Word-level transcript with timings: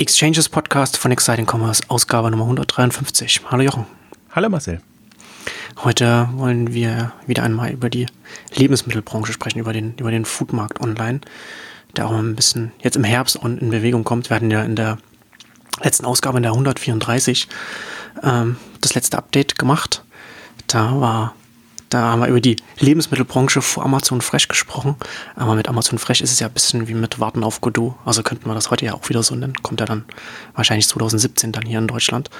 Exchanges 0.00 0.48
Podcast 0.48 0.96
von 0.96 1.10
Exciting 1.10 1.44
Commerce, 1.44 1.82
Ausgabe 1.88 2.30
Nummer 2.30 2.44
153. 2.44 3.40
Hallo 3.50 3.64
Jochen. 3.64 3.84
Hallo 4.30 4.48
Marcel. 4.48 4.80
Heute 5.82 6.28
wollen 6.34 6.72
wir 6.72 7.12
wieder 7.26 7.42
einmal 7.42 7.72
über 7.72 7.90
die 7.90 8.06
Lebensmittelbranche 8.54 9.32
sprechen, 9.32 9.58
über 9.58 9.72
den, 9.72 9.96
über 9.98 10.12
den 10.12 10.24
Foodmarkt 10.24 10.80
online, 10.80 11.20
der 11.96 12.06
auch 12.06 12.12
ein 12.12 12.36
bisschen 12.36 12.70
jetzt 12.78 12.94
im 12.94 13.02
Herbst 13.02 13.40
in 13.42 13.70
Bewegung 13.70 14.04
kommt. 14.04 14.30
Wir 14.30 14.36
hatten 14.36 14.52
ja 14.52 14.62
in 14.62 14.76
der 14.76 14.98
letzten 15.82 16.06
Ausgabe, 16.06 16.36
in 16.36 16.44
der 16.44 16.52
134, 16.52 17.48
ähm, 18.22 18.56
das 18.80 18.94
letzte 18.94 19.18
Update 19.18 19.58
gemacht. 19.58 20.04
Da 20.68 21.00
war 21.00 21.34
da 21.88 22.02
haben 22.02 22.20
wir 22.20 22.28
über 22.28 22.40
die 22.40 22.56
Lebensmittelbranche 22.78 23.62
vor 23.62 23.84
Amazon 23.84 24.20
Fresh 24.20 24.48
gesprochen. 24.48 24.96
Aber 25.36 25.54
mit 25.54 25.68
Amazon 25.68 25.98
Fresh 25.98 26.20
ist 26.20 26.32
es 26.32 26.40
ja 26.40 26.48
ein 26.48 26.52
bisschen 26.52 26.88
wie 26.88 26.94
mit 26.94 27.18
Warten 27.18 27.44
auf 27.44 27.60
Godot. 27.60 27.94
Also 28.04 28.22
könnten 28.22 28.46
wir 28.46 28.54
das 28.54 28.70
heute 28.70 28.84
ja 28.84 28.94
auch 28.94 29.08
wieder 29.08 29.22
so 29.22 29.34
nennen. 29.34 29.54
Kommt 29.62 29.80
ja 29.80 29.86
dann 29.86 30.04
wahrscheinlich 30.54 30.86
2017 30.88 31.52
dann 31.52 31.64
hier 31.64 31.78
in 31.78 31.86
Deutschland. 31.86 32.30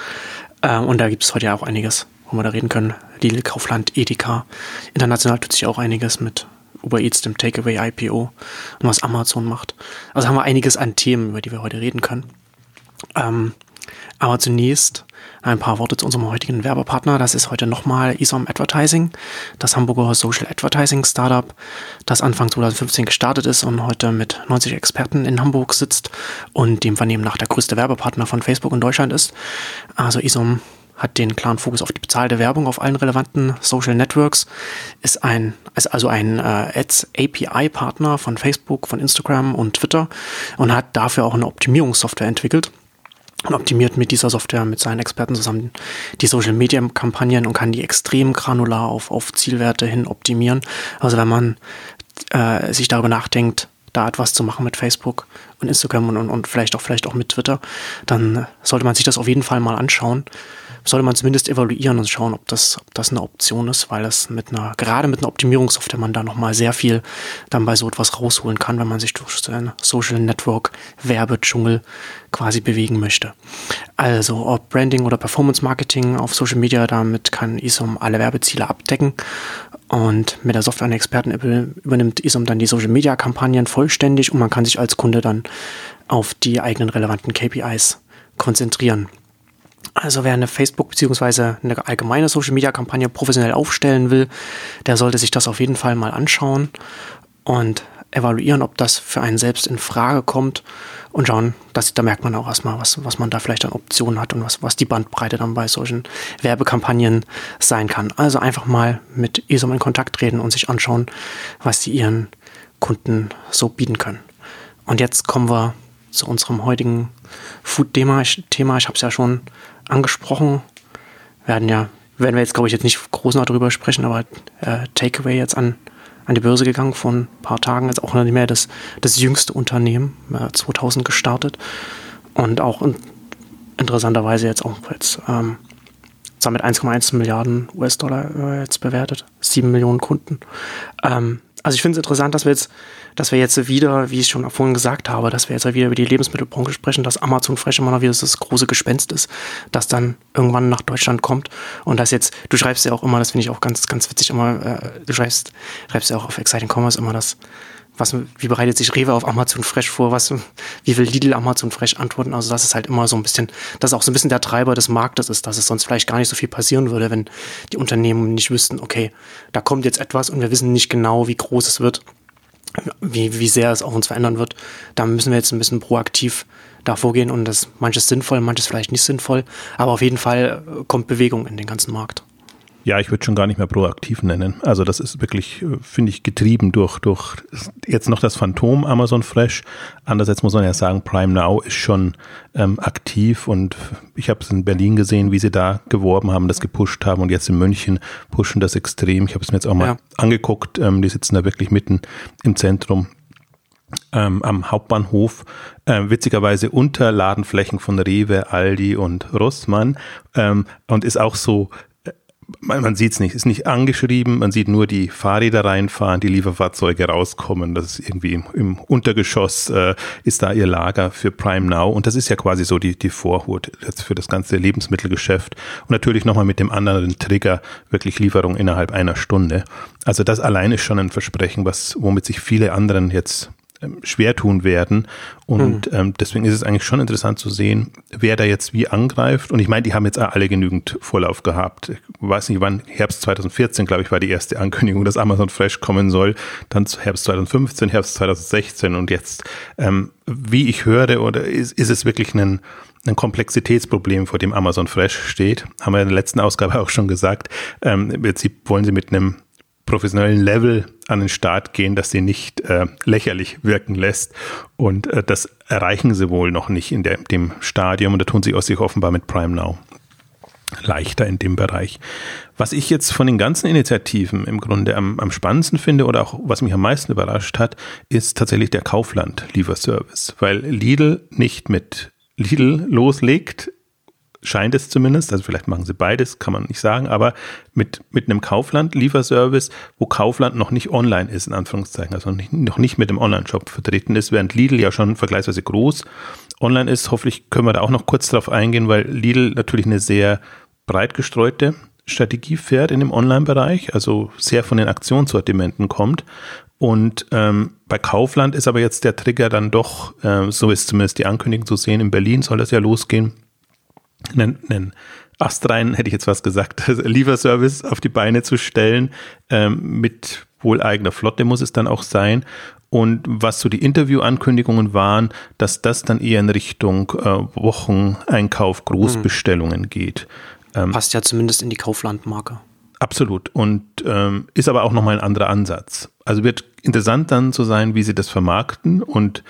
Ähm, 0.63 0.87
und 0.87 0.99
da 0.99 1.09
gibt 1.09 1.25
es 1.25 1.35
heute 1.35 1.47
ja 1.47 1.55
auch 1.55 1.63
einiges, 1.63 2.07
wo 2.31 2.37
wir 2.37 2.43
da 2.43 2.51
reden 2.51 2.69
können. 2.69 2.95
Lidl, 3.21 3.43
Kaufland, 3.43 3.97
Edeka. 3.97 4.45
International 4.93 5.39
tut 5.39 5.53
sich 5.53 5.67
auch 5.67 5.79
einiges 5.79 6.21
mit 6.21 6.47
Uber 6.83 7.01
Eats, 7.01 7.23
dem 7.23 7.37
Takeaway 7.37 7.89
IPO 7.89 8.31
und 8.81 8.89
was 8.89 9.03
Amazon 9.03 9.45
macht. 9.45 9.75
Also 10.15 10.29
haben 10.29 10.37
wir 10.37 10.43
einiges 10.43 10.77
an 10.77 10.95
Themen, 10.95 11.31
über 11.31 11.41
die 11.41 11.51
wir 11.51 11.63
heute 11.63 11.81
reden 11.81 12.01
können. 12.01 12.25
Ähm, 13.15 13.55
aber 14.19 14.39
zunächst 14.39 15.05
ein 15.43 15.59
paar 15.59 15.79
Worte 15.79 15.97
zu 15.97 16.07
unserem 16.07 16.29
heutigen 16.29 16.65
Werbepartner. 16.65 17.19
Das 17.19 17.35
ist 17.35 17.51
heute 17.51 17.67
nochmal 17.67 18.17
ISOM 18.21 18.47
Advertising, 18.49 19.11
das 19.59 19.77
Hamburger 19.77 20.15
Social 20.15 20.47
Advertising 20.49 21.05
Startup, 21.05 21.55
das 22.07 22.21
Anfang 22.21 22.51
2015 22.51 23.05
gestartet 23.05 23.47
ist 23.47 23.65
und 23.65 23.85
heute 23.85 24.13
mit 24.13 24.41
90 24.49 24.73
Experten 24.73 25.25
in 25.25 25.41
Hamburg 25.41 25.75
sitzt 25.75 26.11
und 26.53 26.85
dem 26.85 26.97
Vernehmen 26.97 27.25
nach 27.25 27.37
der 27.37 27.49
größte 27.49 27.77
Werbepartner 27.77 28.27
von 28.27 28.43
Facebook 28.43 28.73
in 28.73 28.81
Deutschland 28.81 29.13
ist. 29.13 29.33
Also 29.97 30.21
ISOM 30.21 30.61
hat 30.99 31.17
den 31.17 31.37
klaren 31.37 31.59
Fokus 31.59 31.81
auf 31.81 31.93
die 31.93 32.01
bezahlte 32.01 32.39
Werbung 32.39 32.67
auf 32.67 32.83
allen 32.83 32.97
relevanten 32.97 33.55
Social 33.61 33.95
Networks, 33.95 34.47
ist 35.01 35.23
ein, 35.23 35.55
ist 35.77 35.87
also 35.87 36.09
ein 36.09 36.39
äh, 36.39 36.73
Ads 36.75 37.09
API 37.17 37.69
Partner 37.69 38.19
von 38.19 38.37
Facebook, 38.37 38.89
von 38.89 38.99
Instagram 38.99 39.55
und 39.55 39.75
Twitter 39.75 40.09
und 40.57 40.75
hat 40.75 40.97
dafür 40.97 41.25
auch 41.25 41.35
eine 41.35 41.47
Optimierungssoftware 41.47 42.27
entwickelt 42.27 42.73
und 43.45 43.55
optimiert 43.55 43.97
mit 43.97 44.11
dieser 44.11 44.31
Software 44.31 44.65
mit 44.65 44.81
seinen 44.81 44.99
Experten 44.99 45.35
zusammen 45.35 45.71
die 46.21 46.27
Social 46.27 46.53
Media 46.53 46.81
Kampagnen 46.93 47.47
und 47.47 47.53
kann 47.53 47.73
die 47.73 47.85
extrem 47.85 48.33
granular 48.33 48.89
auf, 48.89 49.11
auf 49.11 49.33
Zielwerte 49.33 49.87
hin 49.87 50.07
optimieren. 50.07 50.61
Also 50.99 51.17
wenn 51.17 51.29
man 51.29 51.57
äh, 52.31 52.73
sich 52.73 52.89
darüber 52.89 53.09
nachdenkt, 53.09 53.69
da 53.93 54.09
etwas 54.09 54.35
zu 54.35 54.43
machen 54.43 54.65
mit 54.65 54.77
Facebook 54.77 55.27
und 55.61 55.69
Instagram 55.69 56.09
und, 56.09 56.17
und, 56.17 56.31
und 56.31 56.49
vielleicht 56.49 56.75
auch 56.75 56.81
vielleicht 56.81 57.07
auch 57.07 57.15
mit 57.15 57.31
Twitter, 57.31 57.61
dann 58.07 58.47
sollte 58.63 58.85
man 58.85 58.95
sich 58.95 59.05
das 59.05 59.19
auf 59.19 59.29
jeden 59.29 59.43
Fall 59.43 59.61
mal 59.61 59.77
anschauen 59.77 60.25
sollte 60.85 61.05
man 61.05 61.15
zumindest 61.15 61.49
evaluieren 61.49 61.99
und 61.99 62.09
schauen, 62.09 62.35
ob 62.35 62.47
das, 62.49 62.79
ob 62.79 62.95
das 62.95 63.11
eine 63.11 63.23
Option 63.23 63.69
ist, 63.69 63.91
weil 63.91 64.05
es 64.05 64.31
mit 64.31 64.51
einer, 64.51 64.73
gerade 64.77 65.09
mit 65.09 65.21
einer 65.21 65.29
Optimierungssoftware 65.29 65.99
man 65.99 66.13
da 66.13 66.23
nochmal 66.23 66.55
sehr 66.55 66.73
viel 66.73 67.03
dann 67.51 67.65
bei 67.65 67.77
so 67.77 67.89
etwas 67.89 68.21
rausholen 68.21 68.59
kann, 68.59 68.79
wenn 68.79 68.89
man 68.89 69.01
sich 69.01 69.13
durch 69.13 69.39
seinen 69.39 69.73
Social 69.83 70.19
Network 70.19 70.73
Werbedschungel 71.03 71.83
quasi 72.33 72.61
bewegen 72.61 72.99
möchte. 72.99 73.33
Also 73.97 74.47
ob 74.47 74.69
Branding 74.69 75.05
oder 75.05 75.17
Performance 75.17 75.65
Marketing 75.65 76.17
auf 76.17 76.35
Social 76.35 76.59
Media, 76.59 76.87
damit 76.87 77.33
kann 77.33 77.59
ISOM 77.59 77.99
alle 77.99 78.19
Werbeziele 78.19 78.69
abdecken. 78.69 79.15
Und 79.89 80.39
mit 80.45 80.55
der 80.55 80.63
Software 80.63 80.85
an 80.85 80.93
Experten 80.93 81.31
übernimmt 81.83 82.21
ISOM 82.21 82.45
dann 82.45 82.59
die 82.59 82.67
Social 82.67 82.89
Media 82.89 83.17
Kampagnen 83.17 83.67
vollständig 83.67 84.33
und 84.33 84.39
man 84.39 84.51
kann 84.51 84.65
sich 84.65 84.79
als 84.79 84.97
Kunde 84.97 85.21
dann 85.21 85.45
auf 86.09 86.35
die 86.35 86.61
eigenen 86.61 86.91
relevanten 86.91 87.33
KPIs 87.33 88.01
konzentrieren. 88.37 89.09
Also 89.99 90.25
wer 90.25 90.35
eine 90.35 90.47
Facebook- 90.47 90.91
bzw. 90.91 91.55
eine 91.63 91.87
allgemeine 91.87 92.29
Social-Media-Kampagne 92.29 93.09
professionell 93.09 93.53
aufstellen 93.53 94.11
will, 94.11 94.29
der 94.87 94.97
sollte 94.97 95.19
sich 95.19 95.31
das 95.31 95.49
auf 95.49 95.61
jeden 95.61 95.77
Fall 95.77 95.95
mal 95.95 96.11
anschauen 96.11 96.71
und 97.45 97.85
evaluieren, 98.11 98.63
ob 98.63 98.77
das 98.79 98.99
für 98.99 99.21
einen 99.21 99.39
selbst 99.39 99.67
in 99.67 99.79
Frage 99.79 100.23
kommt 100.23 100.63
und 101.13 101.27
schauen, 101.27 101.55
dass, 101.73 101.93
da 101.95 102.03
merkt 102.03 102.25
man 102.25 102.35
auch 102.35 102.47
erstmal, 102.47 102.79
was, 102.79 103.05
was 103.05 103.19
man 103.19 103.29
da 103.29 103.39
vielleicht 103.39 103.65
an 103.65 103.73
Optionen 103.73 104.21
hat 104.21 104.33
und 104.33 104.43
was, 104.43 104.63
was 104.63 104.77
die 104.77 104.87
Bandbreite 104.87 105.37
dann 105.37 105.55
bei 105.55 105.69
solchen 105.69 106.05
Werbekampagnen 106.41 107.25
sein 107.59 107.89
kann. 107.89 108.13
Also 108.17 108.39
einfach 108.39 108.67
mal 108.67 109.01
mit 109.15 109.45
ESOM 109.49 109.73
in 109.73 109.79
Kontakt 109.79 110.17
treten 110.17 110.41
und 110.41 110.53
sich 110.53 110.71
anschauen, 110.71 111.07
was 111.63 111.83
sie 111.83 111.91
ihren 111.91 112.29
Kunden 112.81 113.29
so 113.51 113.69
bieten 113.69 113.99
können. 113.99 114.21
Und 114.87 115.01
jetzt 115.01 115.27
kommen 115.27 115.51
wir 115.51 115.75
zu 116.11 116.27
unserem 116.27 116.65
heutigen 116.65 117.11
Food-Thema. 117.63 118.23
Ich, 118.23 118.45
Thema, 118.49 118.79
ich 118.79 118.87
habe 118.87 118.95
es 118.95 119.03
ja 119.03 119.11
schon 119.11 119.43
angesprochen. 119.89 120.63
Werden 121.47 121.69
ja, 121.69 121.89
werden 122.19 122.35
wir 122.37 122.43
jetzt, 122.43 122.55
glaube 122.55 122.69
ich, 122.69 122.73
jetzt 122.73 122.85
nicht 122.85 123.11
groß 123.11 123.35
noch 123.35 123.45
darüber 123.45 123.71
sprechen, 123.71 124.05
aber 124.05 124.21
äh, 124.61 124.87
Takeaway 124.95 125.37
jetzt 125.37 125.57
an, 125.57 125.77
an 126.27 126.35
die 126.35 126.41
Börse 126.41 126.65
gegangen 126.65 126.95
vor 126.95 127.13
ein 127.13 127.29
paar 127.43 127.61
Tagen, 127.61 127.89
ist 127.89 128.03
auch 128.03 128.15
nicht 128.15 128.33
mehr 128.33 128.47
das, 128.47 128.69
das 129.01 129.19
jüngste 129.19 129.53
Unternehmen, 129.53 130.17
äh, 130.33 130.53
2000 130.53 131.05
gestartet 131.05 131.59
und 132.35 132.61
auch 132.61 132.83
in, 132.83 132.97
interessanterweise 133.79 134.47
jetzt 134.47 134.65
auch 134.65 134.77
jetzt 134.91 135.21
ähm, 135.29 135.57
mit 136.51 136.65
1,1 136.65 137.17
Milliarden 137.17 137.69
US-Dollar 137.75 138.31
äh, 138.35 138.61
jetzt 138.61 138.81
bewertet, 138.81 139.25
7 139.41 139.71
Millionen 139.71 139.99
Kunden. 139.99 140.41
Ähm, 141.03 141.41
also 141.63 141.75
ich 141.75 141.83
finde 141.83 141.97
es 141.97 141.99
interessant, 141.99 142.35
dass 142.35 142.45
wir 142.45 142.53
jetzt, 142.53 142.71
dass 143.19 143.33
wir 143.33 143.39
jetzt 143.39 143.67
wieder, 143.67 144.11
wie 144.11 144.21
ich 144.21 144.29
schon 144.29 144.49
vorhin 144.49 144.75
gesagt 144.75 145.09
habe, 145.09 145.29
dass 145.29 145.49
wir 145.49 145.57
jetzt 145.57 145.67
wieder 145.75 145.87
über 145.87 145.97
die 145.97 146.05
Lebensmittelbranche 146.05 146.73
sprechen, 146.73 147.03
dass 147.03 147.17
Amazon 147.17 147.57
Fresh 147.57 147.81
immer 147.81 147.91
noch 147.91 148.01
wieder 148.01 148.13
das 148.13 148.39
große 148.39 148.69
Gespenst 148.69 149.11
ist, 149.11 149.29
das 149.73 149.89
dann 149.89 150.17
irgendwann 150.35 150.69
nach 150.69 150.83
Deutschland 150.83 151.21
kommt. 151.21 151.49
Und 151.85 151.99
das 151.99 152.13
jetzt, 152.13 152.33
du 152.49 152.57
schreibst 152.57 152.85
ja 152.85 152.93
auch 152.93 153.03
immer, 153.03 153.19
das 153.19 153.33
finde 153.33 153.43
ich 153.43 153.51
auch 153.51 153.61
ganz, 153.61 153.89
ganz 153.89 154.09
witzig 154.09 154.31
immer, 154.31 154.65
äh, 154.65 155.01
du 155.05 155.13
schreibst, 155.13 155.53
schreibst 155.91 156.11
ja 156.11 156.17
auch 156.17 156.27
auf 156.27 156.39
Exciting 156.39 156.69
Commerce 156.73 156.97
immer 156.97 157.13
das, 157.13 157.39
was, 157.97 158.15
wie 158.39 158.47
bereitet 158.47 158.77
sich 158.77 158.95
Rewe 158.95 159.13
auf 159.13 159.27
Amazon 159.27 159.65
Fresh 159.65 159.91
vor, 159.91 160.13
was, 160.13 160.33
wie 160.85 160.97
will 160.97 161.07
Lidl 161.07 161.35
Amazon 161.35 161.73
Fresh 161.73 161.97
antworten, 161.97 162.33
also 162.35 162.51
das 162.51 162.63
ist 162.63 162.77
halt 162.77 162.87
immer 162.87 163.09
so 163.09 163.17
ein 163.17 163.25
bisschen, 163.25 163.49
das 163.81 163.91
ist 163.91 163.95
auch 163.95 164.03
so 164.03 164.13
ein 164.13 164.15
bisschen 164.15 164.31
der 164.31 164.41
Treiber 164.41 164.77
des 164.77 164.89
Marktes 164.89 165.29
ist, 165.29 165.49
dass 165.49 165.59
es 165.59 165.67
sonst 165.67 165.85
vielleicht 165.85 166.07
gar 166.07 166.19
nicht 166.19 166.29
so 166.29 166.37
viel 166.37 166.49
passieren 166.49 166.93
würde, 166.93 167.11
wenn 167.11 167.25
die 167.73 167.77
Unternehmen 167.79 168.35
nicht 168.35 168.53
wüssten, 168.53 168.79
okay, 168.79 169.11
da 169.51 169.61
kommt 169.61 169.85
jetzt 169.85 169.99
etwas 169.99 170.31
und 170.31 170.41
wir 170.41 170.53
wissen 170.53 170.73
nicht 170.73 170.89
genau, 170.89 171.27
wie 171.27 171.37
groß 171.37 171.67
es 171.67 171.81
wird, 171.81 172.03
wie, 173.01 173.39
wie 173.39 173.49
sehr 173.49 173.73
es 173.73 173.83
auch 173.83 173.95
uns 173.95 174.07
verändern 174.07 174.39
wird. 174.39 174.55
Da 174.95 175.07
müssen 175.07 175.31
wir 175.31 175.39
jetzt 175.39 175.53
ein 175.53 175.59
bisschen 175.59 175.81
proaktiv 175.81 176.47
da 176.85 176.97
vorgehen 176.97 177.31
und 177.31 177.45
das 177.45 177.69
manches 177.79 178.09
sinnvoll, 178.09 178.41
manches 178.41 178.67
vielleicht 178.67 178.93
nicht 178.93 179.03
sinnvoll, 179.03 179.45
aber 179.77 179.93
auf 179.93 180.03
jeden 180.03 180.17
Fall 180.17 180.63
kommt 180.87 181.07
Bewegung 181.07 181.47
in 181.47 181.57
den 181.57 181.67
ganzen 181.67 181.93
Markt. 181.93 182.23
Ja, 182.89 182.99
ich 182.99 183.11
würde 183.11 183.23
schon 183.23 183.35
gar 183.35 183.47
nicht 183.47 183.59
mehr 183.59 183.67
proaktiv 183.67 184.23
nennen. 184.23 184.63
Also 184.63 184.83
das 184.83 184.99
ist 184.99 185.21
wirklich, 185.21 185.61
äh, 185.61 185.77
finde 185.83 186.09
ich, 186.09 186.23
getrieben 186.23 186.73
durch, 186.73 186.99
durch 187.01 187.37
jetzt 187.87 188.09
noch 188.09 188.19
das 188.19 188.35
Phantom 188.35 188.87
Amazon 188.87 189.23
Fresh. 189.23 189.63
Andererseits 190.07 190.43
muss 190.43 190.55
man 190.55 190.65
ja 190.65 190.73
sagen, 190.73 191.03
Prime 191.03 191.35
Now 191.35 191.61
ist 191.61 191.75
schon 191.75 192.15
ähm, 192.55 192.81
aktiv 192.81 193.47
und 193.47 193.77
ich 194.15 194.31
habe 194.31 194.41
es 194.41 194.51
in 194.51 194.65
Berlin 194.65 194.97
gesehen, 194.97 195.33
wie 195.33 195.39
sie 195.39 195.51
da 195.51 195.83
geworben 195.91 196.31
haben, 196.31 196.49
das 196.49 196.61
gepusht 196.61 197.05
haben 197.05 197.21
und 197.21 197.31
jetzt 197.31 197.51
in 197.51 197.59
München 197.59 197.99
pushen 198.31 198.59
das 198.59 198.75
extrem. 198.75 199.27
Ich 199.27 199.35
habe 199.35 199.45
es 199.45 199.53
mir 199.53 199.57
jetzt 199.57 199.67
auch 199.67 199.75
mal 199.75 199.87
ja. 199.87 199.97
angeguckt. 200.17 200.79
Ähm, 200.79 201.03
die 201.03 201.11
sitzen 201.11 201.35
da 201.35 201.45
wirklich 201.45 201.71
mitten 201.71 202.01
im 202.43 202.57
Zentrum 202.57 203.09
ähm, 204.13 204.43
am 204.43 204.71
Hauptbahnhof, 204.71 205.45
äh, 205.85 206.05
witzigerweise 206.09 206.71
unter 206.71 207.13
Ladenflächen 207.13 207.79
von 207.79 207.99
Rewe, 207.99 208.51
Aldi 208.51 208.97
und 208.97 209.33
Rossmann 209.33 209.99
ähm, 210.35 210.67
und 210.87 211.05
ist 211.05 211.19
auch 211.19 211.35
so 211.35 211.71
man, 212.61 212.97
sieht 212.97 213.13
es 213.13 213.21
nicht, 213.21 213.35
ist 213.35 213.47
nicht 213.47 213.67
angeschrieben, 213.67 214.39
man 214.39 214.53
sieht 214.53 214.69
nur 214.69 214.87
die 214.87 215.09
Fahrräder 215.09 215.65
reinfahren, 215.65 216.21
die 216.21 216.29
Lieferfahrzeuge 216.29 217.07
rauskommen, 217.07 217.75
das 217.75 217.99
ist 217.99 218.09
irgendwie 218.09 218.33
im, 218.33 218.45
im 218.55 218.79
Untergeschoss, 218.79 219.69
äh, 219.71 219.95
ist 220.25 220.43
da 220.43 220.53
ihr 220.53 220.67
Lager 220.67 221.11
für 221.11 221.31
Prime 221.31 221.67
Now. 221.67 221.91
Und 221.91 222.07
das 222.07 222.15
ist 222.15 222.29
ja 222.29 222.37
quasi 222.37 222.65
so 222.65 222.79
die, 222.79 222.99
die 222.99 223.11
Vorhut 223.11 223.71
jetzt 223.85 224.03
für 224.03 224.15
das 224.15 224.29
ganze 224.29 224.57
Lebensmittelgeschäft. 224.57 225.57
Und 225.83 225.91
natürlich 225.91 226.25
nochmal 226.25 226.45
mit 226.45 226.59
dem 226.59 226.71
anderen 226.71 227.19
Trigger, 227.19 227.61
wirklich 227.91 228.19
Lieferung 228.19 228.57
innerhalb 228.57 228.93
einer 228.93 229.17
Stunde. 229.17 229.65
Also 230.05 230.25
das 230.25 230.41
allein 230.41 230.73
ist 230.73 230.83
schon 230.83 230.99
ein 230.99 231.11
Versprechen, 231.11 231.65
was, 231.65 231.97
womit 231.99 232.25
sich 232.25 232.41
viele 232.41 232.73
anderen 232.73 233.11
jetzt 233.11 233.51
ähm, 233.81 233.99
schwer 234.03 234.35
tun 234.35 234.65
werden. 234.65 235.07
Und 235.47 235.91
mhm. 235.91 235.99
ähm, 235.99 236.15
deswegen 236.19 236.45
ist 236.45 236.55
es 236.55 236.63
eigentlich 236.63 236.83
schon 236.83 237.01
interessant 237.01 237.39
zu 237.39 237.49
sehen, 237.49 237.93
wer 238.11 238.37
da 238.37 238.45
jetzt 238.45 238.73
wie 238.73 238.89
angreift. 238.89 239.53
Und 239.53 239.61
ich 239.61 239.69
meine, 239.69 239.83
die 239.83 239.95
haben 239.95 240.05
jetzt 240.05 240.19
alle 240.19 240.49
genügend 240.49 240.99
Vorlauf 241.01 241.43
gehabt. 241.43 241.91
Ich 241.91 241.99
weiß 242.21 242.49
nicht, 242.49 242.61
wann, 242.61 242.83
Herbst 242.87 243.23
2014, 243.23 243.87
glaube 243.87 244.03
ich, 244.03 244.11
war 244.11 244.21
die 244.21 244.31
erste 244.31 244.59
Ankündigung, 244.59 245.05
dass 245.05 245.17
Amazon 245.17 245.49
Fresh 245.49 245.81
kommen 245.81 246.11
soll. 246.11 246.35
Dann 246.69 246.87
Herbst 247.01 247.25
2015, 247.25 247.89
Herbst 247.89 248.15
2016 248.15 248.95
und 248.95 249.11
jetzt, 249.11 249.45
ähm, 249.79 250.11
wie 250.27 250.69
ich 250.69 250.85
höre, 250.85 251.23
oder 251.23 251.45
ist, 251.45 251.73
ist 251.73 251.91
es 251.91 252.05
wirklich 252.05 252.35
ein, 252.35 252.61
ein 253.07 253.17
Komplexitätsproblem, 253.17 254.27
vor 254.27 254.39
dem 254.39 254.53
Amazon 254.53 254.87
Fresh 254.89 255.17
steht. 255.17 255.67
Haben 255.81 255.95
wir 255.95 256.03
in 256.03 256.09
der 256.09 256.15
letzten 256.17 256.41
Ausgabe 256.41 256.75
auch 256.81 256.89
schon 256.89 257.09
gesagt. 257.09 257.49
Ähm, 257.83 258.11
Im 258.11 258.23
Prinzip 258.23 258.69
wollen 258.69 258.85
sie 258.85 258.93
mit 258.93 259.13
einem 259.13 259.37
professionellen 259.89 260.41
Level 260.41 260.87
an 261.09 261.21
den 261.21 261.29
Start 261.29 261.73
gehen, 261.73 261.97
dass 261.97 262.11
sie 262.11 262.21
nicht 262.21 262.61
äh, 262.61 262.87
lächerlich 263.05 263.59
wirken 263.63 263.95
lässt. 263.95 264.35
Und 264.77 265.07
äh, 265.09 265.23
das 265.23 265.49
erreichen 265.67 266.15
sie 266.15 266.29
wohl 266.31 266.53
noch 266.53 266.69
nicht 266.69 266.93
in 266.93 267.03
der, 267.03 267.17
dem 267.17 267.53
Stadium. 267.61 268.13
Und 268.13 268.21
da 268.21 268.25
tun 268.25 268.43
sie 268.43 268.55
auch 268.55 268.63
sich 268.63 268.79
offenbar 268.79 269.11
mit 269.11 269.27
Prime 269.27 269.55
Now 269.55 269.79
leichter 270.83 271.27
in 271.27 271.39
dem 271.39 271.57
Bereich. 271.57 271.99
Was 272.59 272.73
ich 272.73 272.91
jetzt 272.91 273.13
von 273.13 273.27
den 273.27 273.39
ganzen 273.39 273.69
Initiativen 273.69 274.45
im 274.45 274.61
Grunde 274.61 274.97
am, 274.97 275.19
am 275.19 275.31
spannendsten 275.31 275.79
finde 275.79 276.05
oder 276.05 276.21
auch 276.21 276.39
was 276.43 276.61
mich 276.61 276.75
am 276.75 276.83
meisten 276.83 277.13
überrascht 277.13 277.59
hat, 277.59 277.77
ist 278.11 278.37
tatsächlich 278.37 278.69
der 278.69 278.83
Kaufland-Lieferservice, 278.83 280.37
weil 280.39 280.59
Lidl 280.59 281.27
nicht 281.31 281.71
mit 281.71 282.13
Lidl 282.37 282.87
loslegt, 282.89 283.73
scheint 284.49 284.75
es 284.75 284.89
zumindest, 284.89 285.33
also 285.33 285.45
vielleicht 285.45 285.69
machen 285.69 285.85
sie 285.85 285.95
beides, 285.95 286.39
kann 286.39 286.53
man 286.53 286.65
nicht 286.65 286.81
sagen, 286.81 287.07
aber 287.07 287.35
mit, 287.75 288.01
mit 288.11 288.29
einem 288.29 288.41
Kaufland-Lieferservice, 288.41 289.71
wo 289.99 290.07
Kaufland 290.07 290.57
noch 290.57 290.71
nicht 290.71 290.91
online 290.91 291.31
ist, 291.31 291.47
in 291.47 291.53
Anführungszeichen, 291.53 292.15
also 292.15 292.31
nicht, 292.31 292.53
noch 292.53 292.79
nicht 292.79 292.99
mit 292.99 293.11
dem 293.11 293.19
Online-Shop 293.19 293.69
vertreten 293.69 294.17
ist, 294.17 294.33
während 294.33 294.55
Lidl 294.55 294.81
ja 294.81 294.91
schon 294.91 295.17
vergleichsweise 295.17 295.63
groß 295.63 296.05
online 296.61 296.91
ist. 296.91 297.11
Hoffentlich 297.11 297.51
können 297.51 297.67
wir 297.67 297.73
da 297.73 297.81
auch 297.81 297.91
noch 297.91 298.07
kurz 298.07 298.29
drauf 298.29 298.51
eingehen, 298.51 298.89
weil 298.89 299.03
Lidl 299.03 299.51
natürlich 299.51 299.87
eine 299.87 300.01
sehr 300.01 300.41
breit 300.87 301.15
gestreute 301.15 301.75
Strategie 302.07 302.57
fährt 302.57 302.91
in 302.91 303.01
dem 303.01 303.13
Online-Bereich, 303.13 303.95
also 303.95 304.31
sehr 304.39 304.65
von 304.65 304.79
den 304.79 304.89
Aktionssortimenten 304.89 305.89
kommt. 305.89 306.25
Und 306.79 307.27
ähm, 307.33 307.73
bei 307.87 307.99
Kaufland 307.99 308.55
ist 308.55 308.69
aber 308.69 308.81
jetzt 308.81 309.05
der 309.05 309.17
Trigger 309.17 309.49
dann 309.49 309.71
doch, 309.71 310.15
äh, 310.23 310.51
so 310.51 310.71
ist 310.71 310.89
zumindest 310.89 311.19
die 311.19 311.27
Ankündigung 311.27 311.67
zu 311.67 311.77
sehen, 311.77 312.01
in 312.01 312.11
Berlin 312.11 312.43
soll 312.43 312.59
das 312.59 312.71
ja 312.71 312.79
losgehen, 312.79 313.33
einen, 314.33 314.59
einen 314.69 314.93
astrein, 315.39 315.95
hätte 315.95 316.09
ich 316.09 316.13
jetzt 316.13 316.27
was 316.27 316.43
gesagt, 316.43 316.87
Lieferservice 316.89 317.85
auf 317.85 318.01
die 318.01 318.09
Beine 318.09 318.43
zu 318.43 318.57
stellen, 318.57 319.11
ähm, 319.51 320.01
mit 320.01 320.47
wohl 320.61 320.83
eigener 320.83 321.13
Flotte 321.13 321.45
muss 321.45 321.61
es 321.61 321.73
dann 321.73 321.87
auch 321.87 322.03
sein. 322.03 322.45
Und 322.91 323.25
was 323.27 323.61
so 323.61 323.69
die 323.69 323.83
Interviewankündigungen 323.83 324.95
waren, 324.95 325.29
dass 325.59 325.83
das 325.83 326.03
dann 326.03 326.21
eher 326.21 326.41
in 326.41 326.49
Richtung 326.49 327.13
äh, 327.19 327.25
Wocheneinkauf, 327.55 328.87
Großbestellungen 328.87 329.83
hm. 329.83 329.91
geht. 329.91 330.27
Ähm, 330.75 330.93
Passt 330.93 331.13
ja 331.13 331.21
zumindest 331.21 331.63
in 331.63 331.71
die 331.71 331.77
Kauflandmarke. 331.77 332.61
Absolut. 332.99 333.51
Und 333.55 333.85
ähm, 334.05 334.49
ist 334.55 334.69
aber 334.69 334.83
auch 334.83 334.93
nochmal 334.93 335.19
ein 335.19 335.25
anderer 335.25 335.51
Ansatz. 335.51 336.11
Also 336.25 336.45
wird 336.45 336.65
interessant 336.83 337.31
dann 337.31 337.53
zu 337.53 337.65
sein, 337.65 337.95
wie 337.95 338.03
sie 338.03 338.15
das 338.15 338.29
vermarkten 338.29 339.03
und 339.03 339.45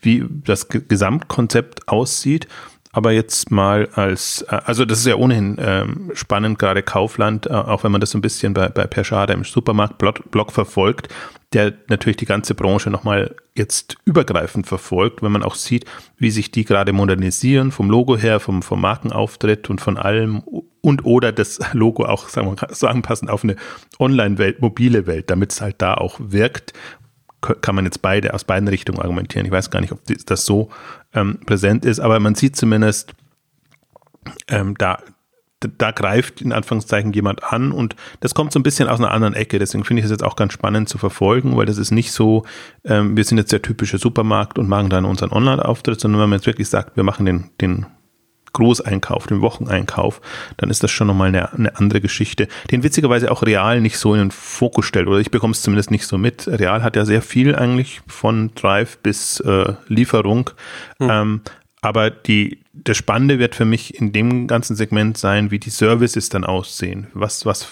wie 0.00 0.24
das 0.44 0.68
Gesamtkonzept 0.68 1.88
aussieht. 1.88 2.48
Aber 2.92 3.12
jetzt 3.12 3.50
mal 3.50 3.88
als, 3.94 4.42
äh, 4.42 4.60
also 4.64 4.84
das 4.84 5.00
ist 5.00 5.06
ja 5.06 5.16
ohnehin 5.16 5.56
ähm, 5.60 6.10
spannend, 6.14 6.58
gerade 6.58 6.82
Kaufland, 6.82 7.46
äh, 7.46 7.50
auch 7.50 7.84
wenn 7.84 7.92
man 7.92 8.00
das 8.00 8.10
so 8.10 8.18
ein 8.18 8.22
bisschen 8.22 8.52
bei, 8.52 8.68
bei 8.68 8.86
Per 8.86 9.04
Schade 9.04 9.32
im 9.32 9.44
Supermarktblog 9.44 10.52
verfolgt, 10.52 11.08
der 11.52 11.72
natürlich 11.88 12.16
die 12.16 12.26
ganze 12.26 12.54
Branche 12.54 12.90
nochmal 12.90 13.34
jetzt 13.56 13.96
übergreifend 14.04 14.66
verfolgt, 14.66 15.22
wenn 15.22 15.32
man 15.32 15.42
auch 15.42 15.56
sieht, 15.56 15.84
wie 16.16 16.30
sich 16.30 16.50
die 16.50 16.64
gerade 16.64 16.92
modernisieren, 16.92 17.72
vom 17.72 17.90
Logo 17.90 18.16
her, 18.16 18.40
vom, 18.40 18.62
vom 18.62 18.80
Markenauftritt 18.80 19.68
und 19.70 19.80
von 19.80 19.96
allem 19.96 20.42
und 20.80 21.04
oder 21.04 21.32
das 21.32 21.60
Logo 21.72 22.04
auch, 22.04 22.28
sagen 22.28 22.56
wir 22.56 22.74
so 22.74 22.86
anpassen 22.86 23.28
auf 23.28 23.44
eine 23.44 23.56
Online-Welt, 23.98 24.60
mobile 24.60 25.06
Welt, 25.06 25.30
damit 25.30 25.52
es 25.52 25.60
halt 25.60 25.76
da 25.78 25.94
auch 25.94 26.18
wirkt 26.20 26.72
kann 27.40 27.74
man 27.74 27.84
jetzt 27.84 28.02
beide 28.02 28.34
aus 28.34 28.44
beiden 28.44 28.68
Richtungen 28.68 29.00
argumentieren. 29.00 29.46
Ich 29.46 29.52
weiß 29.52 29.70
gar 29.70 29.80
nicht, 29.80 29.92
ob 29.92 30.00
das 30.26 30.44
so 30.44 30.70
ähm, 31.14 31.38
präsent 31.46 31.84
ist, 31.84 32.00
aber 32.00 32.20
man 32.20 32.34
sieht 32.34 32.56
zumindest, 32.56 33.14
ähm, 34.48 34.74
da, 34.76 34.98
da 35.60 35.90
greift 35.90 36.40
in 36.40 36.52
Anführungszeichen 36.52 37.12
jemand 37.12 37.44
an 37.44 37.72
und 37.72 37.96
das 38.20 38.34
kommt 38.34 38.52
so 38.52 38.58
ein 38.58 38.62
bisschen 38.62 38.88
aus 38.88 38.98
einer 38.98 39.10
anderen 39.10 39.34
Ecke. 39.34 39.58
Deswegen 39.58 39.84
finde 39.84 40.00
ich 40.00 40.04
es 40.04 40.10
jetzt 40.10 40.22
auch 40.22 40.36
ganz 40.36 40.52
spannend 40.52 40.88
zu 40.88 40.98
verfolgen, 40.98 41.56
weil 41.56 41.66
das 41.66 41.78
ist 41.78 41.90
nicht 41.90 42.12
so, 42.12 42.44
ähm, 42.84 43.16
wir 43.16 43.24
sind 43.24 43.38
jetzt 43.38 43.52
der 43.52 43.62
typische 43.62 43.98
Supermarkt 43.98 44.58
und 44.58 44.68
machen 44.68 44.90
dann 44.90 45.04
unseren 45.04 45.32
Online-Auftritt, 45.32 46.00
sondern 46.00 46.20
wenn 46.20 46.30
man 46.30 46.38
jetzt 46.38 46.46
wirklich 46.46 46.68
sagt, 46.68 46.96
wir 46.96 47.04
machen 47.04 47.26
den, 47.26 47.50
den 47.60 47.86
Großeinkauf, 48.52 49.26
den 49.26 49.40
Wocheneinkauf, 49.40 50.20
dann 50.56 50.70
ist 50.70 50.82
das 50.82 50.90
schon 50.90 51.06
nochmal 51.06 51.28
eine, 51.28 51.52
eine 51.52 51.76
andere 51.76 52.00
Geschichte, 52.00 52.48
den 52.70 52.82
witzigerweise 52.82 53.30
auch 53.30 53.42
Real 53.42 53.80
nicht 53.80 53.98
so 53.98 54.14
in 54.14 54.20
den 54.20 54.30
Fokus 54.30 54.86
stellt, 54.86 55.08
oder 55.08 55.18
ich 55.18 55.30
bekomme 55.30 55.52
es 55.52 55.62
zumindest 55.62 55.90
nicht 55.90 56.06
so 56.06 56.18
mit. 56.18 56.46
Real 56.48 56.82
hat 56.82 56.96
ja 56.96 57.04
sehr 57.04 57.22
viel 57.22 57.54
eigentlich 57.54 58.00
von 58.06 58.50
Drive 58.54 58.98
bis 58.98 59.40
äh, 59.40 59.74
Lieferung, 59.88 60.50
hm. 60.98 61.10
ähm, 61.10 61.40
aber 61.82 62.10
die, 62.10 62.60
das 62.74 62.96
Spannende 62.96 63.38
wird 63.38 63.54
für 63.54 63.64
mich 63.64 63.98
in 63.98 64.12
dem 64.12 64.46
ganzen 64.46 64.76
Segment 64.76 65.16
sein, 65.16 65.50
wie 65.50 65.58
die 65.58 65.70
Services 65.70 66.28
dann 66.28 66.44
aussehen, 66.44 67.06
was, 67.14 67.46
was, 67.46 67.66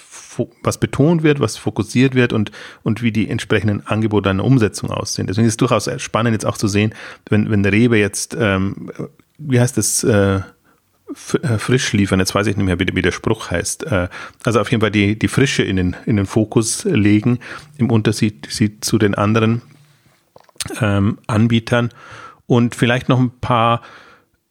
was 0.62 0.78
betont 0.78 1.22
wird, 1.22 1.40
was 1.40 1.58
fokussiert 1.58 2.14
wird 2.14 2.32
und, 2.32 2.50
und 2.82 3.02
wie 3.02 3.12
die 3.12 3.28
entsprechenden 3.28 3.86
Angebote 3.86 4.30
an 4.30 4.40
Umsetzung 4.40 4.90
aussehen. 4.90 5.26
Deswegen 5.26 5.46
ist 5.46 5.54
es 5.54 5.56
durchaus 5.58 5.90
spannend 5.98 6.32
jetzt 6.32 6.46
auch 6.46 6.56
zu 6.56 6.68
sehen, 6.68 6.94
wenn, 7.28 7.50
wenn 7.50 7.62
der 7.62 7.72
Rewe 7.72 7.98
jetzt, 7.98 8.34
ähm, 8.38 8.90
wie 9.36 9.60
heißt 9.60 9.76
das, 9.76 10.04
äh, 10.04 10.40
frisch 11.14 11.92
liefern. 11.92 12.20
Jetzt 12.20 12.34
weiß 12.34 12.46
ich 12.46 12.56
nicht 12.56 12.66
mehr, 12.66 12.78
wie, 12.78 12.86
wie 12.94 13.02
der 13.02 13.12
Spruch 13.12 13.50
heißt. 13.50 13.84
Äh, 13.84 14.08
also 14.44 14.60
auf 14.60 14.70
jeden 14.70 14.80
Fall 14.80 14.90
die, 14.90 15.18
die 15.18 15.28
Frische 15.28 15.62
in 15.62 15.76
den, 15.76 15.96
in 16.06 16.16
den 16.16 16.26
Fokus 16.26 16.84
legen, 16.84 17.38
im 17.76 17.90
Unterschied 17.90 18.48
zu 18.80 18.98
den 18.98 19.14
anderen 19.14 19.62
ähm, 20.80 21.18
Anbietern. 21.26 21.90
Und 22.46 22.74
vielleicht 22.74 23.08
noch 23.08 23.18
ein 23.18 23.30
paar 23.40 23.82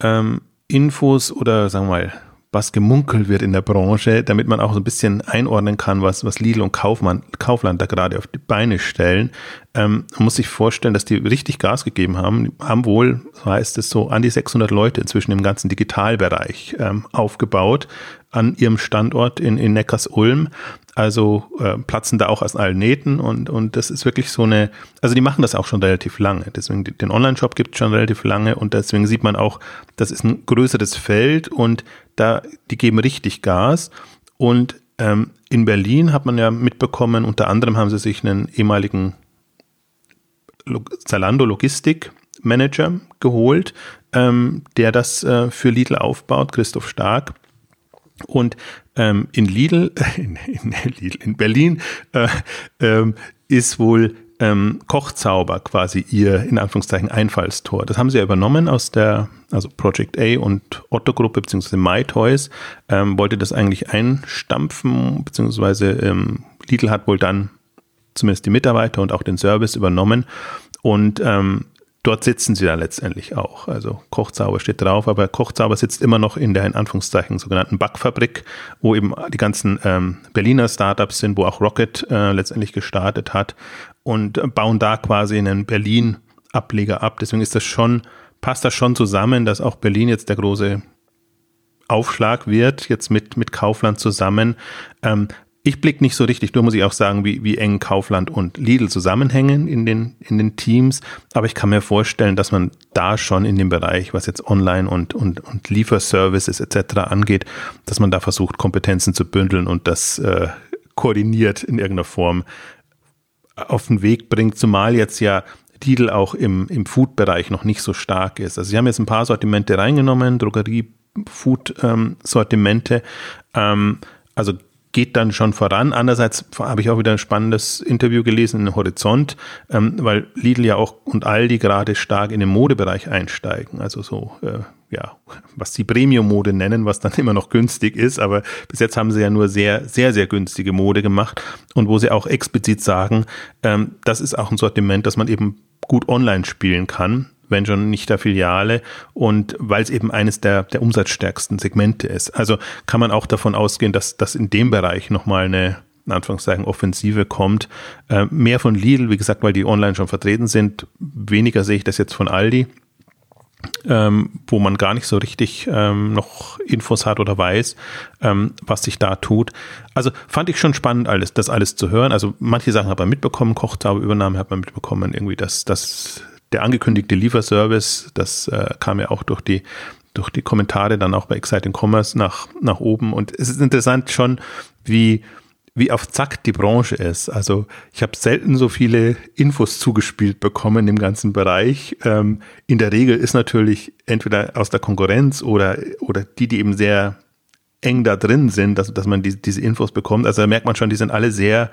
ähm, 0.02 0.42
Infos 0.68 1.32
oder 1.32 1.70
sagen 1.70 1.86
wir 1.86 1.92
mal 1.92 2.14
was 2.58 2.72
gemunkelt 2.72 3.30
wird 3.30 3.44
in 3.44 3.54
der 3.54 3.62
Branche, 3.62 4.24
damit 4.24 4.48
man 4.48 4.60
auch 4.60 4.74
so 4.74 4.80
ein 4.80 4.84
bisschen 4.84 5.22
einordnen 5.22 5.78
kann, 5.78 6.02
was, 6.02 6.26
was 6.26 6.40
Lidl 6.40 6.62
und 6.62 6.72
Kaufmann, 6.72 7.22
Kaufland 7.38 7.80
da 7.80 7.86
gerade 7.86 8.18
auf 8.18 8.26
die 8.26 8.40
Beine 8.40 8.80
stellen. 8.80 9.30
Ähm, 9.76 10.06
man 10.18 10.24
muss 10.24 10.38
sich 10.38 10.48
vorstellen, 10.48 10.96
dass 10.96 11.06
die 11.06 11.18
richtig 11.18 11.60
Gas 11.60 11.86
gegeben 11.86 12.18
haben, 12.18 12.46
die 12.46 12.52
haben 12.66 12.86
wohl, 12.86 13.22
so 13.34 13.46
heißt 13.46 13.78
es 13.78 13.92
so, 13.92 14.10
an 14.10 14.24
die 14.24 14.32
600 14.32 14.72
Leute 14.72 15.00
inzwischen 15.02 15.34
im 15.34 15.44
ganzen 15.44 15.70
Digitalbereich 15.70 16.76
ähm, 16.80 17.06
aufgebaut 17.12 17.88
an 18.32 18.56
ihrem 18.58 18.80
Standort 18.80 19.40
in, 19.40 19.60
in 19.60 19.74
Neckars-Ulm. 19.74 20.50
Also 20.96 21.46
äh, 21.60 21.78
platzen 21.78 22.18
da 22.18 22.26
auch 22.26 22.42
aus 22.42 22.56
allen 22.56 22.80
Nähten 22.80 23.20
und, 23.20 23.52
und 23.52 23.76
das 23.76 23.92
ist 23.92 24.04
wirklich 24.04 24.32
so 24.32 24.44
eine, 24.44 24.72
also 25.00 25.14
die 25.14 25.22
machen 25.22 25.44
das 25.44 25.54
auch 25.54 25.68
schon 25.68 25.84
relativ 25.84 26.18
lange. 26.18 26.46
Deswegen 26.56 26.84
den 26.84 27.12
Online-Shop 27.12 27.56
gibt 27.56 27.76
es 27.76 27.78
schon 27.78 27.94
relativ 27.94 28.24
lange 28.24 28.56
und 28.56 28.74
deswegen 28.74 29.06
sieht 29.06 29.24
man 29.24 29.36
auch, 29.36 29.60
das 29.96 30.10
ist 30.10 30.24
ein 30.24 30.44
größeres 30.48 30.96
Feld 30.96 31.50
und 31.50 31.84
da, 32.18 32.42
die 32.70 32.78
geben 32.78 33.00
richtig 33.00 33.42
Gas. 33.42 33.90
Und 34.38 34.76
ähm, 34.98 35.32
in 35.50 35.66
Berlin 35.66 36.12
hat 36.12 36.26
man 36.26 36.38
ja 36.38 36.52
mitbekommen, 36.52 37.24
unter 37.24 37.48
anderem 37.48 37.78
haben 37.78 37.90
sie 37.90 38.00
sich 38.00 38.24
einen 38.24 38.50
ehemaligen 38.50 39.14
Zalando 41.06 41.46
Logistik 41.46 42.12
Manager 42.42 43.00
geholt, 43.20 43.74
ähm, 44.14 44.64
der 44.76 44.92
das 44.92 45.24
äh, 45.24 45.50
für 45.50 45.70
Lidl 45.70 45.96
aufbaut, 45.96 46.52
Christoph 46.52 46.90
Stark. 46.90 47.34
Und 48.26 48.58
ähm, 48.96 49.28
in 49.32 49.46
Lidl, 49.46 49.92
in, 50.18 50.38
in, 50.48 50.76
Lidl, 51.00 51.24
in 51.24 51.38
Berlin 51.38 51.82
äh, 52.14 52.28
ähm, 52.80 53.16
ist 53.48 53.80
wohl 53.80 54.16
ähm, 54.40 54.80
Kochzauber 54.88 55.60
quasi 55.60 56.06
ihr 56.10 56.44
in 56.44 56.58
Anführungszeichen 56.58 57.10
Einfallstor. 57.10 57.86
Das 57.86 57.98
haben 57.98 58.10
sie 58.10 58.18
ja 58.18 58.24
übernommen 58.24 58.70
aus 58.70 58.92
der, 58.92 59.30
also 59.52 59.70
Project 59.76 60.20
A 60.20 60.40
und 60.40 60.84
Otto 60.90 61.14
Gruppe 61.14 61.42
beziehungsweise 61.42 61.78
MyToys 61.78 62.50
ähm, 62.90 63.18
wollte 63.18 63.38
das 63.38 63.52
eigentlich 63.52 63.90
einstampfen, 63.90 65.24
beziehungsweise 65.24 65.92
ähm, 65.92 66.44
Lidl 66.70 66.90
hat 66.90 67.08
wohl 67.08 67.18
dann 67.18 67.50
zumindest 68.14 68.46
die 68.46 68.52
Mitarbeiter 68.52 69.02
und 69.02 69.12
auch 69.12 69.24
den 69.24 69.38
Service 69.38 69.76
übernommen 69.76 70.26
und 70.82 71.20
ähm, 71.24 71.66
dort 72.04 72.24
sitzen 72.24 72.56
sie 72.56 72.66
dann 72.66 72.80
letztendlich 72.80 73.36
auch. 73.36 73.68
Also 73.68 74.02
Kochzauber 74.10 74.60
steht 74.60 74.82
drauf, 74.82 75.08
aber 75.08 75.28
Kochzauber 75.28 75.76
sitzt 75.76 76.02
immer 76.02 76.20
noch 76.20 76.38
in 76.38 76.54
der 76.54 76.66
in 76.66 76.74
Anführungszeichen 76.74 77.38
sogenannten 77.38 77.78
Backfabrik, 77.78 78.46
wo 78.82 78.96
eben 78.96 79.14
die 79.34 79.38
ganzen 79.38 79.80
ähm, 79.84 80.18
Berliner 80.34 80.70
Startups 80.70 81.20
sind, 81.20 81.38
wo 81.38 81.46
auch 81.46 81.60
Rocket 81.60 82.08
äh, 82.10 82.32
letztendlich 82.32 82.72
gestartet 82.72 83.34
hat 83.34 83.56
und 84.08 84.40
bauen 84.56 84.80
da 84.80 84.96
quasi 84.96 85.38
einen 85.38 85.66
Berlin-Ableger 85.66 87.04
ab. 87.04 87.20
Deswegen 87.20 87.42
ist 87.42 87.56
das 87.56 87.66
schon, 87.66 88.04
passt 88.40 88.64
das 88.64 88.74
schon 88.74 88.96
zusammen, 88.96 89.44
dass 89.46 89.60
auch 89.60 89.76
Berlin 89.76 90.08
jetzt 90.08 90.30
der 90.30 90.38
große 90.38 90.82
Aufschlag 91.90 92.48
wird, 92.48 92.88
jetzt 92.88 93.10
mit, 93.12 93.36
mit 93.36 93.52
Kaufland 93.52 94.00
zusammen. 94.00 94.56
Ähm, 95.04 95.28
ich 95.62 95.82
blicke 95.82 96.02
nicht 96.02 96.16
so 96.16 96.24
richtig 96.24 96.54
nur 96.54 96.64
muss 96.64 96.74
ich 96.74 96.86
auch 96.86 96.94
sagen, 96.94 97.26
wie, 97.26 97.44
wie 97.44 97.58
eng 97.58 97.80
Kaufland 97.80 98.30
und 98.30 98.58
Lidl 98.58 98.88
zusammenhängen 98.88 99.68
in 99.68 99.86
den, 99.86 100.16
in 100.22 100.38
den 100.38 100.56
Teams. 100.56 101.02
Aber 101.34 101.46
ich 101.46 101.54
kann 101.54 101.70
mir 101.70 101.82
vorstellen, 101.82 102.38
dass 102.38 102.54
man 102.54 102.72
da 102.94 103.18
schon 103.18 103.44
in 103.44 103.58
dem 103.58 103.68
Bereich, 103.68 104.14
was 104.14 104.26
jetzt 104.26 104.48
Online 104.48 104.90
und, 104.90 105.16
und, 105.16 105.42
und 105.42 105.70
Lieferservices 105.70 106.62
etc. 106.62 107.00
angeht, 107.00 107.44
dass 107.86 108.00
man 108.00 108.10
da 108.10 108.22
versucht, 108.22 108.58
Kompetenzen 108.58 109.14
zu 109.14 109.26
bündeln 109.26 109.68
und 109.68 109.86
das 109.86 110.18
äh, 110.20 110.48
koordiniert 110.96 111.64
in 111.64 111.78
irgendeiner 111.78 112.06
Form 112.06 112.46
auf 113.68 113.88
den 113.88 114.02
Weg 114.02 114.30
bringt, 114.30 114.58
zumal 114.58 114.96
jetzt 114.96 115.20
ja 115.20 115.44
Lidl 115.84 116.10
auch 116.10 116.34
im, 116.34 116.68
im 116.70 116.86
Food-Bereich 116.86 117.50
noch 117.50 117.64
nicht 117.64 117.82
so 117.82 117.94
stark 117.94 118.40
ist. 118.40 118.58
Also 118.58 118.70
sie 118.70 118.78
haben 118.78 118.88
jetzt 118.88 119.00
ein 119.00 119.06
paar 119.06 119.26
Sortimente 119.26 119.78
reingenommen, 119.78 120.40
Drogerie, 120.40 120.92
Food-Sortimente. 121.30 123.04
Ähm, 123.54 124.00
also 124.36 124.54
geht 124.92 125.16
dann 125.16 125.32
schon 125.32 125.54
voran. 125.54 125.94
Andererseits 125.94 126.46
habe 126.58 126.82
ich 126.82 126.90
auch 126.90 126.98
wieder 126.98 127.12
ein 127.12 127.18
spannendes 127.18 127.82
Interview 127.82 128.24
gelesen 128.24 128.66
in 128.66 128.76
Horizont, 128.76 129.38
ähm, 129.70 129.96
weil 130.00 130.28
Lidl 130.34 130.66
ja 130.66 130.76
auch 130.76 130.96
und 131.06 131.26
Aldi 131.26 131.60
gerade 131.60 131.96
stark 131.96 132.32
in 132.32 132.40
den 132.40 132.50
Modebereich 132.50 133.10
einsteigen. 133.10 133.80
Also 133.80 134.02
so, 134.02 134.32
äh, 134.42 134.60
ja, 134.90 135.18
was 135.56 135.74
sie 135.74 135.84
Premium-Mode 135.84 136.54
nennen, 136.54 136.86
was 136.86 137.00
dann 137.00 137.12
immer 137.18 137.34
noch 137.34 137.50
günstig 137.50 137.96
ist. 137.96 138.20
Aber 138.20 138.44
bis 138.68 138.80
jetzt 138.80 138.98
haben 138.98 139.12
sie 139.12 139.22
ja 139.22 139.30
nur 139.30 139.50
sehr, 139.50 139.88
sehr, 139.88 140.14
sehr 140.14 140.28
günstige 140.28 140.72
Mode 140.72 141.02
gemacht 141.02 141.42
und 141.74 141.88
wo 141.88 141.98
sie 141.98 142.12
auch 142.12 142.28
explizit 142.28 142.82
sagen, 142.82 143.26
ähm, 143.64 143.96
das 144.04 144.22
ist 144.22 144.38
auch 144.38 144.52
ein 144.52 144.58
Sortiment, 144.58 145.06
das 145.06 145.18
man 145.18 145.28
eben 145.28 145.58
gut 145.82 146.08
online 146.10 146.46
spielen 146.46 146.88
kann 146.88 147.28
wenn 147.50 147.66
schon 147.66 147.90
nicht 147.90 148.10
der 148.10 148.18
Filiale 148.18 148.82
und 149.14 149.56
weil 149.58 149.82
es 149.82 149.90
eben 149.90 150.12
eines 150.12 150.42
der, 150.42 150.64
der 150.64 150.82
umsatzstärksten 150.82 151.60
Segmente 151.60 152.06
ist. 152.06 152.32
Also 152.32 152.58
kann 152.88 153.00
man 153.00 153.10
auch 153.10 153.26
davon 153.26 153.56
ausgehen, 153.56 153.94
dass 153.94 154.18
das 154.18 154.36
in 154.36 154.50
dem 154.50 154.70
Bereich 154.70 155.10
nochmal 155.10 155.46
eine 155.46 155.78
in 156.06 156.14
Anführungszeichen 156.14 156.66
Offensive 156.66 157.26
kommt. 157.26 157.68
Äh, 158.10 158.26
mehr 158.30 158.60
von 158.60 158.76
Lidl, 158.76 159.10
wie 159.10 159.18
gesagt, 159.18 159.44
weil 159.44 159.52
die 159.52 159.66
online 159.66 159.94
schon 159.94 160.08
vertreten 160.08 160.48
sind. 160.48 160.88
Weniger 161.00 161.66
sehe 161.66 161.76
ich 161.76 161.84
das 161.84 161.98
jetzt 161.98 162.14
von 162.14 162.30
Aldi, 162.30 162.68
ähm, 163.86 164.30
wo 164.48 164.60
man 164.60 164.78
gar 164.78 164.94
nicht 164.94 165.08
so 165.08 165.18
richtig 165.18 165.68
ähm, 165.72 166.14
noch 166.14 166.60
Infos 166.60 167.06
hat 167.06 167.20
oder 167.20 167.38
weiß, 167.38 167.76
ähm, 168.22 168.54
was 168.62 168.84
sich 168.84 169.00
da 169.00 169.16
tut. 169.16 169.52
Also 169.94 170.12
fand 170.28 170.50
ich 170.50 170.60
schon 170.60 170.74
spannend, 170.74 171.08
alles, 171.08 171.34
das 171.34 171.50
alles 171.50 171.76
zu 171.76 171.90
hören. 171.90 172.12
Also 172.12 172.34
manche 172.40 172.72
Sachen 172.72 172.90
hat 172.90 173.00
man 173.00 173.10
mitbekommen, 173.10 173.56
Kochtaubeübernahme 173.56 174.38
hat 174.38 174.50
man 174.50 174.60
mitbekommen, 174.60 175.14
irgendwie, 175.14 175.36
dass 175.36 175.66
das 175.66 176.22
der 176.52 176.64
angekündigte 176.64 177.16
Lieferservice, 177.16 178.12
das 178.14 178.48
äh, 178.48 178.74
kam 178.80 179.00
ja 179.00 179.10
auch 179.12 179.24
durch 179.24 179.42
die 179.42 179.64
durch 180.14 180.32
die 180.32 180.42
Kommentare 180.42 180.98
dann 180.98 181.14
auch 181.14 181.28
bei 181.28 181.36
Exciting 181.36 181.74
Commerce 181.80 182.18
nach, 182.18 182.48
nach 182.60 182.80
oben. 182.80 183.14
Und 183.14 183.32
es 183.38 183.50
ist 183.50 183.62
interessant 183.62 184.10
schon, 184.10 184.42
wie, 184.84 185.24
wie 185.78 185.92
auf 185.92 186.08
Zack 186.08 186.44
die 186.44 186.52
Branche 186.52 186.96
ist. 186.96 187.30
Also 187.30 187.68
ich 187.94 188.02
habe 188.02 188.18
selten 188.18 188.58
so 188.58 188.68
viele 188.68 189.16
Infos 189.36 189.78
zugespielt 189.78 190.40
bekommen 190.40 190.88
im 190.88 190.98
ganzen 190.98 191.34
Bereich. 191.34 191.96
Ähm, 192.04 192.42
in 192.66 192.80
der 192.80 192.92
Regel 192.92 193.16
ist 193.16 193.36
natürlich 193.36 193.94
entweder 194.08 194.54
aus 194.56 194.72
der 194.72 194.80
Konkurrenz 194.80 195.44
oder, 195.44 195.78
oder 196.00 196.24
die, 196.24 196.48
die 196.48 196.58
eben 196.58 196.76
sehr 196.76 197.20
eng 197.82 198.04
da 198.04 198.16
drin 198.16 198.50
sind, 198.50 198.80
dass, 198.80 198.92
dass 198.92 199.06
man 199.06 199.22
die, 199.22 199.40
diese 199.40 199.62
Infos 199.62 199.92
bekommt. 199.92 200.26
Also 200.26 200.42
da 200.42 200.48
merkt 200.48 200.66
man 200.66 200.76
schon, 200.76 200.90
die 200.90 200.96
sind 200.96 201.12
alle 201.12 201.32
sehr, 201.32 201.70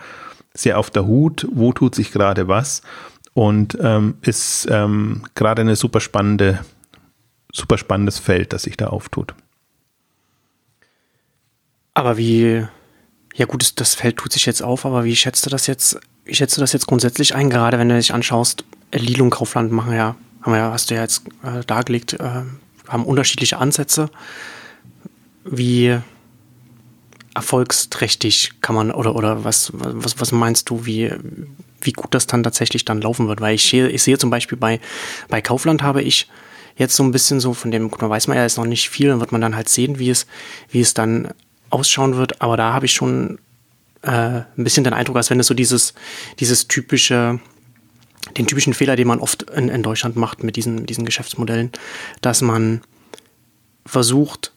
sehr 0.52 0.78
auf 0.78 0.90
der 0.90 1.06
Hut, 1.06 1.48
wo 1.50 1.72
tut 1.72 1.94
sich 1.94 2.12
gerade 2.12 2.46
was 2.46 2.82
und 3.32 3.78
ähm, 3.80 4.16
ist 4.20 4.68
ähm, 4.70 5.22
gerade 5.34 5.62
eine 5.62 5.76
super 5.76 6.00
spannende, 6.00 6.60
super 7.50 7.78
spannendes 7.78 8.18
Feld, 8.18 8.52
das 8.52 8.64
sich 8.64 8.76
da 8.76 8.88
auftut. 8.88 9.34
Aber 11.94 12.18
wie, 12.18 12.66
ja 13.34 13.46
gut, 13.46 13.80
das 13.80 13.94
Feld 13.94 14.16
tut 14.16 14.32
sich 14.32 14.46
jetzt 14.46 14.62
auf, 14.62 14.86
aber 14.86 15.04
wie 15.04 15.16
schätzt 15.16 15.44
du 15.44 15.50
das 15.50 15.66
jetzt, 15.66 15.98
wie 16.24 16.34
schätzt 16.34 16.56
du 16.56 16.60
das 16.60 16.72
jetzt 16.72 16.86
grundsätzlich 16.86 17.34
ein, 17.34 17.50
gerade 17.50 17.78
wenn 17.78 17.88
du 17.88 17.96
dich 17.96 18.14
anschaust, 18.14 18.64
Lidl 18.92 19.22
und 19.22 19.30
Kaufland 19.30 19.72
machen 19.72 19.92
ja, 19.92 20.14
haben 20.42 20.54
ja, 20.54 20.70
hast 20.70 20.90
du 20.90 20.94
ja 20.94 21.02
jetzt 21.02 21.24
äh, 21.42 21.64
dargelegt, 21.66 22.14
äh, 22.14 22.42
haben 22.88 23.04
unterschiedliche 23.04 23.58
Ansätze. 23.58 24.10
Wie 25.44 25.98
erfolgsträchtig 27.34 28.52
kann 28.60 28.74
man, 28.76 28.90
oder, 28.92 29.16
oder 29.16 29.44
was, 29.44 29.72
was, 29.74 30.20
was 30.20 30.32
meinst 30.32 30.70
du, 30.70 30.86
wie, 30.86 31.12
wie 31.80 31.92
gut 31.92 32.14
das 32.14 32.26
dann 32.26 32.42
tatsächlich 32.42 32.84
dann 32.84 33.00
laufen 33.00 33.26
wird. 33.26 33.40
Weil 33.40 33.56
ich 33.56 33.68
sehe, 33.68 33.88
ich 33.88 34.02
sehe 34.02 34.18
zum 34.18 34.30
Beispiel 34.30 34.56
bei, 34.56 34.80
bei 35.28 35.42
Kaufland 35.42 35.82
habe 35.82 36.02
ich 36.02 36.28
jetzt 36.76 36.94
so 36.94 37.02
ein 37.02 37.12
bisschen 37.12 37.40
so, 37.40 37.52
von 37.52 37.70
dem 37.70 37.90
da 37.90 38.08
weiß 38.08 38.28
man 38.28 38.36
ja 38.36 38.44
jetzt 38.44 38.58
noch 38.58 38.66
nicht 38.66 38.88
viel, 38.88 39.08
dann 39.08 39.20
wird 39.20 39.32
man 39.32 39.40
dann 39.40 39.56
halt 39.56 39.68
sehen, 39.68 39.98
wie 39.98 40.10
es, 40.10 40.26
wie 40.70 40.80
es 40.80 40.94
dann 40.94 41.28
ausschauen 41.74 42.16
wird. 42.16 42.40
Aber 42.40 42.56
da 42.56 42.72
habe 42.72 42.86
ich 42.86 42.92
schon 42.92 43.38
äh, 44.02 44.10
ein 44.10 44.46
bisschen 44.64 44.84
den 44.84 44.94
Eindruck, 44.94 45.16
als 45.16 45.30
wenn 45.30 45.40
es 45.40 45.46
so 45.46 45.54
dieses, 45.54 45.94
dieses 46.40 46.68
typische, 46.68 47.40
den 48.36 48.46
typischen 48.46 48.74
Fehler, 48.74 48.96
den 48.96 49.08
man 49.08 49.20
oft 49.20 49.42
in, 49.42 49.68
in 49.68 49.82
Deutschland 49.82 50.16
macht 50.16 50.42
mit 50.42 50.56
diesen, 50.56 50.86
diesen 50.86 51.04
Geschäftsmodellen, 51.04 51.72
dass 52.20 52.40
man 52.40 52.80
versucht, 53.84 54.52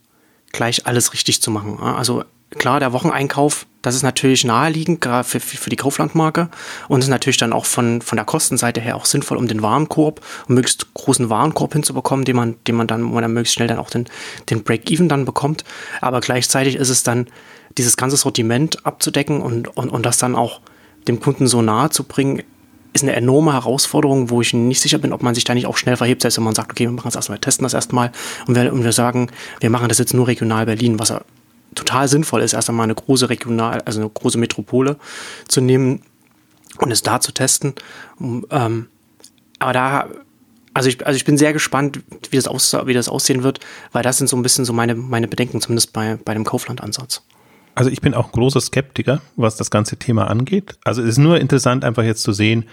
gleich 0.51 0.85
alles 0.85 1.13
richtig 1.13 1.41
zu 1.41 1.51
machen. 1.51 1.79
Also 1.79 2.23
klar, 2.51 2.79
der 2.79 2.93
Wocheneinkauf, 2.93 3.65
das 3.87 3.95
ist 3.95 4.03
natürlich 4.03 4.43
naheliegend, 4.43 5.01
gerade 5.01 5.23
für, 5.27 5.39
für 5.39 5.69
die 5.69 5.75
Kauflandmarke 5.75 6.49
und 6.87 7.01
ist 7.01 7.07
natürlich 7.07 7.37
dann 7.37 7.53
auch 7.53 7.65
von, 7.65 8.01
von 8.01 8.17
der 8.17 8.25
Kostenseite 8.25 8.81
her 8.81 8.95
auch 8.95 9.05
sinnvoll, 9.05 9.37
um 9.37 9.47
den 9.47 9.61
Warenkorb, 9.61 10.21
um 10.47 10.55
möglichst 10.55 10.93
großen 10.93 11.29
Warenkorb 11.29 11.73
hinzubekommen, 11.73 12.25
den 12.25 12.35
man, 12.35 12.55
den 12.67 12.75
man 12.75 12.87
dann, 12.87 13.09
wo 13.09 13.13
man 13.13 13.21
dann 13.21 13.33
möglichst 13.33 13.55
schnell 13.55 13.67
dann 13.67 13.79
auch 13.79 13.89
den, 13.89 14.05
den 14.49 14.63
Break-Even 14.63 15.09
dann 15.09 15.25
bekommt. 15.25 15.63
Aber 16.01 16.19
gleichzeitig 16.19 16.75
ist 16.75 16.89
es 16.89 17.03
dann, 17.03 17.27
dieses 17.77 17.95
ganze 17.95 18.17
Sortiment 18.17 18.85
abzudecken 18.85 19.41
und, 19.41 19.75
und, 19.77 19.89
und 19.89 20.05
das 20.05 20.17
dann 20.17 20.35
auch 20.35 20.61
dem 21.07 21.19
Kunden 21.19 21.47
so 21.47 21.61
nahe 21.61 21.89
zu 21.89 22.03
bringen, 22.03 22.43
ist 22.93 23.03
eine 23.03 23.15
enorme 23.15 23.53
Herausforderung, 23.53 24.29
wo 24.29 24.41
ich 24.41 24.53
nicht 24.53 24.81
sicher 24.81 24.97
bin, 24.97 25.13
ob 25.13 25.21
man 25.21 25.35
sich 25.35 25.43
da 25.43 25.53
nicht 25.53 25.67
auch 25.67 25.77
schnell 25.77 25.95
verhebt, 25.95 26.21
selbst 26.21 26.37
wenn 26.37 26.43
man 26.43 26.55
sagt, 26.55 26.71
okay, 26.71 26.85
wir 26.85 26.91
machen 26.91 27.09
es 27.09 27.15
erstmal, 27.15 27.37
wir 27.37 27.41
testen 27.41 27.63
das 27.63 27.73
erstmal 27.73 28.11
und 28.47 28.55
wir, 28.55 28.73
und 28.73 28.83
wir 28.83 28.91
sagen, 28.91 29.29
wir 29.59 29.69
machen 29.69 29.89
das 29.89 29.99
jetzt 29.99 30.13
nur 30.13 30.27
regional 30.27 30.65
Berlin, 30.65 30.99
was 30.99 31.13
total 31.77 32.07
sinnvoll 32.07 32.41
ist, 32.41 32.53
erst 32.53 32.69
einmal 32.69 32.85
eine 32.85 32.95
große 32.95 33.29
Regional, 33.29 33.81
also 33.85 33.99
eine 33.99 34.09
große 34.09 34.37
Metropole 34.37 34.97
zu 35.47 35.61
nehmen 35.61 36.01
und 36.77 36.91
es 36.91 37.01
da 37.01 37.19
zu 37.19 37.31
testen. 37.31 37.73
Ähm, 38.19 38.87
aber 39.59 39.73
da, 39.73 40.07
also 40.73 40.89
ich, 40.89 41.05
also 41.05 41.15
ich 41.15 41.25
bin 41.25 41.37
sehr 41.37 41.53
gespannt, 41.53 42.01
wie 42.29 42.35
das, 42.35 42.47
aus, 42.47 42.75
wie 42.85 42.93
das 42.93 43.09
aussehen 43.09 43.43
wird, 43.43 43.59
weil 43.91 44.03
das 44.03 44.17
sind 44.17 44.27
so 44.27 44.35
ein 44.35 44.43
bisschen 44.43 44.65
so 44.65 44.73
meine, 44.73 44.95
meine 44.95 45.27
Bedenken, 45.27 45.61
zumindest 45.61 45.93
bei, 45.93 46.17
bei 46.23 46.33
dem 46.33 46.43
Kaufland-Ansatz. 46.43 47.23
Also 47.75 47.91
ich 47.91 48.01
bin 48.01 48.13
auch 48.13 48.31
großer 48.31 48.59
Skeptiker, 48.59 49.21
was 49.35 49.55
das 49.55 49.69
ganze 49.69 49.97
Thema 49.97 50.27
angeht. 50.27 50.77
Also 50.83 51.03
es 51.03 51.09
ist 51.09 51.17
nur 51.19 51.39
interessant, 51.39 51.85
einfach 51.85 52.03
jetzt 52.03 52.23
zu 52.23 52.33
sehen, 52.33 52.65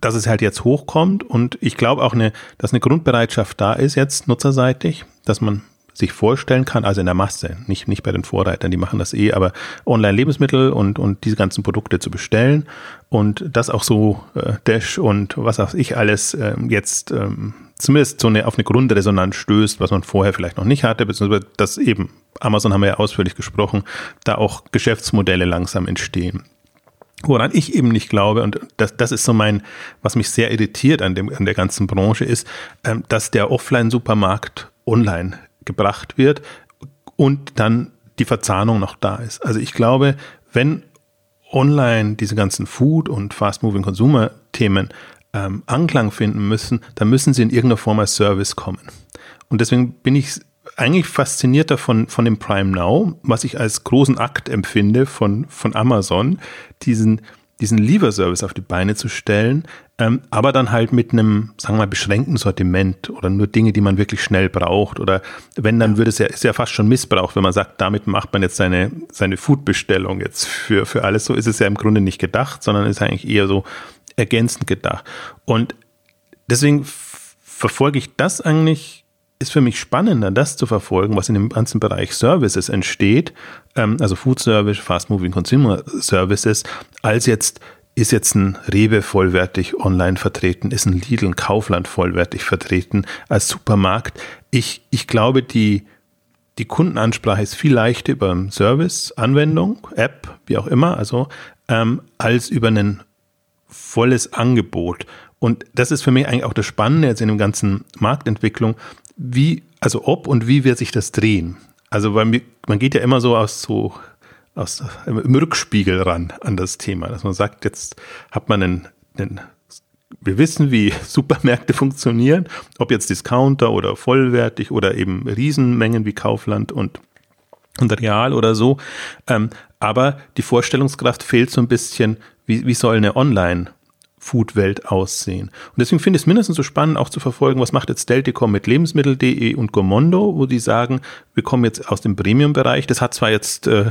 dass 0.00 0.16
es 0.16 0.26
halt 0.26 0.42
jetzt 0.42 0.64
hochkommt 0.64 1.22
und 1.22 1.58
ich 1.60 1.76
glaube 1.76 2.02
auch, 2.02 2.12
eine, 2.12 2.32
dass 2.58 2.72
eine 2.72 2.80
Grundbereitschaft 2.80 3.60
da 3.60 3.72
ist 3.72 3.94
jetzt 3.94 4.26
nutzerseitig, 4.26 5.04
dass 5.24 5.40
man 5.40 5.62
sich 5.94 6.12
vorstellen 6.12 6.64
kann, 6.64 6.84
also 6.84 7.00
in 7.00 7.06
der 7.06 7.14
Masse, 7.14 7.56
nicht, 7.66 7.88
nicht 7.88 8.02
bei 8.02 8.12
den 8.12 8.24
Vorreitern, 8.24 8.70
die 8.70 8.76
machen 8.76 8.98
das 8.98 9.12
eh, 9.12 9.32
aber 9.32 9.52
Online-Lebensmittel 9.84 10.70
und, 10.70 10.98
und 10.98 11.24
diese 11.24 11.36
ganzen 11.36 11.62
Produkte 11.62 11.98
zu 11.98 12.10
bestellen 12.10 12.66
und 13.08 13.44
das 13.50 13.70
auch 13.70 13.82
so 13.82 14.22
äh, 14.34 14.54
Dash 14.64 14.98
und 14.98 15.34
was 15.36 15.60
auch 15.60 15.74
ich 15.74 15.96
alles 15.96 16.34
äh, 16.34 16.54
jetzt 16.68 17.10
ähm, 17.10 17.54
zumindest 17.82 18.20
so 18.20 18.28
eine, 18.28 18.46
auf 18.46 18.54
eine 18.54 18.64
Grundresonanz 18.64 19.36
stößt, 19.36 19.80
was 19.80 19.90
man 19.90 20.02
vorher 20.02 20.32
vielleicht 20.32 20.56
noch 20.56 20.64
nicht 20.64 20.84
hatte, 20.84 21.04
beziehungsweise 21.04 21.46
dass 21.56 21.78
eben, 21.78 22.10
Amazon 22.40 22.72
haben 22.72 22.80
wir 22.80 22.88
ja 22.88 22.96
ausführlich 22.96 23.34
gesprochen, 23.34 23.82
da 24.24 24.36
auch 24.36 24.64
Geschäftsmodelle 24.72 25.44
langsam 25.44 25.86
entstehen. 25.86 26.44
Woran 27.24 27.50
ich 27.52 27.74
eben 27.74 27.88
nicht 27.88 28.08
glaube, 28.08 28.42
und 28.42 28.58
das, 28.78 28.96
das 28.96 29.12
ist 29.12 29.24
so 29.24 29.32
mein, 29.32 29.62
was 30.00 30.16
mich 30.16 30.30
sehr 30.30 30.50
irritiert 30.50 31.02
an, 31.02 31.14
dem, 31.14 31.28
an 31.32 31.44
der 31.44 31.54
ganzen 31.54 31.86
Branche 31.86 32.24
ist, 32.24 32.46
ähm, 32.84 33.04
dass 33.08 33.30
der 33.30 33.50
Offline-Supermarkt 33.50 34.72
online 34.86 35.38
gebracht 35.64 36.18
wird 36.18 36.42
und 37.16 37.58
dann 37.58 37.92
die 38.18 38.24
Verzahnung 38.24 38.78
noch 38.78 38.96
da 38.96 39.16
ist. 39.16 39.44
Also 39.44 39.60
ich 39.60 39.72
glaube, 39.72 40.16
wenn 40.52 40.84
online 41.50 42.16
diese 42.16 42.34
ganzen 42.34 42.66
Food- 42.66 43.08
und 43.08 43.34
Fast-Moving-Consumer-Themen 43.34 44.88
ähm, 45.34 45.62
Anklang 45.66 46.10
finden 46.10 46.46
müssen, 46.48 46.80
dann 46.94 47.08
müssen 47.08 47.34
sie 47.34 47.42
in 47.42 47.50
irgendeiner 47.50 47.76
Form 47.76 48.00
als 48.00 48.14
Service 48.14 48.56
kommen. 48.56 48.80
Und 49.48 49.60
deswegen 49.60 49.92
bin 49.92 50.14
ich 50.14 50.40
eigentlich 50.76 51.06
fasziniert 51.06 51.70
davon 51.70 52.08
von 52.08 52.24
dem 52.24 52.38
Prime 52.38 52.70
Now, 52.70 53.18
was 53.22 53.44
ich 53.44 53.60
als 53.60 53.84
großen 53.84 54.18
Akt 54.18 54.48
empfinde 54.48 55.06
von, 55.06 55.46
von 55.48 55.74
Amazon, 55.74 56.38
diesen, 56.82 57.22
diesen 57.60 57.78
Lieferservice 57.78 58.44
auf 58.44 58.54
die 58.54 58.62
Beine 58.62 58.94
zu 58.94 59.08
stellen, 59.08 59.64
ähm, 60.02 60.20
aber 60.30 60.50
dann 60.50 60.72
halt 60.72 60.92
mit 60.92 61.12
einem, 61.12 61.52
sagen 61.58 61.74
wir 61.74 61.82
mal, 61.82 61.86
beschränkten 61.86 62.36
Sortiment 62.36 63.08
oder 63.08 63.30
nur 63.30 63.46
Dinge, 63.46 63.72
die 63.72 63.80
man 63.80 63.98
wirklich 63.98 64.20
schnell 64.20 64.48
braucht. 64.48 64.98
Oder 64.98 65.22
wenn, 65.54 65.78
dann 65.78 65.96
würde 65.96 66.08
es 66.08 66.18
ja, 66.18 66.26
ist 66.26 66.42
ja 66.42 66.52
fast 66.52 66.72
schon 66.72 66.88
Missbrauch, 66.88 67.36
wenn 67.36 67.44
man 67.44 67.52
sagt, 67.52 67.80
damit 67.80 68.08
macht 68.08 68.32
man 68.32 68.42
jetzt 68.42 68.56
seine, 68.56 68.90
seine 69.12 69.36
Foodbestellung 69.36 70.20
jetzt 70.20 70.48
für, 70.48 70.86
für 70.86 71.04
alles. 71.04 71.24
So 71.24 71.34
ist 71.34 71.46
es 71.46 71.60
ja 71.60 71.68
im 71.68 71.76
Grunde 71.76 72.00
nicht 72.00 72.18
gedacht, 72.18 72.64
sondern 72.64 72.86
ist 72.86 73.00
eigentlich 73.00 73.28
eher 73.28 73.46
so 73.46 73.62
ergänzend 74.16 74.66
gedacht. 74.66 75.04
Und 75.44 75.76
deswegen 76.48 76.84
verfolge 77.40 78.00
ich 78.00 78.16
das 78.16 78.40
eigentlich, 78.40 79.04
ist 79.38 79.52
für 79.52 79.60
mich 79.60 79.78
spannender, 79.78 80.32
das 80.32 80.56
zu 80.56 80.66
verfolgen, 80.66 81.14
was 81.14 81.28
in 81.28 81.34
dem 81.34 81.48
ganzen 81.48 81.78
Bereich 81.78 82.16
Services 82.16 82.68
entsteht, 82.68 83.34
ähm, 83.76 83.98
also 84.00 84.16
Food 84.16 84.40
Service, 84.40 84.78
Fast 84.78 85.10
Moving 85.10 85.30
Consumer 85.30 85.84
Services, 85.86 86.64
als 87.02 87.26
jetzt 87.26 87.60
ist 87.94 88.10
jetzt 88.10 88.34
ein 88.34 88.56
Rewe 88.72 89.02
vollwertig 89.02 89.78
online 89.78 90.16
vertreten, 90.16 90.70
ist 90.70 90.86
ein 90.86 91.00
Lidl, 91.00 91.26
ein 91.26 91.36
Kaufland 91.36 91.88
vollwertig 91.88 92.42
vertreten 92.42 93.04
als 93.28 93.48
Supermarkt. 93.48 94.20
Ich, 94.50 94.86
ich 94.90 95.06
glaube, 95.06 95.42
die, 95.42 95.86
die 96.58 96.64
Kundenansprache 96.64 97.42
ist 97.42 97.54
viel 97.54 97.74
leichter 97.74 98.12
über 98.12 98.46
Service, 98.50 99.12
Anwendung, 99.12 99.86
App, 99.94 100.38
wie 100.46 100.56
auch 100.56 100.66
immer, 100.66 100.96
also 100.96 101.28
ähm, 101.68 102.02
als 102.18 102.48
über 102.48 102.68
ein 102.68 103.02
volles 103.66 104.32
Angebot. 104.32 105.06
Und 105.38 105.64
das 105.74 105.90
ist 105.90 106.02
für 106.02 106.12
mich 106.12 106.26
eigentlich 106.26 106.44
auch 106.44 106.52
das 106.54 106.66
Spannende 106.66 107.08
jetzt 107.08 107.20
in 107.20 107.28
der 107.28 107.36
ganzen 107.36 107.84
Marktentwicklung, 107.98 108.76
wie, 109.16 109.64
also 109.80 110.06
ob 110.06 110.26
und 110.26 110.46
wie 110.46 110.64
wird 110.64 110.78
sich 110.78 110.92
das 110.92 111.12
drehen. 111.12 111.56
Also 111.90 112.14
weil 112.14 112.42
man 112.66 112.78
geht 112.78 112.94
ja 112.94 113.02
immer 113.02 113.20
so 113.20 113.36
aus 113.36 113.60
so 113.60 113.92
aus 114.54 114.82
im 115.06 115.34
Rückspiegel 115.34 116.02
ran 116.02 116.32
an 116.40 116.56
das 116.56 116.78
Thema, 116.78 117.08
dass 117.08 117.24
man 117.24 117.32
sagt, 117.32 117.64
jetzt 117.64 117.96
hat 118.30 118.48
man 118.48 118.62
einen, 118.62 118.88
einen 119.16 119.40
wir 120.20 120.38
wissen, 120.38 120.70
wie 120.70 120.92
Supermärkte 121.06 121.72
funktionieren, 121.72 122.48
ob 122.78 122.90
jetzt 122.90 123.10
Discounter 123.10 123.70
oder 123.70 123.96
vollwertig 123.96 124.70
oder 124.70 124.94
eben 124.94 125.28
Riesenmengen 125.28 126.04
wie 126.04 126.12
Kaufland 126.12 126.72
und, 126.72 127.00
und 127.80 128.00
Real 128.00 128.32
oder 128.32 128.54
so. 128.54 128.76
Ähm, 129.26 129.50
aber 129.80 130.18
die 130.36 130.42
Vorstellungskraft 130.42 131.22
fehlt 131.22 131.50
so 131.50 131.60
ein 131.60 131.68
bisschen, 131.68 132.18
wie, 132.46 132.66
wie 132.66 132.74
soll 132.74 132.96
eine 132.96 133.16
Online- 133.16 133.70
Food-Welt 134.22 134.86
aussehen. 134.86 135.48
Und 135.48 135.78
deswegen 135.78 135.98
finde 135.98 136.16
ich 136.16 136.22
es 136.22 136.26
mindestens 136.28 136.56
so 136.56 136.62
spannend, 136.62 136.96
auch 136.96 137.10
zu 137.10 137.18
verfolgen, 137.18 137.60
was 137.60 137.72
macht 137.72 137.88
jetzt 137.88 138.08
Delticom 138.08 138.52
mit 138.52 138.68
Lebensmittel.de 138.68 139.56
und 139.56 139.72
Gomondo, 139.72 140.36
wo 140.36 140.46
die 140.46 140.60
sagen, 140.60 141.00
wir 141.34 141.42
kommen 141.42 141.64
jetzt 141.64 141.88
aus 141.88 142.02
dem 142.02 142.14
Premium-Bereich. 142.14 142.86
Das 142.86 143.00
hat 143.00 143.14
zwar 143.14 143.32
jetzt 143.32 143.66
äh, 143.66 143.90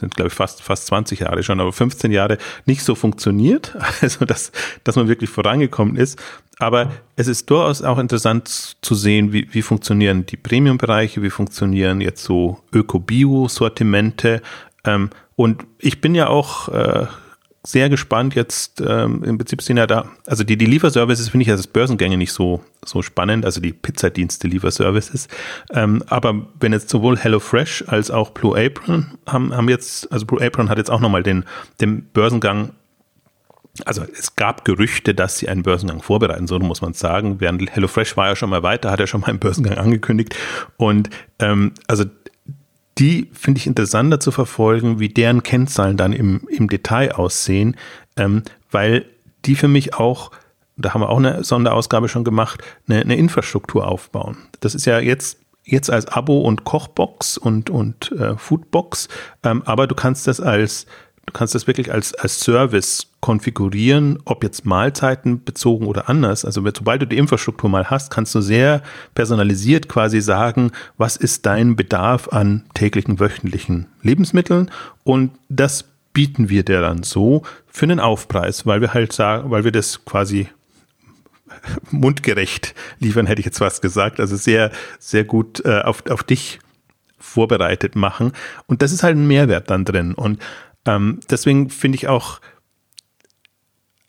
sind 0.00 0.16
glaube 0.16 0.28
ich 0.28 0.34
fast, 0.34 0.62
fast 0.62 0.86
20 0.86 1.20
Jahre 1.20 1.42
schon, 1.42 1.60
aber 1.60 1.72
15 1.72 2.10
Jahre 2.10 2.38
nicht 2.66 2.82
so 2.82 2.94
funktioniert, 2.94 3.76
also 4.00 4.24
dass, 4.24 4.52
dass 4.84 4.96
man 4.96 5.08
wirklich 5.08 5.30
vorangekommen 5.30 5.96
ist. 5.96 6.20
Aber 6.58 6.92
es 7.16 7.26
ist 7.26 7.48
durchaus 7.48 7.82
auch 7.82 7.98
interessant 7.98 8.76
zu 8.82 8.94
sehen, 8.94 9.32
wie, 9.32 9.48
wie 9.52 9.62
funktionieren 9.62 10.26
die 10.26 10.36
Premium-Bereiche, 10.36 11.22
wie 11.22 11.30
funktionieren 11.30 12.02
jetzt 12.02 12.22
so 12.22 12.58
Öko-Bio-Sortimente. 12.72 14.42
Ähm, 14.84 15.08
und 15.36 15.64
ich 15.78 16.02
bin 16.02 16.14
ja 16.14 16.28
auch 16.28 16.68
äh, 16.68 17.06
sehr 17.62 17.90
gespannt 17.90 18.34
jetzt, 18.34 18.80
ähm, 18.80 19.22
im 19.22 19.36
Prinzip 19.36 19.60
sind 19.60 19.76
ja 19.76 19.86
da, 19.86 20.06
also 20.26 20.44
die, 20.44 20.56
die 20.56 20.64
Lieferservices 20.64 21.28
finde 21.28 21.42
ich 21.42 21.50
als 21.50 21.66
Börsengänge 21.66 22.16
nicht 22.16 22.32
so, 22.32 22.64
so 22.84 23.02
spannend, 23.02 23.44
also 23.44 23.60
die 23.60 23.72
Pizzadienste 23.72 24.48
Lieferservices. 24.48 25.28
Ähm, 25.70 26.02
aber 26.08 26.46
wenn 26.58 26.72
jetzt 26.72 26.88
sowohl 26.88 27.18
HelloFresh 27.18 27.84
als 27.86 28.10
auch 28.10 28.30
Blue 28.30 28.58
Apron 28.58 29.18
haben, 29.26 29.54
haben 29.54 29.68
jetzt, 29.68 30.10
also 30.10 30.24
Blue 30.24 30.44
Apron 30.44 30.70
hat 30.70 30.78
jetzt 30.78 30.90
auch 30.90 31.00
nochmal 31.00 31.22
den, 31.22 31.44
den 31.80 32.04
Börsengang 32.04 32.70
also 33.86 34.02
es 34.02 34.34
gab 34.36 34.64
Gerüchte, 34.64 35.14
dass 35.14 35.38
sie 35.38 35.48
einen 35.48 35.62
Börsengang 35.62 36.02
vorbereiten, 36.02 36.46
so 36.46 36.58
muss 36.58 36.82
man 36.82 36.92
sagen. 36.92 37.40
Während 37.40 37.70
HelloFresh 37.70 38.16
war 38.16 38.28
ja 38.28 38.36
schon 38.36 38.50
mal 38.50 38.62
weiter, 38.62 38.90
hat 38.90 39.00
er 39.00 39.06
schon 39.06 39.20
mal 39.20 39.28
einen 39.28 39.38
Börsengang 39.38 39.78
angekündigt. 39.78 40.36
Und 40.76 41.08
ähm, 41.38 41.72
also 41.86 42.04
die 43.00 43.30
finde 43.32 43.58
ich 43.58 43.66
interessanter 43.66 44.20
zu 44.20 44.30
verfolgen, 44.30 45.00
wie 45.00 45.08
deren 45.08 45.42
Kennzahlen 45.42 45.96
dann 45.96 46.12
im, 46.12 46.46
im 46.48 46.68
Detail 46.68 47.12
aussehen, 47.12 47.76
ähm, 48.16 48.42
weil 48.70 49.06
die 49.46 49.56
für 49.56 49.68
mich 49.68 49.94
auch, 49.94 50.30
da 50.76 50.92
haben 50.92 51.00
wir 51.00 51.08
auch 51.08 51.16
eine 51.16 51.42
Sonderausgabe 51.42 52.08
schon 52.08 52.24
gemacht, 52.24 52.62
eine, 52.86 53.00
eine 53.00 53.16
Infrastruktur 53.16 53.88
aufbauen. 53.88 54.36
Das 54.60 54.74
ist 54.74 54.84
ja 54.84 55.00
jetzt 55.00 55.38
jetzt 55.62 55.90
als 55.90 56.06
Abo 56.06 56.40
und 56.40 56.64
Kochbox 56.64 57.38
und, 57.38 57.70
und 57.70 58.12
äh, 58.12 58.36
Foodbox, 58.36 59.08
ähm, 59.44 59.62
aber 59.64 59.86
du 59.86 59.94
kannst 59.94 60.26
das 60.26 60.40
als 60.40 60.86
Du 61.26 61.32
kannst 61.32 61.54
das 61.54 61.66
wirklich 61.66 61.92
als, 61.92 62.12
als 62.14 62.40
Service 62.40 63.06
konfigurieren, 63.20 64.18
ob 64.24 64.42
jetzt 64.42 64.64
Mahlzeiten 64.64 65.44
bezogen 65.44 65.86
oder 65.86 66.08
anders. 66.08 66.44
Also 66.44 66.62
sobald 66.76 67.02
du 67.02 67.06
die 67.06 67.18
Infrastruktur 67.18 67.70
mal 67.70 67.88
hast, 67.88 68.10
kannst 68.10 68.34
du 68.34 68.40
sehr 68.40 68.82
personalisiert 69.14 69.88
quasi 69.88 70.20
sagen, 70.20 70.72
was 70.96 71.16
ist 71.16 71.46
dein 71.46 71.76
Bedarf 71.76 72.28
an 72.28 72.64
täglichen, 72.74 73.20
wöchentlichen 73.20 73.86
Lebensmitteln 74.02 74.70
und 75.04 75.30
das 75.48 75.84
bieten 76.12 76.48
wir 76.48 76.64
dir 76.64 76.80
dann 76.80 77.02
so 77.02 77.42
für 77.66 77.84
einen 77.84 78.00
Aufpreis, 78.00 78.66
weil 78.66 78.80
wir 78.80 78.94
halt 78.94 79.12
sagen, 79.12 79.50
weil 79.50 79.64
wir 79.64 79.72
das 79.72 80.04
quasi 80.04 80.48
mundgerecht 81.90 82.74
liefern, 82.98 83.26
hätte 83.26 83.40
ich 83.40 83.46
jetzt 83.46 83.60
was 83.60 83.80
gesagt. 83.80 84.20
Also 84.20 84.36
sehr, 84.36 84.70
sehr 84.98 85.24
gut 85.24 85.64
äh, 85.64 85.82
auf, 85.82 86.04
auf 86.10 86.22
dich 86.22 86.58
vorbereitet 87.18 87.96
machen. 87.96 88.32
Und 88.66 88.82
das 88.82 88.92
ist 88.92 89.02
halt 89.02 89.16
ein 89.16 89.26
Mehrwert 89.26 89.70
dann 89.70 89.84
drin. 89.84 90.14
Und 90.14 90.40
ähm, 90.96 91.20
deswegen 91.30 91.70
finde 91.70 91.96
ich 91.96 92.08
auch, 92.08 92.40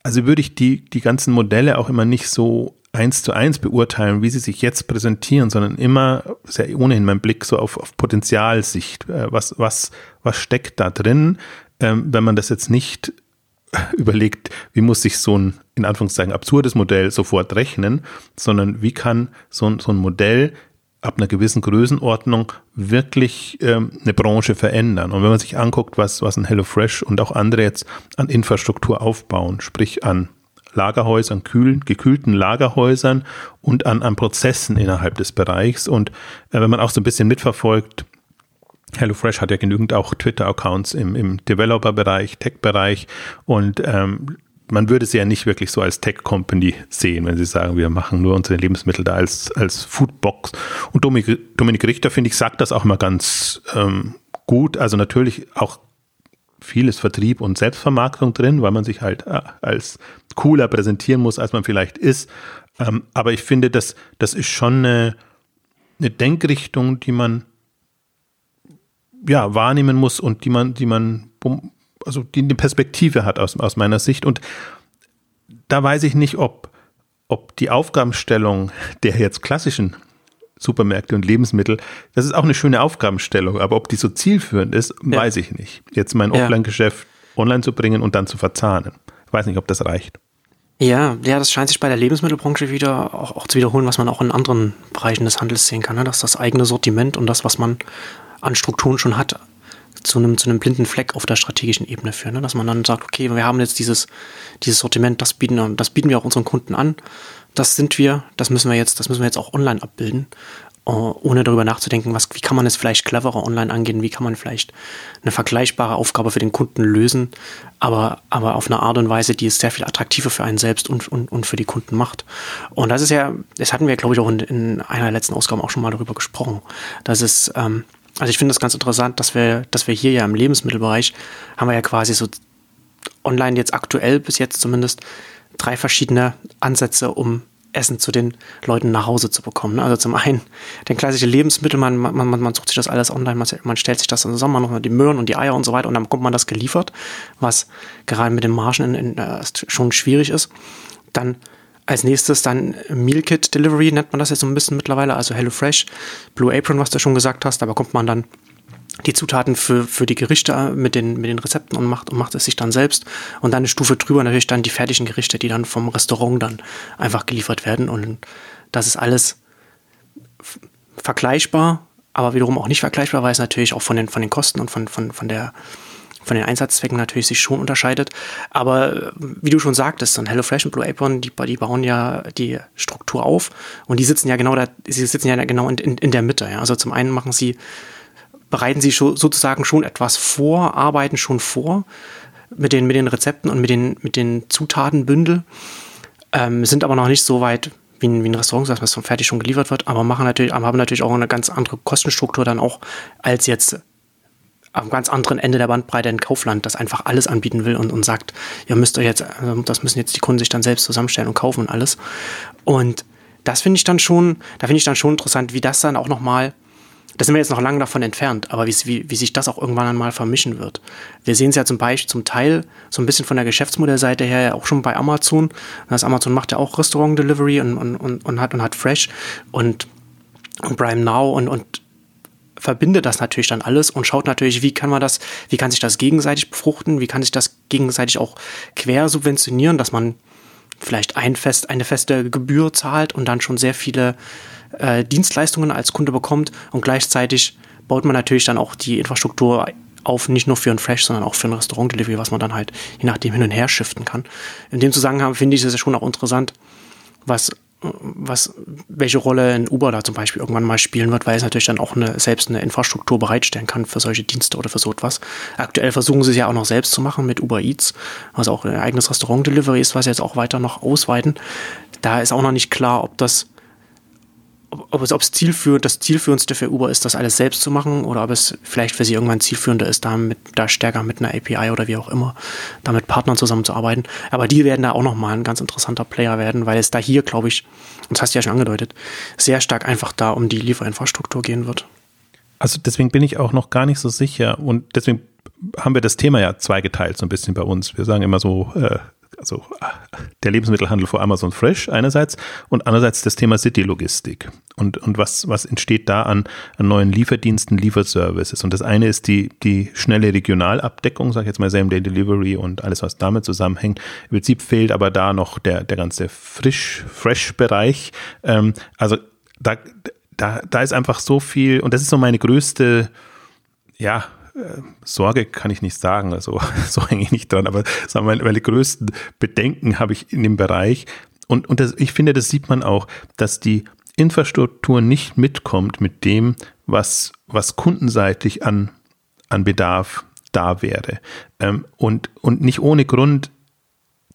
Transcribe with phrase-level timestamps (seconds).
[0.03, 4.21] also würde ich die, die ganzen Modelle auch immer nicht so eins zu eins beurteilen,
[4.21, 9.07] wie sie sich jetzt präsentieren, sondern immer sehr ohnehin mein Blick so auf, auf Potenzialsicht.
[9.09, 9.91] Äh, was, was,
[10.23, 11.37] was steckt da drin,
[11.79, 13.13] ähm, wenn man das jetzt nicht
[13.97, 18.01] überlegt, wie muss sich so ein in Anführungszeichen absurdes Modell sofort rechnen,
[18.37, 20.53] sondern wie kann so so ein Modell
[21.01, 25.11] ab einer gewissen Größenordnung wirklich ähm, eine Branche verändern.
[25.11, 27.85] Und wenn man sich anguckt, was, was ein HelloFresh und auch andere jetzt
[28.17, 30.29] an Infrastruktur aufbauen, sprich an
[30.73, 33.25] Lagerhäusern, kühlen, gekühlten Lagerhäusern
[33.61, 35.87] und an, an Prozessen innerhalb des Bereichs.
[35.87, 36.11] Und
[36.51, 38.05] äh, wenn man auch so ein bisschen mitverfolgt,
[38.97, 43.07] HelloFresh hat ja genügend auch Twitter-Accounts im, im Developer-Bereich, Tech-Bereich
[43.45, 44.37] und ähm,
[44.71, 48.21] man würde sie ja nicht wirklich so als Tech-Company sehen, wenn sie sagen, wir machen
[48.21, 50.53] nur unsere Lebensmittel da als, als Foodbox.
[50.93, 54.15] Und Dominik, Dominik Richter, finde ich, sagt das auch mal ganz ähm,
[54.47, 54.77] gut.
[54.77, 55.79] Also natürlich auch
[56.61, 59.99] vieles Vertrieb und Selbstvermarktung drin, weil man sich halt äh, als
[60.35, 62.29] cooler präsentieren muss, als man vielleicht ist.
[62.79, 65.17] Ähm, aber ich finde, das, das ist schon eine,
[65.99, 67.43] eine Denkrichtung, die man
[69.27, 71.29] ja, wahrnehmen muss und die man, die man
[72.05, 74.25] also die eine Perspektive hat aus, aus meiner Sicht.
[74.25, 74.41] Und
[75.67, 76.69] da weiß ich nicht, ob,
[77.27, 78.71] ob die Aufgabenstellung
[79.03, 79.95] der jetzt klassischen
[80.59, 81.77] Supermärkte und Lebensmittel,
[82.13, 85.17] das ist auch eine schöne Aufgabenstellung, aber ob die so zielführend ist, ja.
[85.17, 85.81] weiß ich nicht.
[85.91, 88.91] Jetzt mein Offline-Geschäft online zu bringen und dann zu verzahnen.
[89.25, 90.19] Ich weiß nicht, ob das reicht.
[90.79, 94.09] Ja, ja, das scheint sich bei der Lebensmittelbranche wieder auch, auch zu wiederholen, was man
[94.09, 96.03] auch in anderen Bereichen des Handels sehen kann, ne?
[96.03, 97.77] dass das eigene Sortiment und das, was man
[98.41, 99.39] an Strukturen schon hat,
[100.03, 102.35] zu einem, zu einem blinden Fleck auf der strategischen Ebene führen.
[102.35, 102.41] Ne?
[102.41, 104.07] Dass man dann sagt, okay, wir haben jetzt dieses,
[104.63, 106.95] dieses Sortiment, das bieten, das bieten wir auch unseren Kunden an.
[107.55, 110.27] Das sind wir, das müssen wir jetzt, das müssen wir jetzt auch online abbilden,
[110.87, 114.23] uh, ohne darüber nachzudenken, was, wie kann man es vielleicht cleverer online angehen, wie kann
[114.23, 114.71] man vielleicht
[115.21, 117.29] eine vergleichbare Aufgabe für den Kunden lösen,
[117.79, 120.89] aber, aber auf eine Art und Weise, die es sehr viel attraktiver für einen selbst
[120.89, 122.25] und, und, und für die Kunden macht.
[122.71, 125.33] Und das ist ja, das hatten wir, glaube ich, auch in, in einer der letzten
[125.33, 126.61] Ausgaben auch schon mal darüber gesprochen,
[127.03, 127.83] dass es, ähm,
[128.19, 131.13] also ich finde das ganz interessant, dass wir, dass wir hier ja im Lebensmittelbereich
[131.57, 132.27] haben wir ja quasi so
[133.23, 135.01] online jetzt aktuell bis jetzt zumindest
[135.57, 137.43] drei verschiedene Ansätze, um
[137.73, 139.79] Essen zu den Leuten nach Hause zu bekommen.
[139.79, 140.41] Also zum einen
[140.89, 144.07] den klassische Lebensmittel, man, man, man, sucht sich das alles online, man, man stellt sich
[144.07, 146.23] das zusammen, man noch die Möhren und die Eier und so weiter und dann bekommt
[146.23, 146.91] man das geliefert,
[147.39, 147.67] was
[148.07, 150.49] gerade mit den Margen in, in, uh, schon schwierig ist.
[151.13, 151.37] Dann
[151.91, 155.35] als nächstes dann Meal Kit Delivery nennt man das jetzt so ein bisschen mittlerweile, also
[155.35, 155.85] HelloFresh,
[156.35, 158.23] Blue Apron, was du schon gesagt hast, da bekommt man dann
[159.05, 162.35] die Zutaten für, für die Gerichte mit den, mit den Rezepten und macht, und macht
[162.35, 163.05] es sich dann selbst.
[163.41, 166.61] Und dann eine Stufe drüber natürlich dann die fertigen Gerichte, die dann vom Restaurant dann
[166.97, 167.89] einfach geliefert werden.
[167.89, 168.19] Und
[168.71, 169.37] das ist alles
[170.97, 174.59] vergleichbar, aber wiederum auch nicht vergleichbar, weil es natürlich auch von den, von den Kosten
[174.59, 175.53] und von, von, von der
[176.23, 178.09] von den Einsatzzwecken natürlich sich schon unterscheidet.
[178.49, 182.23] Aber äh, wie du schon sagtest, dann HelloFresh und Blue Apron, die, die bauen ja
[182.37, 183.49] die Struktur auf
[183.87, 186.47] und die sitzen ja genau da, sie sitzen ja genau in, in, in der Mitte.
[186.49, 186.59] Ja.
[186.59, 187.57] Also zum einen machen sie,
[188.49, 191.85] bereiten sie schon, sozusagen schon etwas vor, arbeiten schon vor
[192.55, 195.43] mit den, mit den Rezepten und mit den, mit den Zutatenbündel,
[196.33, 199.27] ähm, sind aber noch nicht so weit, wie ein, wie ein Restaurant, dass das fertig
[199.27, 202.79] schon geliefert wird, aber machen natürlich, haben natürlich auch eine ganz andere Kostenstruktur dann auch
[203.19, 203.79] als jetzt
[204.73, 208.05] am ganz anderen Ende der Bandbreite in Kaufland, das einfach alles anbieten will und, und
[208.05, 208.33] sagt,
[208.67, 211.33] ihr müsst euch jetzt, also das müssen jetzt die Kunden sich dann selbst zusammenstellen und
[211.33, 211.97] kaufen und alles.
[212.63, 213.05] Und
[213.43, 216.07] das finde ich dann schon, da finde ich dann schon interessant, wie das dann auch
[216.07, 216.53] nochmal,
[217.17, 219.57] da sind wir jetzt noch lange davon entfernt, aber wie, wie, wie sich das auch
[219.57, 220.79] irgendwann einmal vermischen wird.
[221.25, 224.41] Wir sehen es ja zum Beispiel zum Teil so ein bisschen von der Geschäftsmodellseite her
[224.41, 225.49] ja auch schon bei Amazon.
[225.89, 229.09] Das Amazon macht ja auch Restaurant Delivery und, und, und, und hat und hat Fresh
[229.51, 229.87] und,
[230.61, 231.80] und Prime Now und, und
[232.61, 235.19] verbindet das natürlich dann alles und schaut natürlich, wie kann man das,
[235.49, 238.35] wie kann sich das gegenseitig befruchten, wie kann sich das gegenseitig auch
[238.75, 240.13] quer subventionieren, dass man
[240.79, 244.15] vielleicht ein fest, eine feste Gebühr zahlt und dann schon sehr viele
[244.77, 249.65] äh, Dienstleistungen als Kunde bekommt und gleichzeitig baut man natürlich dann auch die Infrastruktur
[250.03, 252.71] auf, nicht nur für ein Fresh, sondern auch für ein Restaurant-Delivery, was man dann halt
[252.99, 254.23] je nachdem hin und her shiften kann.
[254.69, 256.53] In dem Zusammenhang finde ich es schon auch interessant,
[257.25, 258.53] was was,
[258.87, 261.79] welche Rolle ein Uber da zum Beispiel irgendwann mal spielen wird, weil es natürlich dann
[261.79, 265.19] auch eine, selbst eine Infrastruktur bereitstellen kann für solche Dienste oder für so etwas.
[265.57, 267.93] Aktuell versuchen sie es ja auch noch selbst zu machen mit Uber Eats,
[268.33, 271.35] was auch ein eigenes Restaurant-Delivery ist, was sie jetzt auch weiter noch ausweiten.
[272.01, 273.47] Da ist auch noch nicht klar, ob das
[274.71, 278.05] ob es, ob es zielführend, das zielführendste für Uber ist, das alles selbst zu machen
[278.05, 281.33] oder ob es vielleicht für sie irgendwann zielführender ist, da, mit, da stärker mit einer
[281.33, 282.35] API oder wie auch immer,
[282.83, 284.03] da mit Partnern zusammenzuarbeiten.
[284.31, 287.21] Aber die werden da auch nochmal ein ganz interessanter Player werden, weil es da hier,
[287.21, 287.65] glaube ich,
[288.09, 288.95] und das hast du ja schon angedeutet,
[289.37, 291.85] sehr stark einfach da um die Lieferinfrastruktur gehen wird.
[292.59, 295.21] Also deswegen bin ich auch noch gar nicht so sicher und deswegen
[295.77, 297.97] haben wir das Thema ja zweigeteilt so ein bisschen bei uns.
[297.97, 298.99] Wir sagen immer so, äh,
[299.41, 299.65] also
[300.43, 302.37] der Lebensmittelhandel vor Amazon Fresh einerseits
[302.69, 306.45] und andererseits das Thema City-Logistik und, und was, was entsteht da an,
[306.77, 308.63] an neuen Lieferdiensten, Lieferservices.
[308.63, 312.83] Und das eine ist die, die schnelle Regionalabdeckung, sag ich jetzt mal Same-Day Delivery und
[312.83, 313.99] alles, was damit zusammenhängt.
[314.25, 318.11] Im Prinzip fehlt aber da noch der, der ganze Frisch, Fresh-Bereich.
[318.43, 319.17] Ähm, also
[319.59, 319.77] da,
[320.37, 323.09] da, da ist einfach so viel, und das ist so meine größte,
[323.97, 324.25] ja,
[325.03, 326.59] Sorge kann ich nicht sagen, also
[326.89, 330.57] so hänge ich nicht dran, aber sagen wir, meine größten Bedenken habe ich in dem
[330.57, 331.05] Bereich.
[331.47, 333.85] Und, und das, ich finde, das sieht man auch, dass die
[334.15, 338.91] Infrastruktur nicht mitkommt mit dem, was, was kundenseitig an,
[339.49, 341.19] an Bedarf da wäre.
[341.59, 343.51] Ähm, und, und nicht ohne Grund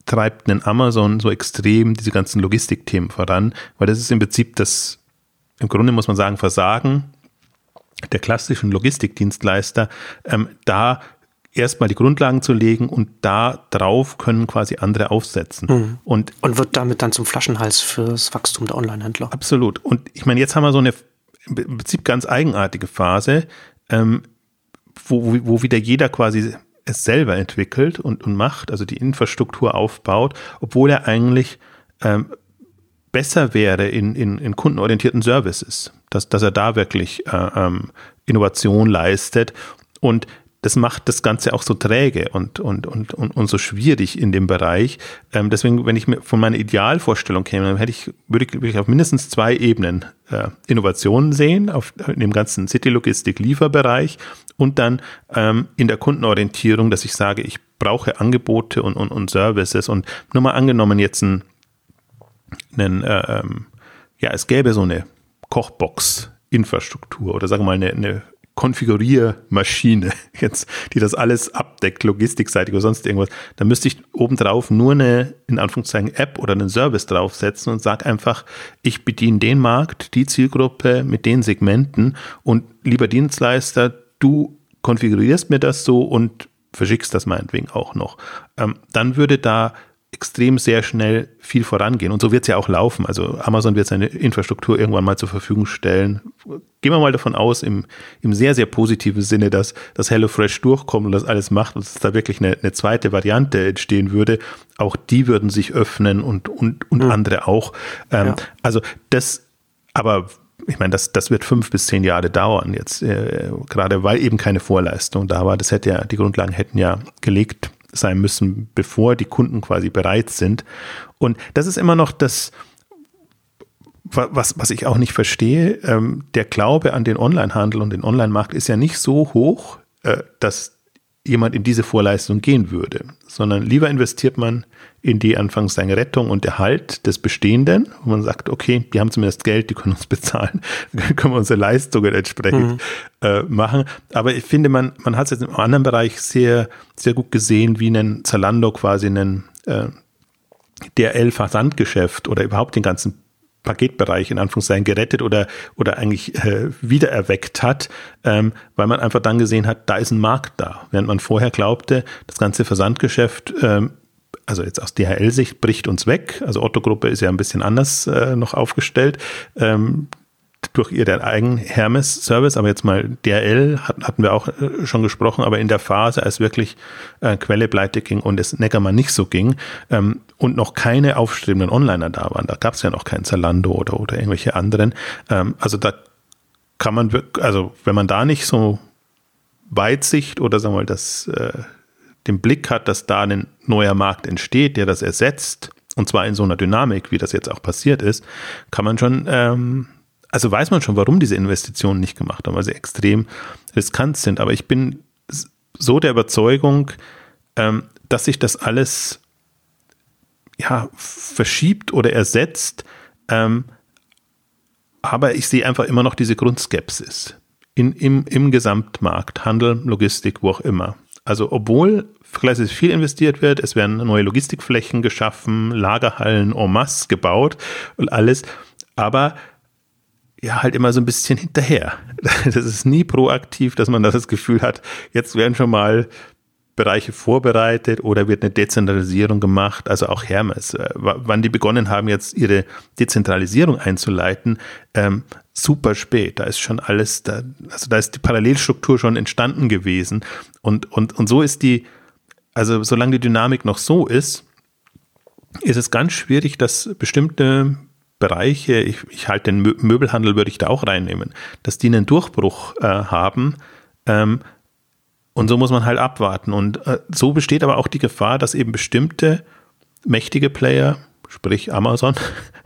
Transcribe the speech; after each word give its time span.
treibt 0.07 0.49
ein 0.49 0.65
Amazon 0.65 1.21
so 1.21 1.31
extrem 1.31 1.95
diese 1.95 2.11
ganzen 2.11 2.41
Logistikthemen 2.41 3.11
voran, 3.11 3.55
weil 3.79 3.87
das 3.87 3.99
ist 3.99 4.11
im 4.11 4.19
Prinzip 4.19 4.57
das, 4.57 4.99
im 5.59 5.69
Grunde 5.69 5.93
muss 5.93 6.07
man 6.07 6.17
sagen, 6.17 6.37
Versagen 6.37 7.05
der 8.13 8.21
klassischen 8.21 8.71
Logistikdienstleister, 8.71 9.89
ähm, 10.25 10.49
da 10.65 11.01
erstmal 11.53 11.89
die 11.89 11.95
Grundlagen 11.95 12.43
zu 12.43 12.53
legen 12.53 12.89
und 12.89 13.09
da 13.23 13.67
drauf 13.71 14.19
können 14.19 14.47
quasi 14.47 14.77
andere 14.77 15.11
aufsetzen. 15.11 15.69
Mhm. 15.69 15.99
Und, 16.05 16.33
und 16.43 16.59
wird 16.59 16.77
damit 16.77 17.03
dann 17.03 17.13
zum 17.13 17.25
Flaschenhals 17.25 17.81
fürs 17.81 18.35
Wachstum 18.35 18.67
der 18.67 18.77
Online-Händler. 18.77 19.33
Absolut. 19.33 19.83
Und 19.85 20.11
ich 20.13 20.27
meine, 20.27 20.41
jetzt 20.41 20.55
haben 20.55 20.63
wir 20.63 20.73
so 20.73 20.79
eine 20.79 20.93
im 21.47 21.79
Prinzip 21.79 22.05
ganz 22.05 22.27
eigenartige 22.27 22.87
Phase, 22.87 23.47
ähm, 23.89 24.23
wo, 25.07 25.39
wo 25.45 25.63
wieder 25.63 25.79
jeder 25.79 26.09
quasi 26.09 26.55
es 26.85 27.05
selber 27.05 27.37
entwickelt 27.37 28.01
und, 28.01 28.25
und 28.25 28.37
macht, 28.37 28.71
also 28.71 28.85
die 28.85 28.97
Infrastruktur 28.97 29.75
aufbaut, 29.75 30.35
obwohl 30.61 30.91
er 30.91 31.07
eigentlich 31.07 31.59
ähm, 32.03 32.33
besser 33.17 33.55
wäre 33.55 33.89
in, 33.89 34.15
in, 34.15 34.37
in 34.37 34.57
kundenorientierten 34.57 35.23
Services, 35.23 35.91
dass, 36.11 36.29
dass 36.29 36.43
er 36.43 36.51
da 36.51 36.77
wirklich 36.77 37.27
äh, 37.27 37.49
ähm, 37.57 37.85
Innovation 38.27 38.91
leistet. 38.91 39.55
Und 40.01 40.27
das 40.61 40.77
macht 40.77 41.09
das 41.09 41.23
Ganze 41.23 41.55
auch 41.55 41.63
so 41.63 41.73
träge 41.73 42.29
und, 42.33 42.61
und, 42.61 42.87
und, 42.87 43.15
und, 43.15 43.35
und 43.35 43.47
so 43.49 43.57
schwierig 43.57 44.21
in 44.21 44.33
dem 44.33 44.47
Bereich. 44.47 44.99
Ähm, 45.33 45.49
deswegen, 45.49 45.87
wenn 45.87 45.97
ich 45.97 46.07
mir 46.07 46.21
von 46.21 46.39
meiner 46.39 46.59
Idealvorstellung 46.59 47.45
käme, 47.45 47.65
dann 47.65 47.79
hätte 47.79 47.89
ich, 47.89 48.13
würde 48.29 48.69
ich, 48.69 48.79
auf 48.79 48.87
mindestens 48.87 49.31
zwei 49.31 49.57
Ebenen 49.57 50.05
äh, 50.31 50.49
Innovationen 50.67 51.33
sehen, 51.33 51.71
auf 51.71 51.95
in 52.09 52.21
dem 52.21 52.35
ganzen 52.35 52.69
City-Logistik-Lieferbereich 52.69 54.19
und 54.59 54.79
dann 54.79 55.01
ähm, 55.35 55.69
in 55.79 55.89
der 55.89 55.97
Kundenorientierung, 55.97 56.91
dass 56.91 57.07
ich 57.07 57.15
sage, 57.15 57.41
ich 57.41 57.61
brauche 57.79 58.21
Angebote 58.21 58.83
und, 58.83 58.95
und, 58.95 59.11
und 59.11 59.31
Services. 59.31 59.89
Und 59.89 60.05
nur 60.35 60.43
mal 60.43 60.53
angenommen 60.53 60.99
jetzt 60.99 61.23
ein 61.23 61.45
einen, 62.77 63.03
äh, 63.03 63.41
ähm, 63.41 63.67
ja, 64.19 64.31
es 64.31 64.47
gäbe 64.47 64.73
so 64.73 64.83
eine 64.83 65.05
Kochbox-Infrastruktur 65.51 67.35
oder 67.35 67.49
sagen 67.49 67.63
wir 67.63 67.67
mal 67.67 67.73
eine, 67.73 67.91
eine 67.91 68.23
Konfiguriermaschine, 68.57 70.13
jetzt, 70.41 70.67
die 70.95 70.99
das 70.99 71.15
alles 71.15 71.55
abdeckt, 71.55 72.03
logistikseitig 72.05 72.75
oder 72.75 72.81
sonst 72.81 73.07
irgendwas, 73.07 73.29
dann 73.57 73.69
müsste 73.69 73.89
ich 73.89 73.99
obendrauf 74.13 74.71
nur 74.71 74.93
eine, 74.93 75.35
in 75.47 75.59
Anführungszeichen, 75.59 76.15
App 76.15 76.39
oder 76.39 76.53
einen 76.53 76.71
Service 76.71 77.07
draufsetzen 77.07 77.73
und 77.73 77.83
sage 77.83 78.07
einfach, 78.07 78.45
ich 78.83 79.05
bediene 79.05 79.39
den 79.39 79.59
Markt, 79.59 80.15
die 80.15 80.27
Zielgruppe 80.27 81.05
mit 81.05 81.27
den 81.27 81.43
Segmenten 81.43 82.17
und 82.43 82.65
lieber 82.83 83.09
Dienstleister, 83.09 83.95
du 84.19 84.59
konfigurierst 84.81 85.51
mir 85.51 85.59
das 85.59 85.85
so 85.85 86.03
und 86.03 86.49
verschickst 86.73 87.13
das 87.13 87.27
meinetwegen 87.27 87.69
auch 87.71 87.95
noch. 87.95 88.17
Ähm, 88.57 88.77
dann 88.93 89.17
würde 89.17 89.39
da 89.39 89.75
extrem 90.13 90.59
sehr 90.59 90.83
schnell 90.83 91.29
viel 91.39 91.65
vorangehen. 91.65 92.13
Und 92.13 92.23
so 92.23 92.33
wird 92.33 92.45
es 92.45 92.49
ja 92.49 92.57
auch 92.57 92.69
laufen. 92.69 93.05
Also 93.07 93.39
Amazon 93.39 93.75
wird 93.75 93.87
seine 93.87 94.07
Infrastruktur 94.07 94.79
irgendwann 94.79 95.05
mal 95.05 95.19
zur 95.19 95.29
Verfügung 95.29 95.67
stellen. 95.67 96.21
Gehen 96.81 96.93
wir 96.93 96.99
mal 96.99 97.13
davon 97.13 97.35
aus, 97.35 97.63
im, 97.63 97.85
im 98.23 98.33
sehr, 98.33 98.55
sehr 98.55 98.67
positiven 98.67 99.21
Sinne, 99.21 99.51
dass, 99.51 99.75
dass 99.95 100.11
HelloFresh 100.11 100.61
durchkommt 100.63 101.07
und 101.07 101.13
das 101.13 101.25
alles 101.25 101.51
macht 101.51 101.77
und 101.77 101.85
dass 101.85 101.95
da 101.95 102.15
wirklich 102.15 102.41
eine, 102.41 102.57
eine 102.63 102.73
zweite 102.73 103.13
Variante 103.13 103.67
entstehen 103.67 104.11
würde. 104.11 104.39
Auch 104.79 104.97
die 104.97 105.27
würden 105.27 105.51
sich 105.51 105.75
öffnen 105.75 106.23
und, 106.23 106.49
und, 106.49 106.91
und 106.91 107.03
mhm. 107.03 107.11
andere 107.11 107.47
auch. 107.47 107.73
Ähm, 108.11 108.29
ja. 108.29 108.37
Also 108.63 108.81
das, 109.11 109.47
aber 109.93 110.29
ich 110.67 110.79
meine, 110.79 110.91
das, 110.91 111.13
das 111.13 111.31
wird 111.31 111.45
fünf 111.45 111.71
bis 111.71 111.87
zehn 111.87 112.05
Jahre 112.05 112.31
dauern 112.31 112.75
jetzt, 112.75 113.03
äh, 113.03 113.51
gerade 113.69 114.03
weil 114.03 114.19
eben 114.19 114.37
keine 114.37 114.61
Vorleistung 114.61 115.29
da 115.29 115.45
war. 115.45 115.57
Das 115.57 115.73
hätte 115.73 115.91
ja, 115.91 116.05
die 116.05 116.17
Grundlagen 116.17 116.53
hätten 116.53 116.79
ja 116.79 117.01
gelegt 117.21 117.71
sein 117.97 118.21
müssen, 118.21 118.69
bevor 118.75 119.17
die 119.17 119.25
Kunden 119.25 119.61
quasi 119.61 119.91
bereit 119.91 120.31
sind. 120.31 120.65
Und 121.19 121.39
das 121.55 121.67
ist 121.67 121.79
immer 121.79 121.97
noch 121.97 122.13
das, 122.13 122.53
was, 124.05 124.59
was 124.59 124.71
ich 124.71 124.87
auch 124.87 124.99
nicht 124.99 125.13
verstehe, 125.13 125.81
ähm, 125.83 126.25
der 126.35 126.45
Glaube 126.45 126.93
an 126.95 127.05
den 127.05 127.17
Onlinehandel 127.17 127.83
und 127.83 127.91
den 127.91 128.05
Online-Markt 128.05 128.55
ist 128.55 128.69
ja 128.69 128.77
nicht 128.77 128.99
so 128.99 129.33
hoch, 129.35 129.79
äh, 130.03 130.23
dass 130.41 130.76
jemand 131.27 131.55
in 131.55 131.63
diese 131.63 131.83
Vorleistung 131.83 132.41
gehen 132.41 132.71
würde, 132.71 133.05
sondern 133.27 133.63
lieber 133.63 133.91
investiert 133.91 134.39
man 134.39 134.65
in 135.03 135.19
die 135.19 135.37
Anführungszeichen 135.37 135.93
Rettung 135.93 136.31
und 136.31 136.45
Erhalt 136.45 137.07
des 137.07 137.19
Bestehenden, 137.19 137.89
wo 138.03 138.11
man 138.11 138.23
sagt, 138.23 138.49
okay, 138.49 138.85
die 138.93 139.01
haben 139.01 139.11
zumindest 139.11 139.45
Geld, 139.45 139.71
die 139.71 139.75
können 139.75 139.95
uns 139.95 140.07
bezahlen, 140.09 140.61
dann 140.93 141.17
können 141.17 141.35
wir 141.35 141.39
unsere 141.39 141.59
Leistungen 141.59 142.15
entsprechend 142.15 142.73
mhm. 142.73 142.79
äh, 143.21 143.43
machen. 143.43 143.85
Aber 144.13 144.35
ich 144.35 144.45
finde, 144.45 144.69
man, 144.69 144.93
man 145.05 145.17
hat 145.17 145.27
es 145.27 145.31
jetzt 145.33 145.43
im 145.43 145.55
anderen 145.55 145.83
Bereich 145.83 146.21
sehr, 146.21 146.69
sehr 146.97 147.15
gut 147.15 147.31
gesehen, 147.31 147.79
wie 147.81 147.89
ein 147.89 148.25
Zalando 148.25 148.73
quasi 148.73 149.07
einen 149.07 149.45
äh, 149.67 149.87
DRL-Versandgeschäft 150.99 152.29
oder 152.29 152.45
überhaupt 152.45 152.77
den 152.77 152.83
ganzen 152.83 153.19
Paketbereich 153.67 154.31
in 154.31 154.39
Anführungszeichen 154.39 154.85
gerettet 154.85 155.21
oder, 155.21 155.47
oder 155.75 155.99
eigentlich 155.99 156.35
äh, 156.37 156.71
wiedererweckt 156.81 157.63
hat, 157.63 157.91
ähm, 158.25 158.53
weil 158.77 158.87
man 158.87 159.01
einfach 159.01 159.21
dann 159.21 159.39
gesehen 159.39 159.67
hat, 159.67 159.91
da 159.91 159.97
ist 159.97 160.11
ein 160.11 160.19
Markt 160.19 160.55
da. 160.57 160.87
Während 160.91 161.09
man 161.09 161.21
vorher 161.21 161.51
glaubte, 161.51 162.03
das 162.27 162.39
ganze 162.39 162.65
Versandgeschäft, 162.65 163.53
ähm, 163.61 163.91
also 164.47 164.63
jetzt 164.63 164.81
aus 164.81 164.95
DHL-Sicht, 164.95 165.61
bricht 165.61 165.89
uns 165.89 166.07
weg. 166.07 166.43
Also 166.47 166.63
Otto-Gruppe 166.63 167.09
ist 167.09 167.21
ja 167.21 167.29
ein 167.29 167.37
bisschen 167.37 167.63
anders 167.63 168.07
äh, 168.07 168.37
noch 168.37 168.55
aufgestellt. 168.55 169.19
Ähm, 169.57 170.09
durch 170.73 170.93
ihren 170.93 171.21
eigenen 171.21 171.59
Hermes-Service, 171.59 172.57
aber 172.57 172.69
jetzt 172.69 172.85
mal 172.85 173.17
DRL 173.25 173.79
hatten 173.81 174.23
wir 174.23 174.33
auch 174.33 174.49
äh, 174.49 174.87
schon 174.87 175.03
gesprochen, 175.03 175.45
aber 175.45 175.59
in 175.59 175.69
der 175.69 175.79
Phase, 175.79 176.23
als 176.23 176.41
wirklich 176.41 176.77
äh, 177.21 177.37
Quelle 177.37 177.69
pleite 177.69 178.01
ging 178.01 178.21
und 178.21 178.41
es 178.41 178.59
Neckermann 178.59 178.95
nicht 178.95 179.13
so 179.13 179.27
ging 179.27 179.57
ähm, 179.91 180.21
und 180.39 180.57
noch 180.57 180.75
keine 180.75 181.17
aufstrebenden 181.17 181.71
Onliner 181.71 182.11
da 182.11 182.29
waren, 182.31 182.47
da 182.47 182.57
gab 182.57 182.75
es 182.75 182.83
ja 182.83 182.91
noch 182.91 183.05
kein 183.05 183.25
Zalando 183.25 183.73
oder, 183.73 183.99
oder 184.01 184.17
irgendwelche 184.17 184.55
anderen. 184.55 184.95
Ähm, 185.31 185.55
also 185.59 185.77
da 185.77 185.95
kann 186.79 186.95
man, 186.95 187.11
also 187.41 187.75
wenn 187.85 187.95
man 187.95 188.07
da 188.07 188.25
nicht 188.25 188.47
so 188.47 188.79
Weitsicht 189.71 190.41
oder 190.41 190.61
sagen 190.61 190.75
wir 190.75 190.81
mal, 190.81 190.87
das, 190.87 191.29
äh, 191.29 191.53
den 192.27 192.41
Blick 192.41 192.71
hat, 192.71 192.89
dass 192.89 193.07
da 193.07 193.23
ein 193.23 193.47
neuer 193.67 193.95
Markt 193.95 194.27
entsteht, 194.27 194.77
der 194.77 194.87
das 194.87 195.03
ersetzt, 195.03 195.71
und 195.97 196.09
zwar 196.09 196.27
in 196.27 196.35
so 196.35 196.43
einer 196.43 196.57
Dynamik, 196.57 197.11
wie 197.11 197.19
das 197.19 197.33
jetzt 197.33 197.51
auch 197.51 197.63
passiert 197.63 198.03
ist, 198.03 198.25
kann 198.71 198.85
man 198.85 198.99
schon 198.99 199.27
ähm, 199.29 199.89
also 200.37 200.51
weiß 200.51 200.71
man 200.71 200.83
schon, 200.83 200.97
warum 200.97 201.19
diese 201.19 201.35
Investitionen 201.35 201.99
nicht 201.99 202.19
gemacht 202.19 202.47
haben, 202.47 202.55
weil 202.55 202.63
sie 202.63 202.75
extrem 202.75 203.25
riskant 203.75 204.19
sind. 204.19 204.39
Aber 204.39 204.53
ich 204.53 204.69
bin 204.69 204.99
so 205.79 205.99
der 205.99 206.11
Überzeugung, 206.11 206.91
ähm, 207.57 207.85
dass 208.11 208.27
sich 208.27 208.39
das 208.39 208.57
alles 208.57 209.23
ja, 210.59 210.91
verschiebt 210.95 211.95
oder 211.95 212.13
ersetzt. 212.13 212.85
Ähm, 213.29 213.65
aber 215.01 215.35
ich 215.37 215.49
sehe 215.49 215.65
einfach 215.65 215.85
immer 215.85 216.03
noch 216.03 216.15
diese 216.15 216.37
Grundskepsis 216.37 217.37
in, 217.75 217.93
im, 217.93 218.27
im 218.27 218.51
Gesamtmarkt, 218.51 219.47
Handel, 219.47 219.81
Logistik, 219.85 220.43
wo 220.43 220.51
auch 220.51 220.61
immer. 220.61 220.97
Also 221.25 221.51
obwohl 221.51 222.11
vielleicht 222.21 222.61
viel 222.73 222.91
investiert 222.91 223.41
wird, 223.41 223.59
es 223.61 223.75
werden 223.75 223.97
neue 223.97 224.23
Logistikflächen 224.23 225.01
geschaffen, 225.01 225.71
Lagerhallen 225.71 226.55
en 226.55 226.71
masse 226.71 227.09
gebaut 227.09 227.57
und 227.97 228.13
alles, 228.13 228.43
aber 228.97 229.35
ja 230.43 230.63
halt 230.63 230.75
immer 230.75 230.93
so 230.93 231.01
ein 231.01 231.07
bisschen 231.07 231.39
hinterher. 231.39 231.95
Das 232.45 232.57
ist 232.57 232.87
nie 232.87 233.05
proaktiv, 233.05 233.75
dass 233.75 233.89
man 233.89 234.03
das 234.03 234.29
Gefühl 234.29 234.63
hat, 234.63 234.83
jetzt 235.13 235.37
werden 235.37 235.55
schon 235.55 235.71
mal 235.71 236.09
Bereiche 236.77 237.13
vorbereitet 237.13 238.05
oder 238.05 238.29
wird 238.29 238.43
eine 238.43 238.51
Dezentralisierung 238.51 239.41
gemacht, 239.41 239.89
also 239.89 240.07
auch 240.09 240.25
Hermes. 240.25 240.75
Äh, 240.75 240.91
wann 240.95 241.41
die 241.41 241.49
begonnen 241.49 241.89
haben, 241.89 242.09
jetzt 242.09 242.35
ihre 242.35 242.67
Dezentralisierung 242.99 243.79
einzuleiten, 243.79 244.59
ähm, 244.93 245.25
super 245.55 245.95
spät. 245.95 246.39
Da 246.39 246.45
ist 246.45 246.59
schon 246.59 246.79
alles, 246.79 247.23
da, 247.23 247.43
also 247.71 247.89
da 247.89 247.97
ist 247.97 248.15
die 248.15 248.19
Parallelstruktur 248.19 248.99
schon 248.99 249.17
entstanden 249.17 249.71
gewesen. 249.71 250.23
Und, 250.61 250.93
und, 250.93 251.15
und 251.19 251.29
so 251.29 251.41
ist 251.41 251.63
die, 251.63 251.87
also 252.53 252.83
solange 252.83 253.13
die 253.13 253.21
Dynamik 253.21 253.65
noch 253.65 253.79
so 253.79 254.07
ist, 254.07 254.45
ist 255.63 255.77
es 255.77 255.91
ganz 255.91 256.13
schwierig, 256.13 256.59
dass 256.59 256.91
bestimmte 256.99 257.79
Bereiche, 258.19 258.81
ich, 258.81 258.99
ich 259.11 259.29
halte 259.29 259.53
den 259.53 259.61
Möbelhandel, 259.61 260.37
würde 260.37 260.51
ich 260.51 260.59
da 260.59 260.69
auch 260.69 260.87
reinnehmen, 260.87 261.35
dass 261.63 261.79
die 261.79 261.89
einen 261.89 262.07
Durchbruch 262.07 262.75
äh, 262.81 262.87
haben. 262.87 263.57
Ähm, 264.07 264.41
und 265.35 265.49
so 265.49 265.59
muss 265.59 265.71
man 265.71 265.85
halt 265.85 265.99
abwarten. 265.99 266.55
Und 266.55 266.87
äh, 266.87 267.01
so 267.15 267.33
besteht 267.33 267.63
aber 267.63 267.77
auch 267.77 267.89
die 267.89 267.99
Gefahr, 267.99 268.39
dass 268.39 268.55
eben 268.55 268.73
bestimmte 268.73 269.45
mächtige 270.07 270.49
Player, 270.49 270.97
sprich 271.29 271.75
Amazon, 271.75 272.15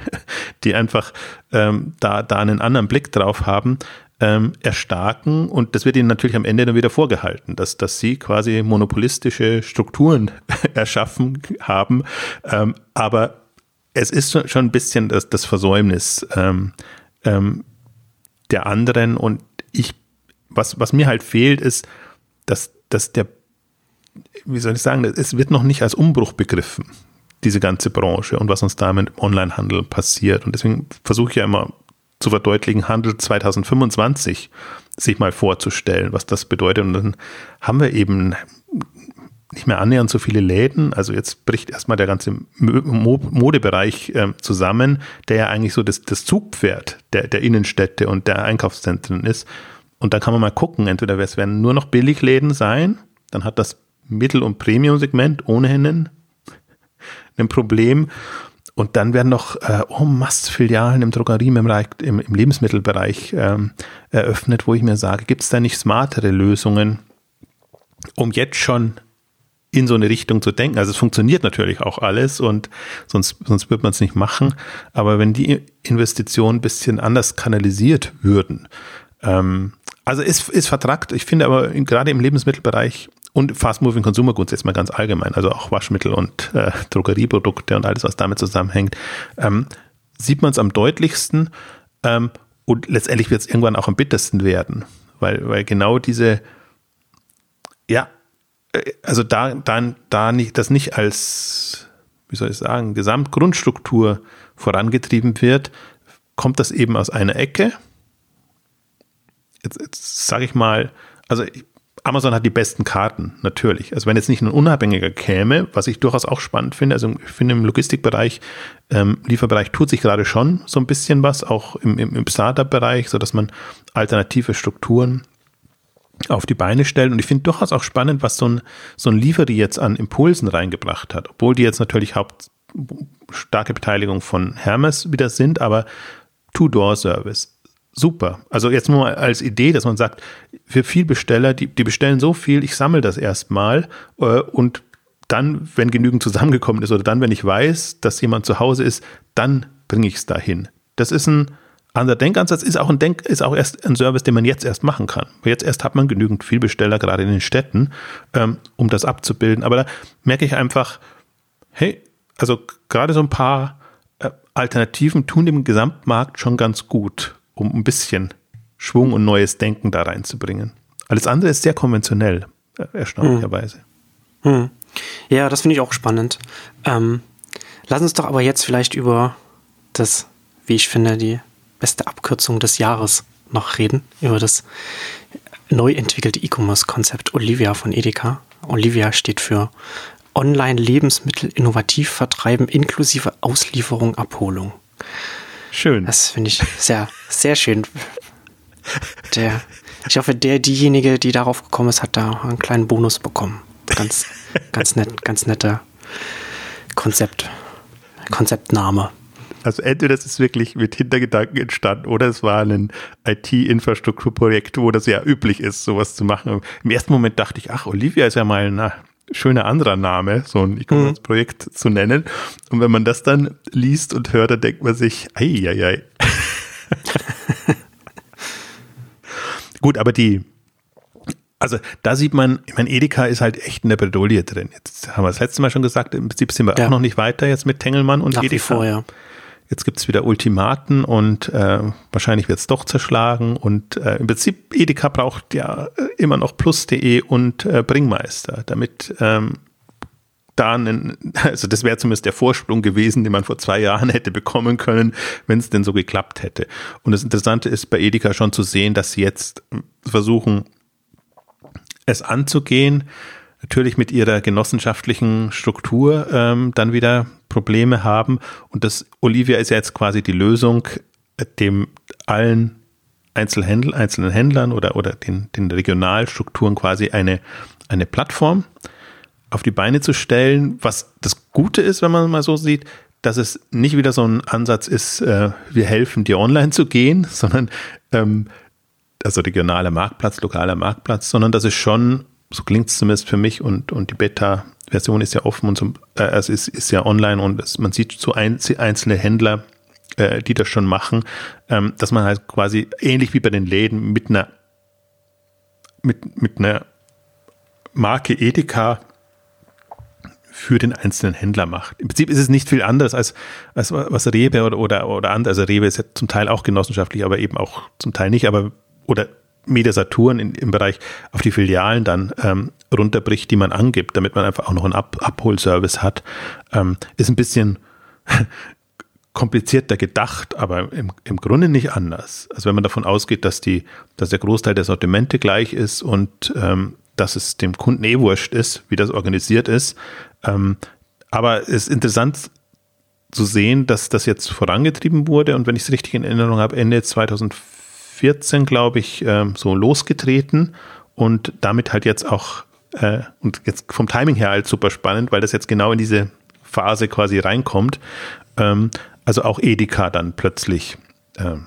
die 0.64 0.74
einfach 0.76 1.12
ähm, 1.52 1.94
da, 1.98 2.22
da 2.22 2.36
einen 2.36 2.60
anderen 2.60 2.86
Blick 2.86 3.10
drauf 3.10 3.46
haben, 3.46 3.78
ähm, 4.20 4.52
erstarken. 4.62 5.48
Und 5.48 5.74
das 5.74 5.84
wird 5.84 5.96
ihnen 5.96 6.06
natürlich 6.06 6.36
am 6.36 6.44
Ende 6.44 6.64
dann 6.64 6.76
wieder 6.76 6.90
vorgehalten, 6.90 7.56
dass, 7.56 7.76
dass 7.76 7.98
sie 7.98 8.18
quasi 8.18 8.62
monopolistische 8.62 9.64
Strukturen 9.64 10.30
erschaffen 10.74 11.42
haben. 11.60 12.04
Ähm, 12.44 12.76
aber 12.94 13.39
es 13.94 14.10
ist 14.10 14.30
schon 14.48 14.66
ein 14.66 14.70
bisschen 14.70 15.08
das, 15.08 15.28
das 15.28 15.44
Versäumnis 15.44 16.26
ähm, 16.34 16.72
ähm, 17.24 17.64
der 18.50 18.66
anderen 18.66 19.16
und 19.16 19.42
ich, 19.72 19.94
was, 20.48 20.78
was 20.80 20.92
mir 20.92 21.06
halt 21.06 21.22
fehlt, 21.22 21.60
ist, 21.60 21.86
dass, 22.46 22.72
dass 22.88 23.12
der, 23.12 23.26
wie 24.44 24.58
soll 24.58 24.74
ich 24.74 24.82
sagen, 24.82 25.04
es 25.04 25.36
wird 25.36 25.50
noch 25.50 25.62
nicht 25.62 25.82
als 25.82 25.94
Umbruch 25.94 26.32
begriffen, 26.32 26.86
diese 27.44 27.60
ganze 27.60 27.90
Branche 27.90 28.38
und 28.38 28.48
was 28.48 28.62
uns 28.62 28.76
da 28.76 28.92
mit 28.92 29.16
Onlinehandel 29.18 29.84
passiert. 29.84 30.46
Und 30.46 30.54
deswegen 30.54 30.86
versuche 31.04 31.30
ich 31.30 31.36
ja 31.36 31.44
immer 31.44 31.72
zu 32.18 32.30
verdeutlichen, 32.30 32.88
Handel 32.88 33.16
2025 33.16 34.50
sich 34.96 35.18
mal 35.18 35.32
vorzustellen, 35.32 36.12
was 36.12 36.26
das 36.26 36.44
bedeutet. 36.44 36.84
Und 36.84 36.92
dann 36.92 37.16
haben 37.60 37.80
wir 37.80 37.92
eben 37.94 38.34
nicht 39.52 39.66
mehr 39.66 39.80
annähernd 39.80 40.10
so 40.10 40.18
viele 40.18 40.40
Läden. 40.40 40.92
Also 40.94 41.12
jetzt 41.12 41.44
bricht 41.44 41.70
erstmal 41.70 41.96
der 41.96 42.06
ganze 42.06 42.36
Modebereich 42.58 44.10
äh, 44.10 44.32
zusammen, 44.40 45.02
der 45.28 45.36
ja 45.36 45.48
eigentlich 45.48 45.72
so 45.72 45.82
das, 45.82 46.02
das 46.02 46.24
Zugpferd 46.24 46.98
der, 47.12 47.26
der 47.26 47.42
Innenstädte 47.42 48.08
und 48.08 48.28
der 48.28 48.44
Einkaufszentren 48.44 49.24
ist. 49.24 49.48
Und 49.98 50.14
da 50.14 50.20
kann 50.20 50.32
man 50.32 50.40
mal 50.40 50.50
gucken, 50.50 50.86
entweder 50.86 51.18
es 51.18 51.36
werden 51.36 51.60
nur 51.60 51.74
noch 51.74 51.86
Billigläden 51.86 52.54
sein, 52.54 52.98
dann 53.30 53.44
hat 53.44 53.58
das 53.58 53.78
Mittel- 54.08 54.42
und 54.42 54.58
Premium-Segment 54.58 55.48
ohnehin 55.48 56.08
ein, 57.36 57.48
Problem. 57.48 58.08
Und 58.74 58.96
dann 58.96 59.14
werden 59.14 59.28
noch 59.28 59.56
äh, 59.56 59.82
oh, 59.88 60.04
Mastfilialen 60.04 61.02
im 61.02 61.10
Drogeriebereich, 61.10 61.86
im, 62.02 62.20
im 62.20 62.34
Lebensmittelbereich 62.34 63.34
ähm, 63.36 63.72
eröffnet, 64.10 64.66
wo 64.66 64.74
ich 64.74 64.82
mir 64.82 64.96
sage, 64.96 65.24
gibt 65.24 65.42
es 65.42 65.48
da 65.48 65.60
nicht 65.60 65.76
smartere 65.76 66.30
Lösungen, 66.30 67.00
um 68.16 68.32
jetzt 68.32 68.56
schon 68.56 68.94
in 69.72 69.86
so 69.86 69.94
eine 69.94 70.08
Richtung 70.08 70.42
zu 70.42 70.52
denken. 70.52 70.78
Also 70.78 70.90
es 70.90 70.96
funktioniert 70.96 71.42
natürlich 71.42 71.80
auch 71.80 71.98
alles 71.98 72.40
und 72.40 72.68
sonst, 73.06 73.36
sonst 73.44 73.70
wird 73.70 73.82
man 73.82 73.90
es 73.90 74.00
nicht 74.00 74.16
machen. 74.16 74.54
Aber 74.92 75.18
wenn 75.18 75.32
die 75.32 75.64
Investitionen 75.82 76.58
ein 76.58 76.60
bisschen 76.60 76.98
anders 76.98 77.36
kanalisiert 77.36 78.12
würden, 78.22 78.68
ähm, 79.22 79.74
also 80.04 80.22
ist, 80.22 80.48
ist 80.48 80.66
vertragt. 80.66 81.12
Ich 81.12 81.24
finde 81.24 81.44
aber 81.44 81.68
gerade 81.68 82.10
im 82.10 82.20
Lebensmittelbereich 82.20 83.08
und 83.32 83.56
Fast 83.56 83.80
Moving 83.80 84.02
Consumer 84.02 84.34
Goods 84.34 84.50
jetzt 84.50 84.64
mal 84.64 84.72
ganz 84.72 84.90
allgemein, 84.90 85.34
also 85.34 85.50
auch 85.50 85.70
Waschmittel 85.70 86.12
und 86.12 86.50
äh, 86.54 86.72
Drogerieprodukte 86.90 87.76
und 87.76 87.86
alles, 87.86 88.02
was 88.02 88.16
damit 88.16 88.40
zusammenhängt, 88.40 88.96
ähm, 89.38 89.66
sieht 90.18 90.42
man 90.42 90.50
es 90.50 90.58
am 90.58 90.72
deutlichsten 90.72 91.50
ähm, 92.02 92.30
und 92.64 92.88
letztendlich 92.88 93.30
wird 93.30 93.42
es 93.42 93.46
irgendwann 93.46 93.76
auch 93.76 93.86
am 93.86 93.94
bittersten 93.94 94.42
werden, 94.42 94.84
weil, 95.20 95.48
weil 95.48 95.64
genau 95.64 96.00
diese, 96.00 96.40
ja, 97.88 98.08
also 99.02 99.22
da, 99.22 99.54
da, 99.54 99.94
da 100.10 100.32
nicht, 100.32 100.56
das 100.58 100.70
nicht 100.70 100.96
als, 100.96 101.88
wie 102.28 102.36
soll 102.36 102.50
ich 102.50 102.58
sagen, 102.58 102.94
Gesamtgrundstruktur 102.94 104.20
vorangetrieben 104.56 105.40
wird, 105.40 105.70
kommt 106.36 106.60
das 106.60 106.70
eben 106.70 106.96
aus 106.96 107.10
einer 107.10 107.36
Ecke. 107.36 107.72
Jetzt, 109.62 109.80
jetzt 109.80 110.26
sage 110.26 110.44
ich 110.44 110.54
mal, 110.54 110.90
also 111.28 111.44
Amazon 112.02 112.32
hat 112.32 112.46
die 112.46 112.50
besten 112.50 112.84
Karten, 112.84 113.34
natürlich. 113.42 113.92
Also 113.92 114.06
wenn 114.06 114.16
jetzt 114.16 114.28
nicht 114.28 114.40
ein 114.40 114.50
Unabhängiger 114.50 115.10
käme, 115.10 115.68
was 115.74 115.86
ich 115.86 116.00
durchaus 116.00 116.24
auch 116.24 116.40
spannend 116.40 116.74
finde, 116.74 116.94
also 116.94 117.10
ich 117.10 117.30
finde 117.30 117.54
im 117.54 117.64
Logistikbereich, 117.64 118.40
ähm, 118.90 119.18
Lieferbereich 119.26 119.70
tut 119.70 119.90
sich 119.90 120.00
gerade 120.00 120.24
schon 120.24 120.62
so 120.66 120.80
ein 120.80 120.86
bisschen 120.86 121.22
was, 121.22 121.44
auch 121.44 121.76
im, 121.76 121.98
im, 121.98 122.14
im 122.14 122.26
Startup-Bereich, 122.26 123.10
sodass 123.10 123.34
man 123.34 123.52
alternative 123.92 124.54
Strukturen 124.54 125.22
auf 126.28 126.46
die 126.46 126.54
Beine 126.54 126.84
stellen. 126.84 127.12
Und 127.12 127.18
ich 127.18 127.26
finde 127.26 127.44
durchaus 127.44 127.72
auch 127.72 127.82
spannend, 127.82 128.22
was 128.22 128.36
so 128.36 128.48
ein, 128.48 128.60
so 128.96 129.10
ein 129.10 129.18
Lieferi 129.18 129.54
jetzt 129.54 129.78
an 129.78 129.96
Impulsen 129.96 130.48
reingebracht 130.48 131.14
hat. 131.14 131.30
Obwohl 131.30 131.54
die 131.54 131.62
jetzt 131.62 131.80
natürlich 131.80 132.14
haupt 132.14 132.50
starke 133.30 133.74
Beteiligung 133.74 134.20
von 134.20 134.54
Hermes 134.54 135.10
wieder 135.12 135.28
sind, 135.28 135.60
aber 135.60 135.86
Two-Door-Service. 136.54 137.58
Super. 137.92 138.40
Also 138.50 138.70
jetzt 138.70 138.88
nur 138.88 139.18
als 139.18 139.42
Idee, 139.42 139.72
dass 139.72 139.84
man 139.84 139.96
sagt, 139.96 140.22
für 140.64 140.84
viel 140.84 141.04
Besteller, 141.04 141.54
die, 141.54 141.66
die 141.66 141.84
bestellen 141.84 142.20
so 142.20 142.32
viel, 142.32 142.62
ich 142.62 142.76
sammle 142.76 143.00
das 143.00 143.16
erstmal 143.16 143.88
äh, 144.18 144.40
und 144.40 144.82
dann, 145.26 145.68
wenn 145.76 145.90
genügend 145.90 146.22
zusammengekommen 146.22 146.82
ist 146.82 146.92
oder 146.92 147.02
dann, 147.02 147.20
wenn 147.20 147.32
ich 147.32 147.44
weiß, 147.44 148.00
dass 148.00 148.20
jemand 148.20 148.46
zu 148.46 148.58
Hause 148.58 148.84
ist, 148.84 149.04
dann 149.34 149.66
bringe 149.86 150.06
ich 150.06 150.16
es 150.16 150.26
dahin. 150.26 150.68
Das 150.96 151.12
ist 151.12 151.26
ein 151.26 151.50
anderer 151.94 152.16
Denkansatz, 152.16 152.62
ist 152.62 152.76
auch 152.76 152.88
ein 152.88 152.98
Denk, 152.98 153.22
ist 153.22 153.42
auch 153.42 153.54
erst 153.54 153.84
ein 153.84 153.96
Service, 153.96 154.22
den 154.22 154.34
man 154.34 154.44
jetzt 154.44 154.64
erst 154.64 154.82
machen 154.82 155.06
kann. 155.06 155.26
Jetzt 155.44 155.64
erst 155.64 155.82
hat 155.82 155.94
man 155.94 156.08
genügend 156.08 156.44
Vielbesteller, 156.44 156.98
gerade 156.98 157.24
in 157.24 157.30
den 157.30 157.40
Städten, 157.40 157.90
ähm, 158.32 158.58
um 158.76 158.88
das 158.88 159.04
abzubilden. 159.04 159.64
Aber 159.64 159.76
da 159.76 159.86
merke 160.22 160.44
ich 160.44 160.54
einfach, 160.54 161.00
hey, 161.70 162.02
also 162.38 162.60
gerade 162.88 163.12
so 163.12 163.20
ein 163.20 163.28
paar 163.28 163.78
äh, 164.18 164.30
Alternativen 164.54 165.26
tun 165.26 165.46
dem 165.46 165.64
Gesamtmarkt 165.64 166.38
schon 166.38 166.56
ganz 166.56 166.86
gut, 166.86 167.34
um 167.54 167.74
ein 167.74 167.84
bisschen 167.84 168.32
Schwung 168.76 169.12
und 169.12 169.24
neues 169.24 169.58
Denken 169.58 169.90
da 169.90 170.02
reinzubringen. 170.02 170.72
Alles 171.08 171.26
andere 171.26 171.50
ist 171.50 171.62
sehr 171.62 171.74
konventionell, 171.74 172.46
äh, 172.78 172.86
erstaunlicherweise. 172.92 173.78
Hm. 174.42 174.52
Hm. 174.52 174.70
Ja, 175.28 175.48
das 175.48 175.62
finde 175.62 175.74
ich 175.74 175.80
auch 175.80 175.92
spannend. 175.92 176.38
Ähm, 176.84 177.20
lass 177.88 178.02
uns 178.02 178.14
doch 178.14 178.24
aber 178.24 178.40
jetzt 178.40 178.64
vielleicht 178.64 178.94
über 178.94 179.36
das, 179.92 180.26
wie 180.66 180.76
ich 180.76 180.88
finde, 180.88 181.16
die 181.16 181.40
beste 181.80 182.06
Abkürzung 182.06 182.60
des 182.60 182.78
Jahres 182.78 183.24
noch 183.50 183.78
reden, 183.78 184.02
über 184.20 184.38
das 184.38 184.64
neu 185.68 185.92
entwickelte 185.92 186.40
E-Commerce-Konzept 186.40 187.34
Olivia 187.34 187.74
von 187.74 187.92
Edeka. 187.92 188.40
Olivia 188.66 189.12
steht 189.12 189.40
für 189.40 189.70
Online-Lebensmittel 190.34 191.50
innovativ 191.54 192.10
vertreiben 192.10 192.68
inklusive 192.68 193.34
Auslieferung, 193.40 194.16
Abholung. 194.16 194.72
Schön. 195.72 196.06
Das 196.06 196.28
finde 196.28 196.48
ich 196.48 196.62
sehr, 196.78 197.08
sehr 197.28 197.56
schön. 197.56 197.86
Der, 199.34 199.60
ich 200.08 200.16
hoffe, 200.16 200.34
der, 200.34 200.58
diejenige, 200.58 201.18
die 201.18 201.32
darauf 201.32 201.62
gekommen 201.62 201.88
ist, 201.88 202.02
hat 202.02 202.16
da 202.16 202.40
einen 202.42 202.58
kleinen 202.58 202.88
Bonus 202.88 203.18
bekommen. 203.18 203.60
Ganz, 203.86 204.26
ganz 204.72 204.96
nett, 204.96 205.22
ganz 205.24 205.46
netter 205.46 205.80
Konzept, 206.94 207.48
Konzeptname. 208.30 209.10
Also 209.62 209.82
entweder 209.82 210.14
das 210.16 210.26
ist 210.26 210.40
wirklich 210.40 210.74
mit 210.74 210.94
Hintergedanken 210.94 211.58
entstanden 211.58 212.06
oder 212.06 212.26
es 212.26 212.42
war 212.42 212.62
ein 212.62 212.90
IT-Infrastrukturprojekt, 213.26 214.78
wo 214.78 214.90
das 214.90 215.06
ja 215.06 215.22
üblich 215.22 215.60
ist, 215.60 215.84
sowas 215.84 216.16
zu 216.16 216.24
machen. 216.24 216.60
Im 216.82 216.90
ersten 216.90 217.12
Moment 217.12 217.38
dachte 217.38 217.58
ich, 217.58 217.70
ach, 217.70 217.86
Olivia 217.86 218.26
ist 218.26 218.36
ja 218.36 218.44
mal 218.44 218.66
ein 218.66 218.92
schöner 219.32 219.64
anderer 219.64 219.96
Name, 219.96 220.44
so 220.46 220.62
ein 220.62 220.80
E-Commerce-Projekt 220.80 221.66
mhm. 221.66 221.72
zu 221.72 221.88
nennen. 221.88 222.24
Und 222.70 222.80
wenn 222.80 222.90
man 222.90 223.04
das 223.04 223.22
dann 223.22 223.56
liest 223.70 224.14
und 224.14 224.32
hört, 224.32 224.50
dann 224.50 224.60
denkt 224.60 224.82
man 224.82 224.94
sich, 224.94 225.28
ei, 225.34 225.68
ei, 225.68 225.84
ei. 225.84 226.02
Gut, 229.80 229.96
aber 229.96 230.12
die, 230.12 230.42
also 231.58 231.78
da 232.02 232.16
sieht 232.16 232.34
man, 232.34 232.60
ich 232.66 232.76
meine, 232.76 232.90
Edeka 232.90 233.26
ist 233.26 233.40
halt 233.40 233.62
echt 233.64 233.84
in 233.84 233.90
der 233.90 233.96
Bredouille 233.96 234.42
drin. 234.44 234.70
Jetzt 234.72 235.16
haben 235.16 235.24
wir 235.24 235.28
das 235.28 235.40
letzte 235.40 235.62
Mal 235.62 235.70
schon 235.70 235.82
gesagt, 235.82 236.14
im 236.14 236.28
Prinzip 236.28 236.52
sind 236.52 236.66
wir 236.66 236.74
ja. 236.76 236.86
auch 236.86 236.90
noch 236.90 237.00
nicht 237.00 237.16
weiter 237.16 237.46
jetzt 237.46 237.66
mit 237.66 237.80
Tengelmann 237.80 238.20
und 238.20 238.34
Nach 238.34 238.42
Edeka. 238.42 238.54
Wie 238.54 238.58
vor, 238.58 238.84
ja. 238.84 239.04
Jetzt 239.70 239.84
gibt 239.84 239.98
es 239.98 240.08
wieder 240.08 240.24
Ultimaten 240.24 241.04
und 241.04 241.48
äh, 241.50 241.78
wahrscheinlich 242.10 242.48
wird 242.48 242.58
es 242.58 242.66
doch 242.66 242.84
zerschlagen. 242.84 243.56
Und 243.56 243.96
äh, 243.98 244.16
im 244.16 244.26
Prinzip, 244.26 244.74
Edeka 244.74 245.08
braucht 245.08 245.54
ja 245.54 245.88
äh, 245.96 246.08
immer 246.18 246.36
noch 246.36 246.56
plus.de 246.56 247.22
und 247.22 247.64
äh, 247.66 247.84
Bringmeister, 247.84 248.64
damit 248.66 249.14
ähm, 249.20 249.54
da 250.56 250.74
einen, 250.74 251.16
also 251.34 251.68
das 251.68 251.84
wäre 251.84 251.96
zumindest 251.98 252.24
der 252.24 252.32
Vorsprung 252.32 252.82
gewesen, 252.82 253.22
den 253.22 253.32
man 253.32 253.44
vor 253.44 253.58
zwei 253.58 253.78
Jahren 253.78 254.08
hätte 254.10 254.32
bekommen 254.32 254.76
können, 254.76 255.14
wenn 255.46 255.60
es 255.60 255.70
denn 255.70 255.84
so 255.84 255.92
geklappt 255.92 256.42
hätte. 256.42 256.66
Und 257.04 257.12
das 257.12 257.22
Interessante 257.22 257.68
ist 257.68 257.90
bei 257.90 258.00
Edeka 258.00 258.34
schon 258.34 258.50
zu 258.50 258.64
sehen, 258.64 258.92
dass 258.92 259.12
sie 259.12 259.22
jetzt 259.22 259.62
versuchen, 260.04 260.64
es 262.06 262.22
anzugehen 262.22 263.04
natürlich 263.62 263.98
mit 263.98 264.10
ihrer 264.12 264.40
genossenschaftlichen 264.40 265.52
Struktur 265.52 266.26
ähm, 266.32 266.72
dann 266.74 266.92
wieder 266.92 267.26
Probleme 267.48 268.04
haben. 268.04 268.38
Und 268.68 268.84
das 268.84 269.06
Olivia 269.20 269.58
ist 269.58 269.70
ja 269.70 269.76
jetzt 269.76 269.94
quasi 269.94 270.22
die 270.22 270.32
Lösung, 270.32 270.86
dem 271.58 271.88
allen 272.26 272.76
Einzelhändl 273.34 273.94
einzelnen 273.94 274.30
Händlern 274.30 274.72
oder, 274.72 274.96
oder 274.96 275.12
den, 275.12 275.48
den 275.56 275.70
Regionalstrukturen 275.70 276.74
quasi 276.74 277.10
eine, 277.10 277.40
eine 277.88 278.06
Plattform 278.06 278.64
auf 279.50 279.62
die 279.62 279.70
Beine 279.70 280.00
zu 280.00 280.12
stellen, 280.12 280.78
was 280.80 281.14
das 281.20 281.50
Gute 281.52 281.82
ist, 281.82 282.02
wenn 282.02 282.10
man 282.10 282.30
mal 282.30 282.42
so 282.42 282.56
sieht, 282.56 282.84
dass 283.22 283.36
es 283.36 283.60
nicht 283.70 283.96
wieder 283.96 284.12
so 284.12 284.26
ein 284.26 284.40
Ansatz 284.42 284.88
ist, 284.88 285.20
äh, 285.20 285.50
wir 285.70 285.84
helfen 285.84 286.24
dir 286.24 286.38
online 286.38 286.70
zu 286.70 286.86
gehen, 286.86 287.24
sondern 287.30 287.70
ähm, 288.12 288.48
also 289.22 289.42
regionaler 289.42 289.90
Marktplatz, 289.90 290.40
lokaler 290.40 290.76
Marktplatz, 290.76 291.28
sondern 291.28 291.52
dass 291.52 291.64
es 291.64 291.74
schon 291.74 292.24
so 292.52 292.64
klingt 292.64 292.90
es 292.90 292.98
zumindest 292.98 293.28
für 293.28 293.36
mich 293.36 293.62
und, 293.62 293.92
und 293.92 294.10
die 294.10 294.14
Beta-Version 294.14 295.20
ist 295.20 295.34
ja 295.34 295.44
offen 295.44 295.68
und 295.68 295.76
zum, 295.76 295.94
äh, 296.16 296.24
es 296.24 296.48
ist, 296.48 296.68
ist 296.68 296.90
ja 296.90 297.06
online 297.06 297.40
und 297.40 297.60
es, 297.60 297.78
man 297.78 297.92
sieht 297.92 298.12
so 298.12 298.32
ein, 298.32 298.58
einzelne 298.78 299.16
Händler, 299.16 299.64
äh, 300.16 300.42
die 300.42 300.54
das 300.54 300.68
schon 300.68 300.84
machen, 300.84 301.24
ähm, 301.68 301.94
dass 301.98 302.12
man 302.12 302.24
halt 302.24 302.46
quasi 302.48 302.88
ähnlich 303.00 303.34
wie 303.34 303.40
bei 303.40 303.50
den 303.50 303.66
Läden 303.66 304.12
mit 304.12 304.30
einer 304.30 304.48
mit, 306.02 306.40
mit 306.40 306.58
einer 306.58 306.86
Marke 307.92 308.32
Edeka 308.32 309.00
für 310.50 310.78
den 310.78 310.92
einzelnen 310.92 311.34
Händler 311.34 311.66
macht. 311.66 312.00
Im 312.00 312.08
Prinzip 312.08 312.30
ist 312.30 312.38
es 312.38 312.48
nicht 312.48 312.68
viel 312.68 312.82
anders 312.82 313.14
als, 313.14 313.34
als 313.74 313.92
was 313.92 314.26
Rewe 314.26 314.64
oder, 314.64 314.78
oder, 314.78 315.08
oder 315.08 315.30
andere. 315.30 315.50
Also 315.50 315.62
Rewe 315.62 315.86
ist 315.86 315.98
ja 315.98 316.04
zum 316.14 316.28
Teil 316.28 316.48
auch 316.48 316.62
genossenschaftlich, 316.62 317.24
aber 317.24 317.38
eben 317.38 317.56
auch 317.56 317.82
zum 317.98 318.12
Teil 318.12 318.30
nicht, 318.30 318.46
aber 318.46 318.72
oder 319.06 319.28
Media 319.70 319.92
Saturn 319.92 320.38
im 320.38 320.70
Bereich 320.70 320.98
auf 321.32 321.42
die 321.42 321.50
Filialen 321.50 322.04
dann 322.04 322.32
ähm, 322.42 322.72
runterbricht, 322.96 323.50
die 323.50 323.56
man 323.56 323.72
angibt, 323.72 324.16
damit 324.16 324.34
man 324.34 324.44
einfach 324.44 324.68
auch 324.68 324.72
noch 324.72 324.84
einen 324.84 324.94
Ab 324.94 325.16
Abholservice 325.20 326.02
hat, 326.02 326.22
ähm, 326.72 326.96
ist 327.16 327.28
ein 327.28 327.36
bisschen 327.36 327.78
komplizierter 329.32 329.96
gedacht, 329.96 330.56
aber 330.56 330.92
im, 330.92 331.12
im 331.24 331.36
Grunde 331.36 331.68
nicht 331.68 331.92
anders. 331.92 332.48
Also 332.54 332.68
wenn 332.68 332.74
man 332.74 332.84
davon 332.84 333.04
ausgeht, 333.04 333.44
dass 333.44 333.60
die, 333.60 333.84
dass 334.16 334.30
der 334.30 334.38
Großteil 334.38 334.74
der 334.74 334.84
Sortimente 334.84 335.38
gleich 335.38 335.72
ist 335.72 336.02
und 336.02 336.52
ähm, 336.56 336.96
dass 337.16 337.36
es 337.36 337.56
dem 337.56 337.76
Kunden 337.76 338.02
eh 338.04 338.18
wurscht 338.18 338.54
ist, 338.54 338.84
wie 338.88 338.96
das 338.96 339.10
organisiert 339.10 339.68
ist. 339.68 339.96
Ähm, 340.42 340.76
aber 341.30 341.62
es 341.62 341.68
ist 341.68 341.88
interessant 341.88 342.50
zu 343.30 343.44
sehen, 343.44 343.86
dass 343.86 344.08
das 344.08 344.26
jetzt 344.26 344.50
vorangetrieben 344.50 345.28
wurde 345.28 345.54
und 345.54 345.66
wenn 345.66 345.76
ich 345.76 345.82
es 345.82 345.92
richtig 345.92 346.14
in 346.14 346.24
Erinnerung 346.24 346.58
habe, 346.58 346.76
Ende 346.76 347.02
2004 347.02 347.79
2014, 348.20 348.66
glaube 348.66 348.98
ich, 348.98 349.24
ähm, 349.26 349.54
so 349.56 349.74
losgetreten 349.74 350.74
und 351.14 351.52
damit 351.60 351.92
halt 351.92 352.04
jetzt 352.04 352.24
auch, 352.26 352.64
äh, 352.92 353.20
und 353.40 353.62
jetzt 353.64 353.92
vom 353.92 354.06
Timing 354.06 354.34
her 354.34 354.50
halt 354.50 354.66
super 354.66 354.90
spannend, 354.90 355.32
weil 355.32 355.40
das 355.40 355.52
jetzt 355.52 355.68
genau 355.68 355.92
in 355.92 355.98
diese 355.98 356.30
Phase 356.62 357.08
quasi 357.08 357.38
reinkommt. 357.38 357.98
Ähm, 358.56 358.90
also 359.24 359.42
auch 359.42 359.58
Edeka 359.60 360.10
dann 360.10 360.34
plötzlich 360.34 360.98
ähm, 361.38 361.66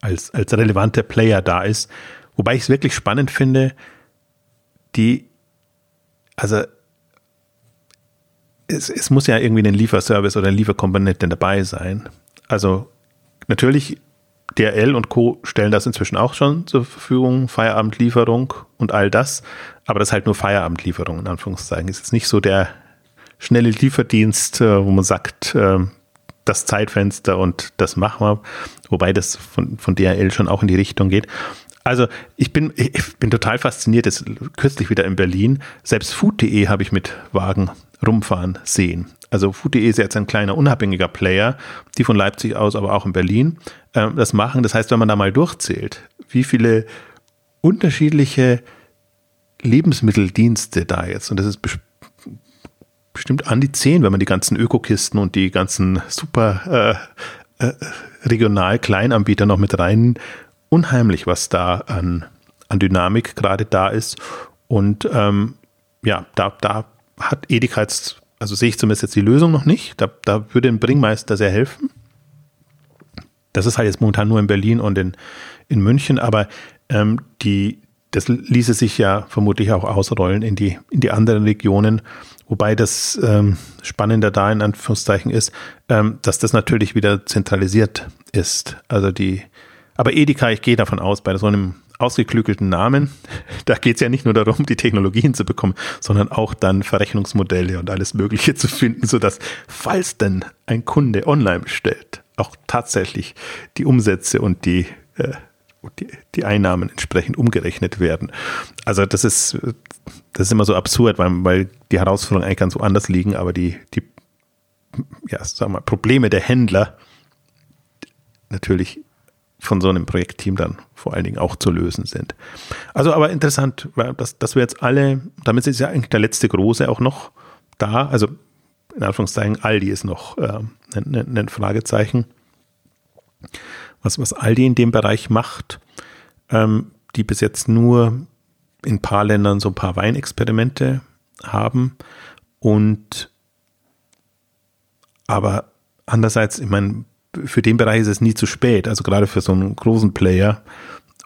als, 0.00 0.32
als 0.32 0.52
relevanter 0.54 1.02
Player 1.02 1.42
da 1.42 1.62
ist. 1.62 1.90
Wobei 2.36 2.54
ich 2.54 2.62
es 2.62 2.68
wirklich 2.68 2.94
spannend 2.94 3.30
finde, 3.30 3.74
die, 4.96 5.28
also 6.36 6.62
es, 8.66 8.88
es 8.88 9.10
muss 9.10 9.26
ja 9.26 9.38
irgendwie 9.38 9.66
ein 9.66 9.74
Lieferservice 9.74 10.36
oder 10.36 10.48
eine 10.48 10.56
Lieferkomponente 10.56 11.28
dabei 11.28 11.62
sein. 11.64 12.08
Also 12.48 12.90
natürlich 13.48 13.98
DRL 14.58 14.94
und 14.94 15.08
Co. 15.08 15.38
stellen 15.42 15.70
das 15.70 15.86
inzwischen 15.86 16.16
auch 16.16 16.34
schon 16.34 16.66
zur 16.66 16.84
Verfügung, 16.84 17.48
Feierabendlieferung 17.48 18.54
und 18.78 18.92
all 18.92 19.10
das. 19.10 19.42
Aber 19.86 19.98
das 19.98 20.08
ist 20.08 20.12
halt 20.12 20.26
nur 20.26 20.34
Feierabendlieferung, 20.34 21.20
in 21.20 21.26
Anführungszeichen. 21.26 21.88
Ist 21.88 21.98
jetzt 21.98 22.12
nicht 22.12 22.28
so 22.28 22.40
der 22.40 22.68
schnelle 23.38 23.70
Lieferdienst, 23.70 24.60
äh, 24.60 24.84
wo 24.84 24.90
man 24.90 25.04
sagt, 25.04 25.54
äh, 25.54 25.78
das 26.44 26.66
Zeitfenster 26.66 27.38
und 27.38 27.72
das 27.76 27.96
machen 27.96 28.26
wir. 28.26 28.40
Wobei 28.88 29.12
das 29.12 29.36
von, 29.36 29.78
von 29.78 29.94
DRL 29.94 30.30
schon 30.30 30.48
auch 30.48 30.62
in 30.62 30.68
die 30.68 30.74
Richtung 30.74 31.08
geht. 31.08 31.26
Also 31.84 32.08
ich 32.36 32.52
bin, 32.52 32.72
ich 32.76 33.16
bin 33.18 33.30
total 33.30 33.58
fasziniert, 33.58 34.06
jetzt 34.06 34.24
kürzlich 34.56 34.90
wieder 34.90 35.04
in 35.04 35.16
Berlin. 35.16 35.62
Selbst 35.82 36.12
Food.de 36.12 36.68
habe 36.68 36.82
ich 36.82 36.92
mit 36.92 37.14
Wagen 37.32 37.70
rumfahren 38.06 38.58
sehen. 38.64 39.06
Also 39.30 39.52
Food.de 39.52 39.86
ist 39.86 39.98
jetzt 39.98 40.16
ein 40.16 40.26
kleiner 40.26 40.56
unabhängiger 40.56 41.08
Player, 41.08 41.56
die 41.96 42.04
von 42.04 42.16
Leipzig 42.16 42.56
aus, 42.56 42.74
aber 42.74 42.92
auch 42.92 43.06
in 43.06 43.12
Berlin 43.12 43.58
äh, 43.92 44.10
das 44.10 44.32
machen. 44.32 44.62
Das 44.62 44.74
heißt, 44.74 44.90
wenn 44.90 44.98
man 44.98 45.08
da 45.08 45.16
mal 45.16 45.32
durchzählt, 45.32 46.02
wie 46.28 46.44
viele 46.44 46.86
unterschiedliche 47.60 48.62
Lebensmitteldienste 49.62 50.84
da 50.84 51.06
jetzt, 51.06 51.30
und 51.30 51.38
das 51.38 51.46
ist 51.46 51.60
bestimmt 53.12 53.46
an 53.46 53.60
die 53.60 53.72
zehn, 53.72 54.02
wenn 54.02 54.10
man 54.10 54.20
die 54.20 54.26
ganzen 54.26 54.56
Ökokisten 54.56 55.20
und 55.20 55.34
die 55.34 55.50
ganzen 55.50 56.00
super 56.08 56.98
äh, 57.58 57.66
äh, 57.66 57.74
regional 58.24 58.78
Kleinanbieter 58.78 59.46
noch 59.46 59.58
mit 59.58 59.78
rein, 59.78 60.14
unheimlich, 60.68 61.26
was 61.26 61.48
da 61.48 61.76
an, 61.86 62.24
an 62.68 62.78
Dynamik 62.78 63.36
gerade 63.36 63.64
da 63.64 63.88
ist. 63.88 64.16
Und 64.68 65.08
ähm, 65.12 65.54
ja, 66.02 66.26
da, 66.34 66.56
da 66.60 66.84
hat 67.18 67.44
Edeka 67.48 67.82
jetzt, 67.82 68.19
also 68.40 68.54
sehe 68.54 68.70
ich 68.70 68.78
zumindest 68.78 69.02
jetzt 69.02 69.14
die 69.14 69.20
Lösung 69.20 69.52
noch 69.52 69.66
nicht. 69.66 70.00
Da, 70.00 70.10
da 70.24 70.46
würde 70.52 70.68
ein 70.68 70.80
Bringmeister 70.80 71.36
sehr 71.36 71.50
helfen. 71.50 71.90
Das 73.52 73.66
ist 73.66 73.78
halt 73.78 73.86
jetzt 73.86 74.00
momentan 74.00 74.28
nur 74.28 74.40
in 74.40 74.46
Berlin 74.46 74.80
und 74.80 74.96
in, 74.96 75.16
in 75.68 75.80
München, 75.80 76.18
aber 76.18 76.48
ähm, 76.88 77.20
die, 77.42 77.82
das 78.12 78.28
ließe 78.28 78.74
sich 78.74 78.96
ja 78.96 79.26
vermutlich 79.28 79.72
auch 79.72 79.84
ausrollen 79.84 80.42
in 80.42 80.56
die, 80.56 80.78
in 80.90 81.00
die 81.00 81.10
anderen 81.10 81.44
Regionen. 81.44 82.00
Wobei 82.48 82.74
das 82.74 83.20
ähm, 83.22 83.58
Spannende 83.82 84.32
da 84.32 84.50
in 84.50 84.62
Anführungszeichen 84.62 85.30
ist, 85.30 85.52
ähm, 85.88 86.18
dass 86.22 86.38
das 86.38 86.52
natürlich 86.52 86.94
wieder 86.94 87.26
zentralisiert 87.26 88.08
ist. 88.32 88.76
Also 88.88 89.12
die, 89.12 89.42
aber 89.96 90.14
Edeka, 90.14 90.50
ich 90.50 90.62
gehe 90.62 90.76
davon 90.76 90.98
aus, 90.98 91.20
bei 91.20 91.36
so 91.36 91.46
einem 91.46 91.74
ausgeklügelten 92.00 92.68
Namen, 92.68 93.10
da 93.64 93.74
geht 93.74 93.96
es 93.96 94.00
ja 94.00 94.08
nicht 94.08 94.24
nur 94.24 94.34
darum, 94.34 94.66
die 94.66 94.76
Technologien 94.76 95.34
zu 95.34 95.44
bekommen, 95.44 95.74
sondern 96.00 96.30
auch 96.30 96.54
dann 96.54 96.82
Verrechnungsmodelle 96.82 97.78
und 97.78 97.90
alles 97.90 98.14
Mögliche 98.14 98.54
zu 98.54 98.68
finden, 98.68 99.06
sodass, 99.06 99.38
falls 99.68 100.16
denn 100.16 100.44
ein 100.66 100.84
Kunde 100.84 101.26
online 101.26 101.60
bestellt, 101.60 102.22
auch 102.36 102.56
tatsächlich 102.66 103.34
die 103.76 103.84
Umsätze 103.84 104.40
und 104.40 104.64
die 104.64 104.86
äh, 105.16 105.32
die, 105.98 106.08
die 106.34 106.44
Einnahmen 106.44 106.90
entsprechend 106.90 107.38
umgerechnet 107.38 108.00
werden. 108.00 108.30
Also 108.84 109.06
das 109.06 109.24
ist, 109.24 109.58
das 110.34 110.48
ist 110.48 110.52
immer 110.52 110.66
so 110.66 110.74
absurd, 110.74 111.18
weil, 111.18 111.30
weil 111.44 111.70
die 111.90 111.98
Herausforderungen 111.98 112.44
eigentlich 112.44 112.58
ganz 112.58 112.74
woanders 112.74 113.08
liegen, 113.08 113.34
aber 113.34 113.52
die, 113.52 113.78
die 113.94 114.02
ja, 115.28 115.42
sagen 115.44 115.72
wir, 115.72 115.80
Probleme 115.80 116.30
der 116.30 116.40
Händler 116.40 116.98
natürlich 118.50 119.00
von 119.60 119.80
so 119.80 119.88
einem 119.88 120.06
Projektteam 120.06 120.56
dann 120.56 120.78
vor 120.94 121.14
allen 121.14 121.24
Dingen 121.24 121.38
auch 121.38 121.56
zu 121.56 121.70
lösen 121.70 122.06
sind. 122.06 122.34
Also 122.94 123.12
aber 123.12 123.30
interessant, 123.30 123.88
dass, 124.16 124.38
dass 124.38 124.54
wir 124.54 124.62
jetzt 124.62 124.82
alle, 124.82 125.20
damit 125.44 125.66
ist 125.66 125.80
ja 125.80 125.88
eigentlich 125.88 126.08
der 126.10 126.20
letzte 126.20 126.48
große 126.48 126.88
auch 126.88 127.00
noch 127.00 127.30
da, 127.78 128.06
also 128.06 128.28
in 128.96 129.02
Anführungszeichen 129.02 129.62
Aldi 129.62 129.90
ist 129.90 130.04
noch 130.04 130.36
äh, 130.38 130.60
ein, 130.94 131.38
ein 131.38 131.48
Fragezeichen 131.48 132.26
was, 134.02 134.18
was 134.18 134.32
Aldi 134.32 134.66
in 134.66 134.74
dem 134.74 134.90
Bereich 134.90 135.30
macht, 135.30 135.80
ähm, 136.50 136.92
die 137.16 137.24
bis 137.24 137.40
jetzt 137.40 137.68
nur 137.68 138.26
in 138.84 138.94
ein 138.94 139.02
paar 139.02 139.24
Ländern 139.24 139.60
so 139.60 139.68
ein 139.68 139.74
paar 139.74 139.96
Weinexperimente 139.96 141.02
haben 141.42 141.96
und 142.58 143.30
aber 145.26 145.70
andererseits, 146.06 146.58
ich 146.58 146.68
meine, 146.68 147.04
für 147.44 147.62
den 147.62 147.76
Bereich 147.76 148.00
ist 148.02 148.08
es 148.08 148.20
nie 148.20 148.34
zu 148.34 148.46
spät, 148.46 148.88
also 148.88 149.02
gerade 149.02 149.26
für 149.26 149.40
so 149.40 149.52
einen 149.52 149.76
großen 149.76 150.14
Player 150.14 150.62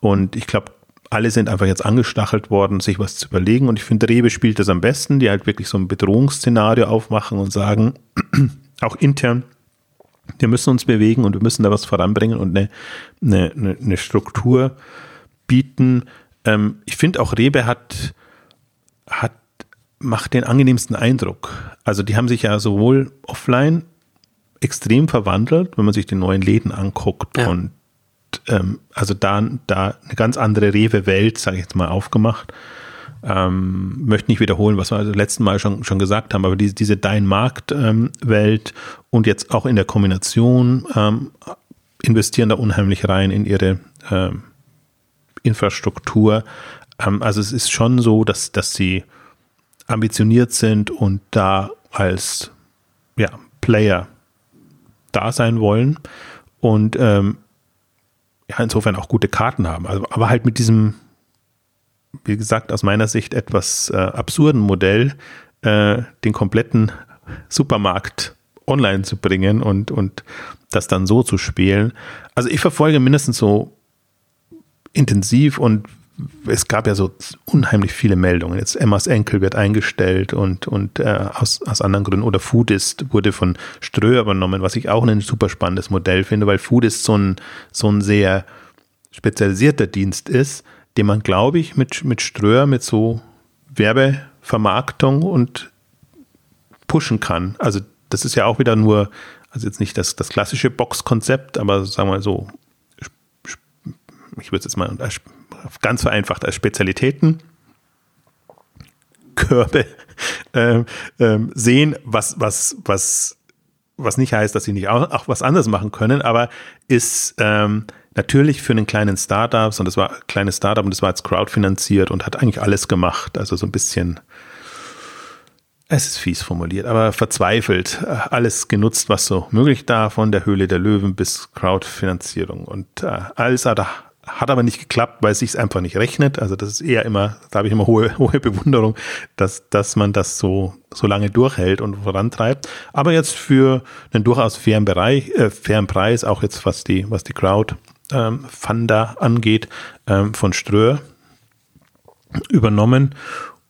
und 0.01 0.37
ich 0.37 0.47
glaube, 0.47 0.73
alle 1.11 1.31
sind 1.31 1.49
einfach 1.49 1.67
jetzt 1.67 1.85
angestachelt 1.85 2.51
worden, 2.51 2.81
sich 2.81 2.99
was 2.99 3.17
zu 3.17 3.29
überlegen 3.29 3.69
und 3.69 3.79
ich 3.79 3.85
finde, 3.85 4.09
Rewe 4.09 4.31
spielt 4.31 4.59
das 4.59 4.69
am 4.69 4.81
besten, 4.81 5.21
die 5.21 5.31
halt 5.31 5.47
wirklich 5.47 5.69
so 5.69 5.79
ein 5.79 5.89
Bedrohungsszenario 5.89 6.87
aufmachen 6.87 7.39
und 7.39 7.53
sagen, 7.53 7.95
auch 8.81 8.97
intern, 8.97 9.45
wir 10.39 10.49
müssen 10.49 10.71
uns 10.71 10.85
bewegen 10.85 11.25
und 11.25 11.35
wir 11.35 11.43
müssen 11.43 11.63
da 11.63 11.71
was 11.71 11.85
voranbringen 11.85 12.39
und 12.39 12.57
eine, 12.57 12.71
eine, 13.23 13.77
eine 13.81 13.97
Struktur 13.97 14.77
bieten. 15.47 16.05
Ähm, 16.45 16.77
ich 16.87 16.97
finde 16.97 17.21
auch 17.21 17.37
Rebe 17.37 17.67
hat, 17.67 18.15
hat, 19.09 19.33
macht 19.99 20.35
den 20.35 20.45
angenehmsten 20.45 20.97
Eindruck. 20.97 21.51
Also 21.85 22.03
die 22.03 22.17
haben 22.17 22.29
sich 22.29 22.43
ja 22.43 22.59
sowohl 22.59 23.13
offline 23.23 23.85
extrem 24.65 25.09
verwandelt, 25.09 25.77
wenn 25.77 25.85
man 25.85 25.95
sich 25.95 26.07
die 26.07 26.15
neuen 26.15 26.43
Läden 26.43 26.73
anguckt 26.73 27.37
ja. 27.37 27.49
und 27.49 27.71
ähm, 28.49 28.81
also 28.95 29.15
da, 29.15 29.47
da 29.67 29.95
eine 30.05 30.15
ganz 30.17 30.37
andere 30.37 30.75
Rewe-Welt, 30.75 31.39
sage 31.39 31.57
ich 31.57 31.63
jetzt 31.63 31.77
mal, 31.77 31.89
aufgemacht. 31.89 32.53
Ähm, 33.23 34.05
möchte 34.05 34.31
nicht 34.31 34.41
wiederholen, 34.41 34.77
was 34.77 34.91
wir 34.91 34.99
also 34.99 35.13
letzten 35.13 35.45
Mal 35.45 35.59
schon, 35.59 35.85
schon 35.85 35.99
gesagt 35.99 36.35
haben, 36.35 36.45
aber 36.45 36.57
diese, 36.57 36.75
diese 36.75 36.97
Dein-Markt-Welt 36.97 38.75
ähm, 38.75 39.05
und 39.11 39.27
jetzt 39.27 39.51
auch 39.51 39.65
in 39.65 39.77
der 39.77 39.87
Kombination 39.87 40.87
ähm, 40.95 41.31
investieren 42.03 42.51
da 42.51 42.57
unheimlich 42.57 43.09
rein 43.09 43.31
in 43.31 43.47
ihre 43.47 43.79
ähm, 44.11 44.43
Infrastruktur. 45.43 46.45
Ähm, 46.99 47.23
also 47.23 47.41
es 47.41 47.53
ist 47.53 47.71
schon 47.71 47.99
so, 47.99 48.25
dass, 48.25 48.53
dass 48.53 48.75
sie 48.75 49.05
ambitioniert 49.87 50.53
sind 50.53 50.91
und 50.91 51.21
da 51.31 51.71
als 51.93 52.51
ja, 53.17 53.31
Player 53.63 54.09
da 55.15 55.33
sein 55.33 55.61
wollen 55.61 55.99
und 56.61 56.97
ähm, 56.99 57.39
ja, 58.51 58.59
insofern 58.59 58.97
auch 58.97 59.09
gute 59.09 59.29
Karten 59.29 59.67
haben. 59.67 59.87
Also, 59.87 60.05
aber 60.11 60.29
halt 60.29 60.45
mit 60.45 60.59
diesem 60.59 60.95
wie 62.25 62.37
gesagt, 62.37 62.73
aus 62.73 62.83
meiner 62.83 63.09
Sicht 63.09 63.35
etwas 63.35 63.91
äh, 63.91 63.97
absurden 63.97 64.61
Modell, 64.61 65.15
äh, 65.63 66.03
den 66.25 66.33
kompletten 66.33 66.93
Supermarkt 67.49 68.37
online 68.67 69.03
zu 69.03 69.17
bringen 69.17 69.63
und, 69.63 69.91
und 69.91 70.25
das 70.71 70.87
dann 70.87 71.07
so 71.07 71.23
zu 71.23 71.39
spielen. 71.39 71.93
Also 72.35 72.49
ich 72.49 72.61
verfolge 72.61 73.01
mindestens 73.01 73.39
so 73.39 73.77
intensiv 74.93 75.59
und 75.59 75.87
es 76.47 76.69
gab 76.69 76.87
ja 76.87 76.95
so 76.95 77.13
unheimlich 77.45 77.93
viele 77.93 78.17
Meldungen. 78.17 78.59
Jetzt 78.59 78.77
Emmas 78.77 79.07
Enkel 79.07 79.41
wird 79.41 79.57
eingestellt 79.57 80.33
und, 80.33 80.69
und 80.69 81.01
äh, 81.01 81.29
aus, 81.35 81.61
aus 81.63 81.81
anderen 81.81 82.05
Gründen. 82.05 82.25
Oder 82.25 82.39
Foodist 82.39 83.13
wurde 83.13 83.33
von 83.33 83.57
Ströer 83.81 84.21
übernommen, 84.21 84.63
was 84.63 84.77
ich 84.77 84.89
auch 84.89 85.07
ein 85.07 85.21
super 85.21 85.49
spannendes 85.49 85.91
Modell 85.91 86.25
finde, 86.25 86.47
weil 86.47 86.59
Foodist 86.59 87.05
so 87.05 87.19
ein, 87.19 87.37
so 87.73 87.91
ein 87.91 88.01
sehr 88.01 88.45
spezialisierter 89.11 89.87
Dienst 89.87 90.29
ist, 90.29 90.65
den 90.97 91.07
man, 91.07 91.21
glaube 91.21 91.59
ich, 91.59 91.77
mit, 91.77 92.05
mit 92.05 92.23
Ströer, 92.23 92.67
mit 92.67 92.83
so 92.83 93.21
Werbevermarktung 93.75 95.23
und 95.23 95.71
pushen 96.87 97.19
kann. 97.19 97.57
Also 97.59 97.81
das 98.09 98.25
ist 98.25 98.37
ja 98.37 98.45
auch 98.45 98.61
wieder 98.61 98.77
nur, 98.77 99.11
also 99.51 99.67
jetzt 99.67 99.81
nicht 99.81 99.99
das, 99.99 100.15
das 100.15 100.29
klassische 100.29 100.71
Box-Konzept, 100.71 101.59
aber 101.59 101.85
sagen 101.87 102.11
wir 102.11 102.23
so, 102.23 102.47
ich 104.41 104.51
würde 104.51 104.59
es 104.59 104.65
jetzt 104.65 104.77
mal 104.77 104.97
ganz 105.81 106.03
vereinfacht 106.03 106.45
als 106.45 106.55
Spezialitäten 106.55 107.43
Körbe 109.35 109.87
äh, 110.53 110.85
äh, 111.19 111.39
sehen, 111.55 111.97
was, 112.05 112.37
was, 112.39 112.77
was, 112.85 113.37
was 113.97 114.17
nicht 114.17 114.33
heißt, 114.33 114.55
dass 114.55 114.65
sie 114.65 114.73
nicht 114.73 114.89
auch, 114.89 115.11
auch 115.11 115.29
was 115.29 115.43
anderes 115.43 115.69
machen 115.69 115.93
können, 115.93 116.23
aber 116.23 116.49
ist 116.89 117.35
ähm, 117.39 117.87
natürlich 118.15 118.63
für 118.63 118.73
einen 118.73 118.87
kleinen 118.87 119.17
Startup, 119.17 119.79
und 119.79 119.85
das 119.87 119.97
war 119.97 120.11
ein 120.11 120.21
kleines 120.27 120.57
Startup 120.57 120.85
und 120.85 120.93
das 120.93 121.03
war 121.03 121.11
jetzt 121.11 121.25
crowdfinanziert 121.25 122.11
und 122.11 122.27
hat 122.27 122.37
eigentlich 122.37 122.61
alles 122.61 122.89
gemacht. 122.89 123.39
Also 123.39 123.57
so 123.57 123.67
ein 123.67 123.73
bisschen, 123.73 124.21
es 125.89 126.07
ist 126.07 126.19
fies 126.19 126.43
formuliert, 126.43 126.87
aber 126.87 127.13
verzweifelt. 127.13 128.01
Äh, 128.03 128.29
alles 128.31 128.69
genutzt, 128.69 129.09
was 129.09 129.27
so 129.27 129.49
möglich 129.51 129.87
da, 129.87 130.11
von 130.11 130.33
der 130.33 130.47
Höhle 130.47 130.69
der 130.69 130.79
Löwen 130.79 131.15
bis 131.15 131.51
Crowdfinanzierung. 131.53 132.65
Und 132.65 133.03
äh, 133.03 133.21
alles 133.35 133.67
hat, 133.67 133.85
hat 134.27 134.51
aber 134.51 134.63
nicht 134.63 134.79
geklappt, 134.79 135.19
weil 135.23 135.33
es 135.33 135.41
sich 135.41 135.59
einfach 135.59 135.81
nicht 135.81 135.97
rechnet. 135.97 136.39
Also 136.39 136.57
das 136.57 136.69
ist 136.71 136.81
eher 136.81 137.05
immer, 137.05 137.37
da 137.51 137.59
habe 137.59 137.69
ich 137.69 137.73
immer 137.73 137.87
hohe, 137.87 138.17
hohe 138.19 138.41
Bewunderung, 138.41 138.97
dass, 139.37 139.69
dass 139.71 139.97
man 139.97 140.13
das 140.13 140.39
so, 140.39 140.75
so 140.93 141.07
lange 141.07 141.31
durchhält 141.31 141.81
und 141.81 141.97
vorantreibt. 141.97 142.69
Aber 142.93 143.13
jetzt 143.13 143.35
für 143.35 143.83
einen 144.13 144.25
durchaus 144.25 144.57
fairen 144.57 144.85
Bereich, 144.85 145.31
äh, 145.31 145.51
fairen 145.51 145.87
Preis, 145.87 146.25
auch 146.25 146.43
jetzt 146.43 146.65
was 146.67 146.85
die, 146.85 147.11
was 147.11 147.25
die 147.25 147.33
Crowd 147.33 147.75
ähm, 148.13 148.45
Fanda 148.49 149.17
angeht, 149.21 149.69
ähm, 150.07 150.35
von 150.35 150.53
Ströer 150.53 151.01
übernommen. 152.49 153.15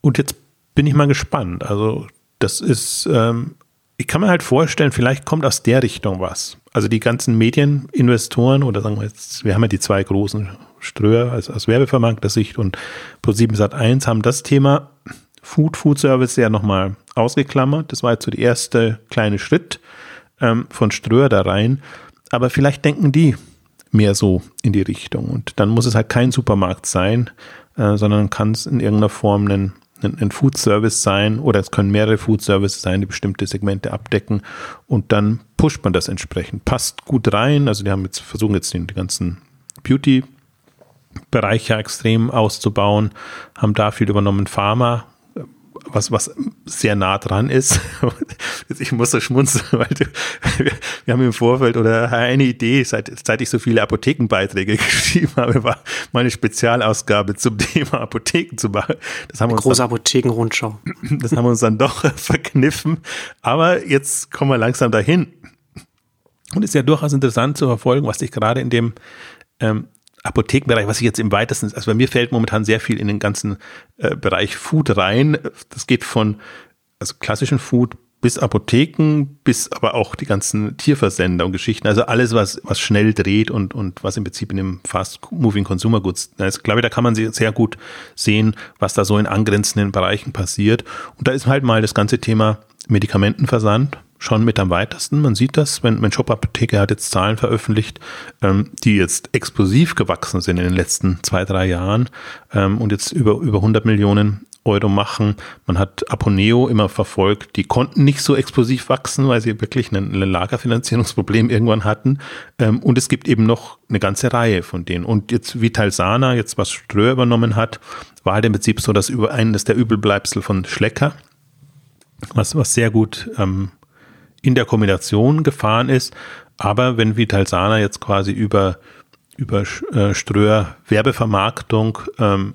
Und 0.00 0.18
jetzt 0.18 0.36
bin 0.74 0.86
ich 0.86 0.94
mal 0.94 1.06
gespannt. 1.06 1.64
Also, 1.64 2.06
das 2.38 2.60
ist, 2.60 3.08
ähm, 3.10 3.54
ich 3.96 4.06
kann 4.06 4.20
mir 4.20 4.28
halt 4.28 4.42
vorstellen, 4.42 4.92
vielleicht 4.92 5.24
kommt 5.24 5.44
aus 5.44 5.62
der 5.62 5.82
Richtung 5.82 6.20
was. 6.20 6.58
Also 6.74 6.88
die 6.88 7.00
ganzen 7.00 7.38
Medieninvestoren 7.38 8.64
oder 8.64 8.82
sagen 8.82 8.96
wir 8.96 9.04
jetzt, 9.04 9.44
wir 9.44 9.54
haben 9.54 9.62
ja 9.62 9.68
die 9.68 9.78
zwei 9.78 10.02
großen 10.02 10.50
Ströer 10.80 11.32
als, 11.32 11.48
als 11.48 11.68
Werbevermarkter-Sicht 11.68 12.58
und 12.58 12.76
Pro7 13.24 13.56
Sat1 13.56 14.06
haben 14.06 14.22
das 14.22 14.42
Thema 14.42 14.90
Food, 15.40 15.76
Food 15.76 16.00
Service 16.00 16.36
ja 16.36 16.50
nochmal 16.50 16.96
ausgeklammert. 17.14 17.92
Das 17.92 18.02
war 18.02 18.12
jetzt 18.12 18.24
so 18.24 18.30
der 18.32 18.40
erste 18.40 18.98
kleine 19.08 19.38
Schritt 19.38 19.78
ähm, 20.40 20.66
von 20.68 20.90
Ströer 20.90 21.28
da 21.28 21.42
rein. 21.42 21.80
Aber 22.30 22.50
vielleicht 22.50 22.84
denken 22.84 23.12
die, 23.12 23.36
mehr 23.92 24.16
so 24.16 24.42
in 24.62 24.72
die 24.72 24.82
Richtung. 24.82 25.26
Und 25.26 25.52
dann 25.60 25.68
muss 25.68 25.86
es 25.86 25.94
halt 25.94 26.08
kein 26.08 26.32
Supermarkt 26.32 26.86
sein, 26.86 27.30
äh, 27.76 27.96
sondern 27.96 28.30
kann 28.30 28.50
es 28.50 28.66
in 28.66 28.80
irgendeiner 28.80 29.10
Form 29.10 29.46
ein, 29.46 29.74
ein, 30.04 30.18
ein 30.20 30.30
Food 30.30 30.56
Service 30.56 31.02
sein 31.02 31.38
oder 31.38 31.60
es 31.60 31.70
können 31.70 31.90
mehrere 31.90 32.18
Food 32.18 32.42
Services 32.42 32.82
sein, 32.82 33.00
die 33.00 33.06
bestimmte 33.06 33.46
Segmente 33.46 33.92
abdecken 33.92 34.42
und 34.86 35.12
dann 35.12 35.40
pusht 35.56 35.82
man 35.84 35.92
das 35.92 36.08
entsprechend. 36.08 36.64
Passt 36.64 37.04
gut 37.04 37.32
rein. 37.32 37.68
Also 37.68 37.84
die 37.84 37.90
haben 37.90 38.04
jetzt 38.04 38.20
versuchen 38.20 38.54
jetzt 38.54 38.72
den, 38.74 38.86
ganzen 38.86 39.38
Beauty 39.82 40.24
Bereiche 41.30 41.74
extrem 41.74 42.30
auszubauen, 42.30 43.10
haben 43.56 43.74
da 43.74 43.92
viel 43.92 44.10
übernommen. 44.10 44.46
Pharma 44.48 45.06
was, 45.86 46.10
was 46.10 46.34
sehr 46.64 46.94
nah 46.94 47.18
dran 47.18 47.50
ist. 47.50 47.80
ich 48.78 48.92
muss 48.92 49.10
so 49.10 49.20
schmunzeln, 49.20 49.64
weil 49.72 49.88
du, 49.88 50.06
wir 51.04 51.12
haben 51.12 51.22
im 51.22 51.32
Vorfeld 51.32 51.76
oder 51.76 52.12
eine 52.12 52.44
Idee, 52.44 52.82
seit, 52.84 53.10
seit 53.24 53.40
ich 53.40 53.50
so 53.50 53.58
viele 53.58 53.82
Apothekenbeiträge 53.82 54.76
geschrieben 54.76 55.32
habe, 55.36 55.62
war 55.64 55.78
meine 56.12 56.30
Spezialausgabe 56.30 57.34
zum 57.36 57.58
Thema 57.58 58.00
Apotheken 58.00 58.56
zu 58.56 58.68
machen. 58.68 58.96
Das 59.28 59.40
haben 59.40 59.50
wir 59.50 59.54
uns 59.54 59.62
große 59.62 59.84
Apothekenrundschau. 59.84 60.78
Das 61.20 61.32
haben 61.32 61.44
wir 61.44 61.50
uns 61.50 61.60
dann 61.60 61.78
doch 61.78 62.04
verkniffen. 62.16 62.98
Aber 63.42 63.86
jetzt 63.86 64.30
kommen 64.30 64.50
wir 64.50 64.58
langsam 64.58 64.90
dahin. 64.90 65.32
Und 66.54 66.62
es 66.62 66.70
ist 66.70 66.74
ja 66.74 66.82
durchaus 66.82 67.12
interessant 67.12 67.58
zu 67.58 67.66
verfolgen, 67.66 68.06
was 68.06 68.18
sich 68.18 68.30
gerade 68.30 68.60
in 68.60 68.70
dem 68.70 68.92
ähm, 69.60 69.88
Apothekenbereich, 70.24 70.86
was 70.86 70.98
ich 70.98 71.04
jetzt 71.04 71.20
im 71.20 71.30
weitesten, 71.30 71.72
also 71.74 71.90
bei 71.90 71.94
mir 71.94 72.08
fällt 72.08 72.32
momentan 72.32 72.64
sehr 72.64 72.80
viel 72.80 72.98
in 72.98 73.06
den 73.06 73.18
ganzen 73.18 73.58
äh, 73.98 74.16
Bereich 74.16 74.56
Food 74.56 74.96
rein. 74.96 75.38
Das 75.68 75.86
geht 75.86 76.02
von 76.02 76.40
also 76.98 77.14
klassischen 77.20 77.58
Food 77.58 77.96
bis 78.22 78.38
Apotheken, 78.38 79.26
bis 79.44 79.70
aber 79.70 79.92
auch 79.92 80.14
die 80.14 80.24
ganzen 80.24 80.78
Tierversender 80.78 81.44
und 81.44 81.52
Geschichten. 81.52 81.86
Also 81.86 82.06
alles, 82.06 82.32
was, 82.32 82.58
was 82.64 82.80
schnell 82.80 83.12
dreht 83.12 83.50
und, 83.50 83.74
und 83.74 84.02
was 84.02 84.16
im 84.16 84.24
Prinzip 84.24 84.50
in 84.50 84.56
dem 84.56 84.80
Fast-Moving 84.86 85.64
Consumer 85.64 86.00
Goods. 86.00 86.30
Ich 86.38 86.62
glaube, 86.62 86.80
da 86.80 86.88
kann 86.88 87.04
man 87.04 87.14
sehr 87.14 87.52
gut 87.52 87.76
sehen, 88.16 88.56
was 88.78 88.94
da 88.94 89.04
so 89.04 89.18
in 89.18 89.26
angrenzenden 89.26 89.92
Bereichen 89.92 90.32
passiert. 90.32 90.84
Und 91.18 91.28
da 91.28 91.32
ist 91.32 91.46
halt 91.46 91.64
mal 91.64 91.82
das 91.82 91.92
ganze 91.92 92.18
Thema 92.18 92.60
Medikamentenversand 92.88 93.98
schon 94.18 94.44
mit 94.44 94.58
am 94.58 94.70
weitesten. 94.70 95.20
Man 95.20 95.34
sieht 95.34 95.56
das, 95.56 95.82
wenn, 95.82 96.00
wenn 96.02 96.12
Shop 96.12 96.30
Apotheke 96.30 96.78
hat 96.80 96.90
jetzt 96.90 97.10
Zahlen 97.10 97.36
veröffentlicht, 97.36 98.00
ähm, 98.42 98.70
die 98.84 98.96
jetzt 98.96 99.30
explosiv 99.32 99.94
gewachsen 99.94 100.40
sind 100.40 100.58
in 100.58 100.64
den 100.64 100.74
letzten 100.74 101.18
zwei, 101.22 101.44
drei 101.44 101.66
Jahren 101.66 102.08
ähm, 102.52 102.78
und 102.78 102.92
jetzt 102.92 103.12
über, 103.12 103.32
über 103.40 103.58
100 103.58 103.84
Millionen 103.84 104.46
Euro 104.64 104.88
machen. 104.88 105.36
Man 105.66 105.78
hat 105.78 106.10
Aponeo 106.10 106.68
immer 106.68 106.88
verfolgt. 106.88 107.56
Die 107.56 107.64
konnten 107.64 108.04
nicht 108.04 108.20
so 108.20 108.34
explosiv 108.34 108.88
wachsen, 108.88 109.28
weil 109.28 109.40
sie 109.40 109.60
wirklich 109.60 109.92
ein, 109.92 110.12
Lagerfinanzierungsproblem 110.12 111.50
irgendwann 111.50 111.84
hatten. 111.84 112.18
Ähm, 112.58 112.82
und 112.82 112.98
es 112.98 113.08
gibt 113.08 113.28
eben 113.28 113.44
noch 113.44 113.78
eine 113.88 114.00
ganze 114.00 114.32
Reihe 114.32 114.62
von 114.62 114.84
denen. 114.84 115.04
Und 115.04 115.32
jetzt 115.32 115.60
Vitalsana, 115.60 116.34
jetzt 116.34 116.56
was 116.58 116.70
Ströer 116.70 117.12
übernommen 117.12 117.56
hat, 117.56 117.78
war 118.22 118.34
halt 118.34 118.46
im 118.46 118.52
Prinzip 118.52 118.80
so 118.80 118.92
das 118.92 119.10
über 119.10 119.32
eines 119.32 119.64
der 119.64 119.76
Übelbleibsel 119.76 120.40
von 120.40 120.64
Schlecker, 120.64 121.12
was, 122.32 122.54
was 122.54 122.72
sehr 122.72 122.90
gut 122.90 123.30
ähm, 123.36 123.70
in 124.44 124.54
der 124.54 124.64
Kombination 124.64 125.42
gefahren 125.42 125.88
ist. 125.88 126.14
Aber 126.56 126.96
wenn 126.96 127.16
Vitalsana 127.16 127.78
jetzt 127.78 128.00
quasi 128.00 128.30
über 128.30 128.78
über 129.36 129.64
äh, 129.92 130.14
Ströer 130.14 130.76
Werbevermarktung 130.86 131.98
ähm, 132.18 132.54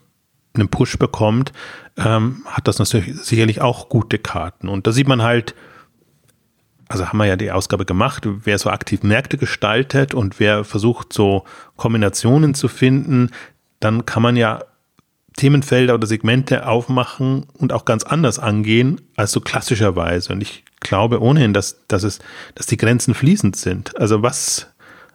einen 0.53 0.69
Push 0.69 0.97
bekommt, 0.97 1.51
ähm, 1.97 2.43
hat 2.45 2.67
das 2.67 2.79
natürlich 2.79 3.21
sicherlich 3.21 3.61
auch 3.61 3.89
gute 3.89 4.17
Karten. 4.17 4.69
Und 4.69 4.87
da 4.87 4.91
sieht 4.91 5.07
man 5.07 5.21
halt, 5.21 5.55
also 6.87 7.07
haben 7.07 7.17
wir 7.17 7.25
ja 7.25 7.35
die 7.35 7.51
Ausgabe 7.51 7.85
gemacht, 7.85 8.25
wer 8.25 8.57
so 8.57 8.69
aktiv 8.69 9.03
Märkte 9.03 9.37
gestaltet 9.37 10.13
und 10.13 10.39
wer 10.39 10.63
versucht, 10.63 11.11
so 11.11 11.43
Kombinationen 11.75 12.53
zu 12.53 12.67
finden, 12.67 13.31
dann 13.79 14.05
kann 14.05 14.23
man 14.23 14.37
ja 14.37 14.63
Themenfelder 15.35 15.95
oder 15.95 16.07
Segmente 16.07 16.67
aufmachen 16.67 17.45
und 17.53 17.71
auch 17.73 17.85
ganz 17.85 18.03
anders 18.03 18.39
angehen 18.39 19.01
als 19.15 19.31
so 19.31 19.41
klassischerweise. 19.41 20.33
Und 20.33 20.41
ich 20.41 20.63
glaube 20.79 21.21
ohnehin, 21.21 21.53
dass, 21.53 21.77
dass 21.87 22.03
es, 22.03 22.19
dass 22.55 22.65
die 22.65 22.77
Grenzen 22.77 23.13
fließend 23.13 23.55
sind. 23.55 23.97
Also 23.97 24.21
was 24.21 24.67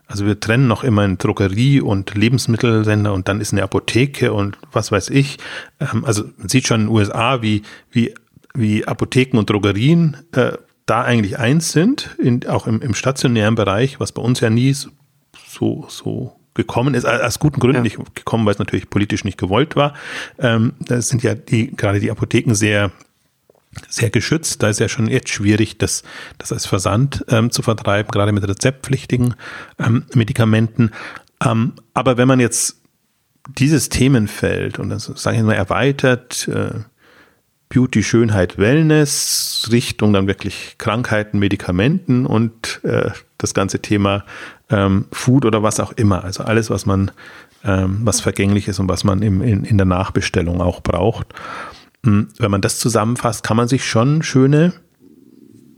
also 0.07 0.27
wir 0.27 0.39
trennen 0.39 0.69
noch 0.69 0.85
immer 0.85 1.05
in 1.05 1.17
Drogerie 1.17 1.81
und 1.81 2.15
Lebensmittelsender 2.15 3.13
und 3.13 3.29
dann 3.29 3.41
ist 3.41 3.53
eine 3.53 3.63
Apotheke 3.63 4.33
und 4.33 4.59
was 4.71 4.93
weiß 4.93 5.09
ich. 5.11 5.39
Ähm, 5.81 6.05
also 6.05 6.25
man 6.37 6.49
sieht 6.49 6.67
schon 6.67 6.83
in 6.83 6.87
den 6.89 6.95
USA, 6.95 7.43
wie, 7.43 7.63
wie, 7.91 8.15
wie 8.55 8.87
Apotheken 8.87 9.39
und 9.39 9.49
Drogerien 9.49 10.19
äh, 10.33 10.53
da 10.87 11.03
eigentlich 11.03 11.39
eins 11.39 11.73
sind, 11.73 12.15
in, 12.19 12.47
auch 12.47 12.67
im, 12.67 12.83
im 12.83 12.95
stationären 12.95 13.55
Bereich, 13.55 13.99
was 14.01 14.13
bei 14.13 14.21
uns 14.21 14.41
ja 14.41 14.51
nie 14.51 14.75
so, 14.75 15.87
so 15.89 16.37
gekommen 16.53 16.95
ist, 16.95 17.07
aus 17.07 17.39
guten 17.39 17.59
Gründen 17.59 17.79
ja. 17.79 17.83
nicht 17.83 18.15
gekommen, 18.15 18.45
weil 18.45 18.53
es 18.53 18.59
natürlich 18.59 18.91
politisch 18.91 19.25
nicht 19.25 19.39
gewollt 19.39 19.75
war. 19.75 19.95
Ähm, 20.39 20.75
da 20.81 21.01
sind 21.01 21.23
ja 21.23 21.35
die, 21.35 21.75
gerade 21.75 21.99
die 21.99 22.11
Apotheken 22.11 22.55
sehr 22.55 22.93
sehr 23.89 24.11
geschützt. 24.11 24.63
Da 24.63 24.69
ist 24.69 24.81
ja 24.81 24.89
schon 24.89 25.09
jetzt 25.09 25.31
schwierig, 25.31 25.79
das, 25.79 26.03
das 26.39 26.53
als 26.53 26.67
Versand 26.67 27.25
ähm, 27.29 27.51
zu 27.51 27.63
vertreiben, 27.63 28.11
gerade 28.11 28.33
mit 28.33 28.47
rezeptpflichtigen 28.47 29.35
ähm, 29.79 30.05
Medikamenten. 30.15 30.91
Ähm, 31.45 31.75
aber 31.93 32.17
wenn 32.17 32.29
man 32.29 32.41
jetzt 32.41 32.81
dieses 33.59 33.89
Themenfeld 33.89 34.79
und 34.79 34.89
das 34.91 35.05
sage 35.05 35.37
ich 35.37 35.43
mal 35.43 35.55
erweitert, 35.55 36.49
äh, 36.49 36.81
Beauty, 37.69 38.03
Schönheit, 38.03 38.57
Wellness, 38.57 39.69
Richtung 39.73 40.13
dann 40.13 40.27
wirklich 40.27 40.77
Krankheiten, 40.79 41.39
Medikamenten 41.39 42.25
und 42.25 42.81
äh, 42.85 43.11
das 43.39 43.53
ganze 43.53 43.81
Thema 43.81 44.25
ähm, 44.71 45.07
Food 45.11 45.45
oder 45.45 45.63
was 45.63 45.81
auch 45.81 45.93
immer. 45.93 46.25
Also 46.25 46.45
alles, 46.45 46.71
was 46.71 46.87
man, 46.87 47.11
ähm, 47.65 48.01
was 48.05 48.21
vergänglich 48.21 48.69
ist 48.69 48.79
und 48.79 48.89
was 48.89 49.03
man 49.03 49.23
im, 49.23 49.43
in, 49.43 49.65
in 49.65 49.77
der 49.77 49.87
Nachbestellung 49.87 50.61
auch 50.61 50.83
braucht. 50.83 51.35
Hm, 52.05 52.29
wenn 52.39 52.51
man 52.51 52.61
das 52.61 52.79
zusammenfasst, 52.79 53.43
kann 53.43 53.57
man 53.57 53.67
sich 53.67 53.89
schon 53.89 54.23
schöne, 54.23 54.75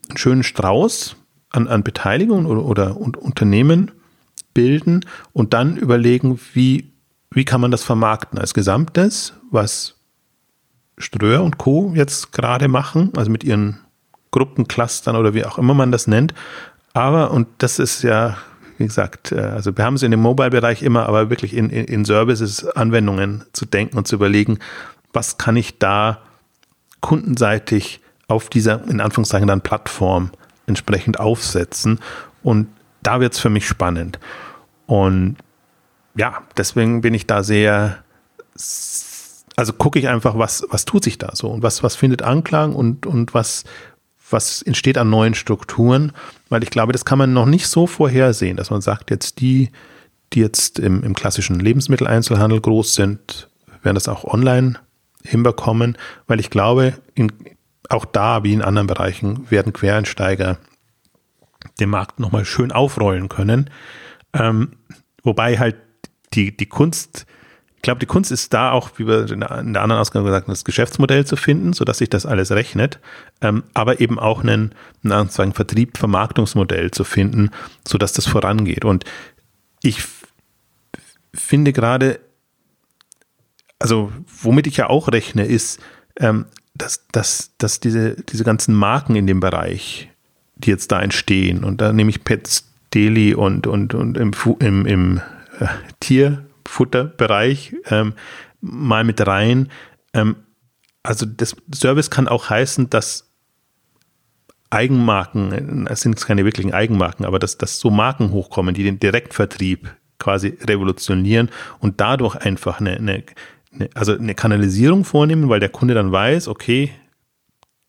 einen 0.09 0.19
schönen 0.19 0.43
Strauß 0.43 1.17
an, 1.51 1.69
an 1.69 1.83
Beteiligungen 1.83 2.47
oder, 2.47 2.67
oder 2.67 2.97
Unternehmen 3.21 3.93
bilden 4.53 5.05
und 5.33 5.55
dann 5.55 5.77
überlegen, 5.77 6.41
wie, 6.53 6.93
wie 7.31 7.45
kann 7.45 7.61
man 7.61 7.71
das 7.71 7.85
vermarkten 7.85 8.39
als 8.39 8.55
Gesamtes, 8.55 9.35
was 9.51 9.95
Ströer 10.99 11.43
und 11.45 11.59
Co. 11.59 11.93
jetzt 11.95 12.33
gerade 12.33 12.69
machen, 12.69 13.13
also 13.17 13.31
mit 13.31 13.45
ihren 13.45 13.79
Gruppenclustern 14.33 15.15
oder 15.15 15.35
wie 15.35 15.45
auch 15.45 15.59
immer 15.59 15.75
man 15.75 15.93
das 15.93 16.07
nennt. 16.07 16.35
Aber, 16.93 17.31
und 17.31 17.47
das 17.59 17.79
ist 17.79 18.03
ja, 18.03 18.39
wie 18.79 18.87
gesagt, 18.87 19.31
äh, 19.31 19.41
also 19.41 19.77
wir 19.77 19.85
haben 19.85 19.95
es 19.95 20.03
in 20.03 20.11
dem 20.11 20.21
Mobile-Bereich 20.21 20.83
immer, 20.83 21.07
aber 21.07 21.31
wirklich 21.31 21.55
in, 21.55 21.71
in, 21.71 21.85
in 21.85 22.05
Services, 22.05 22.67
Anwendungen 22.67 23.45
zu 23.53 23.67
denken 23.67 23.99
und 23.99 24.09
zu 24.09 24.17
überlegen, 24.17 24.59
was 25.17 25.39
kann 25.39 25.57
ich 25.57 25.81
da 25.81 26.21
kundenseitig 27.01 28.01
auf 28.29 28.49
dieser, 28.49 28.87
in 28.89 29.01
Anführungszeichen, 29.01 29.49
dann 29.49 29.63
Plattform 29.63 30.31
entsprechend 30.67 31.19
aufsetzen. 31.19 31.99
Und 32.43 32.69
da 33.03 33.21
wird 33.21 33.33
es 33.33 33.41
für 33.41 33.51
mich 33.51 33.67
spannend. 33.67 34.21
Und 34.87 35.37
ja, 36.15 36.43
deswegen 36.57 37.01
bin 37.01 37.15
ich 37.15 37.27
da 37.27 37.43
sehr, 37.43 37.99
also 39.57 39.73
gucke 39.73 39.99
ich 39.99 40.09
einfach, 40.09 40.39
was, 40.39 40.65
was 40.71 40.85
tut 40.85 41.05
sich 41.05 41.19
da 41.19 41.35
so 41.35 41.49
und 41.49 41.63
was, 41.63 41.83
was 41.83 41.97
findet 41.97 42.23
Anklang 42.23 42.75
und, 42.75 43.07
und 43.07 43.35
was, 43.35 43.65
was 44.31 44.63
entsteht 44.63 44.99
an 44.99 45.11
neuen 45.11 45.35
Strukturen, 45.35 46.13
weil 46.49 46.63
ich 46.63 46.71
glaube, 46.71 46.93
das 46.93 47.05
kann 47.05 47.19
man 47.19 47.33
noch 47.33 47.47
nicht 47.47 47.69
so 47.69 47.87
vorhersehen, 47.87 48.57
dass 48.57 48.71
man 48.71 48.81
sagt, 48.81 49.11
jetzt 49.11 49.41
die, 49.41 49.71
die 50.33 50.41
jetzt 50.41 50.79
im, 50.79 51.03
im 51.03 51.15
klassischen 51.15 51.61
Lebensmitteleinzelhandel 51.61 52.61
groß 52.61 52.95
sind, 52.95 53.49
werden 53.83 53.95
das 53.95 54.09
auch 54.09 54.25
online 54.25 54.79
hinbekommen, 55.27 55.97
weil 56.27 56.41
ich 56.41 56.51
glaube, 56.51 56.95
in, 57.15 57.33
auch 57.89 58.05
da 58.05 58.45
wie 58.45 58.53
in 58.53 58.63
anderen 58.63 58.87
Bereichen 58.87 59.51
werden 59.51 59.73
Quereinsteiger 59.73 60.59
den 61.81 61.91
Markt 61.91 62.21
nochmal 62.21 62.45
schön 62.45 62.73
aufrollen 62.73 63.29
können. 63.29 63.71
Ähm, 64.33 64.73
wobei 65.23 65.59
halt 65.59 65.77
die, 66.35 66.57
die 66.57 66.67
Kunst, 66.67 67.27
ich 67.77 67.83
glaube, 67.83 67.99
die 67.99 68.07
Kunst 68.07 68.33
ist 68.33 68.53
da 68.53 68.73
auch, 68.73 68.91
wie 68.97 69.07
wir 69.07 69.31
in 69.31 69.41
der 69.41 69.51
anderen 69.51 69.93
Ausgabe 69.93 70.27
gesagt 70.27 70.47
haben, 70.47 70.53
das 70.53 70.65
Geschäftsmodell 70.65 71.25
zu 71.25 71.37
finden, 71.37 71.73
sodass 71.73 71.99
sich 71.99 72.11
das 72.11 72.27
alles 72.27 72.51
rechnet, 72.51 73.01
ähm, 73.41 73.65
aber 73.75 74.01
eben 74.01 74.19
auch 74.19 74.43
einen, 74.43 74.75
einen 75.05 75.53
Vertrieb, 75.53 75.99
Vermarktungsmodell 75.99 76.91
zu 76.91 77.05
finden, 77.05 77.51
sodass 77.87 78.13
das 78.13 78.27
vorangeht. 78.27 78.85
Und 78.85 79.05
ich 79.83 80.03
finde 81.35 81.73
gerade 81.73 82.21
also 83.79 84.13
womit 84.43 84.67
ich 84.67 84.77
ja 84.77 84.89
auch 84.89 85.09
rechne, 85.09 85.45
ist, 85.47 85.81
ähm, 86.19 86.47
dass, 86.75 87.07
dass, 87.13 87.53
dass 87.59 87.81
diese, 87.81 88.17
diese 88.23 88.45
ganzen 88.45 88.75
Marken 88.75 89.17
in 89.17 89.27
dem 89.27 89.41
Bereich, 89.41 90.11
die 90.57 90.71
jetzt 90.71 90.93
da 90.93 91.01
entstehen, 91.01 91.65
und 91.65 91.81
da 91.81 91.93
nehme 91.93 92.11
ich 92.11 92.25
Pets 92.25 92.73
Daily 92.91 93.35
und, 93.35 93.67
und, 93.67 93.95
und 93.95 94.17
im, 94.17 94.33
im, 94.61 94.87
im 94.87 95.21
äh, 95.59 95.67
Tierfutterbereich 96.01 97.75
ähm, 97.87 98.15
mal 98.61 99.05
mit 99.05 99.27
rein. 99.27 99.71
Ähm, 100.13 100.37
also 101.03 101.27
das 101.27 101.57
Service 101.75 102.11
kann 102.11 102.29
auch 102.29 102.49
heißen, 102.49 102.91
dass 102.91 103.31
Eigenmarken, 104.71 105.87
es 105.87 106.01
sind 106.01 106.21
keine 106.21 106.45
wirklichen 106.45 106.75
Eigenmarken, 106.75 107.25
aber 107.25 107.39
dass, 107.39 107.59
dass 107.59 107.79
so 107.79 107.91
Marken 107.91 108.33
hochkommen, 108.33 108.75
die 108.75 108.83
den 108.83 108.99
Direktvertrieb 108.99 109.95
quasi 110.19 110.59
revolutionieren 110.61 111.51
und 111.79 112.01
dadurch 112.01 112.37
einfach 112.37 112.81
eine 112.81 112.97
eine, 112.97 113.23
also 113.95 114.17
eine 114.17 114.35
Kanalisierung 114.35 115.05
vornehmen, 115.05 115.49
weil 115.49 115.61
der 115.61 115.69
Kunde 115.69 115.95
dann 115.95 116.13
weiß, 116.13 116.49
okay, 116.49 116.91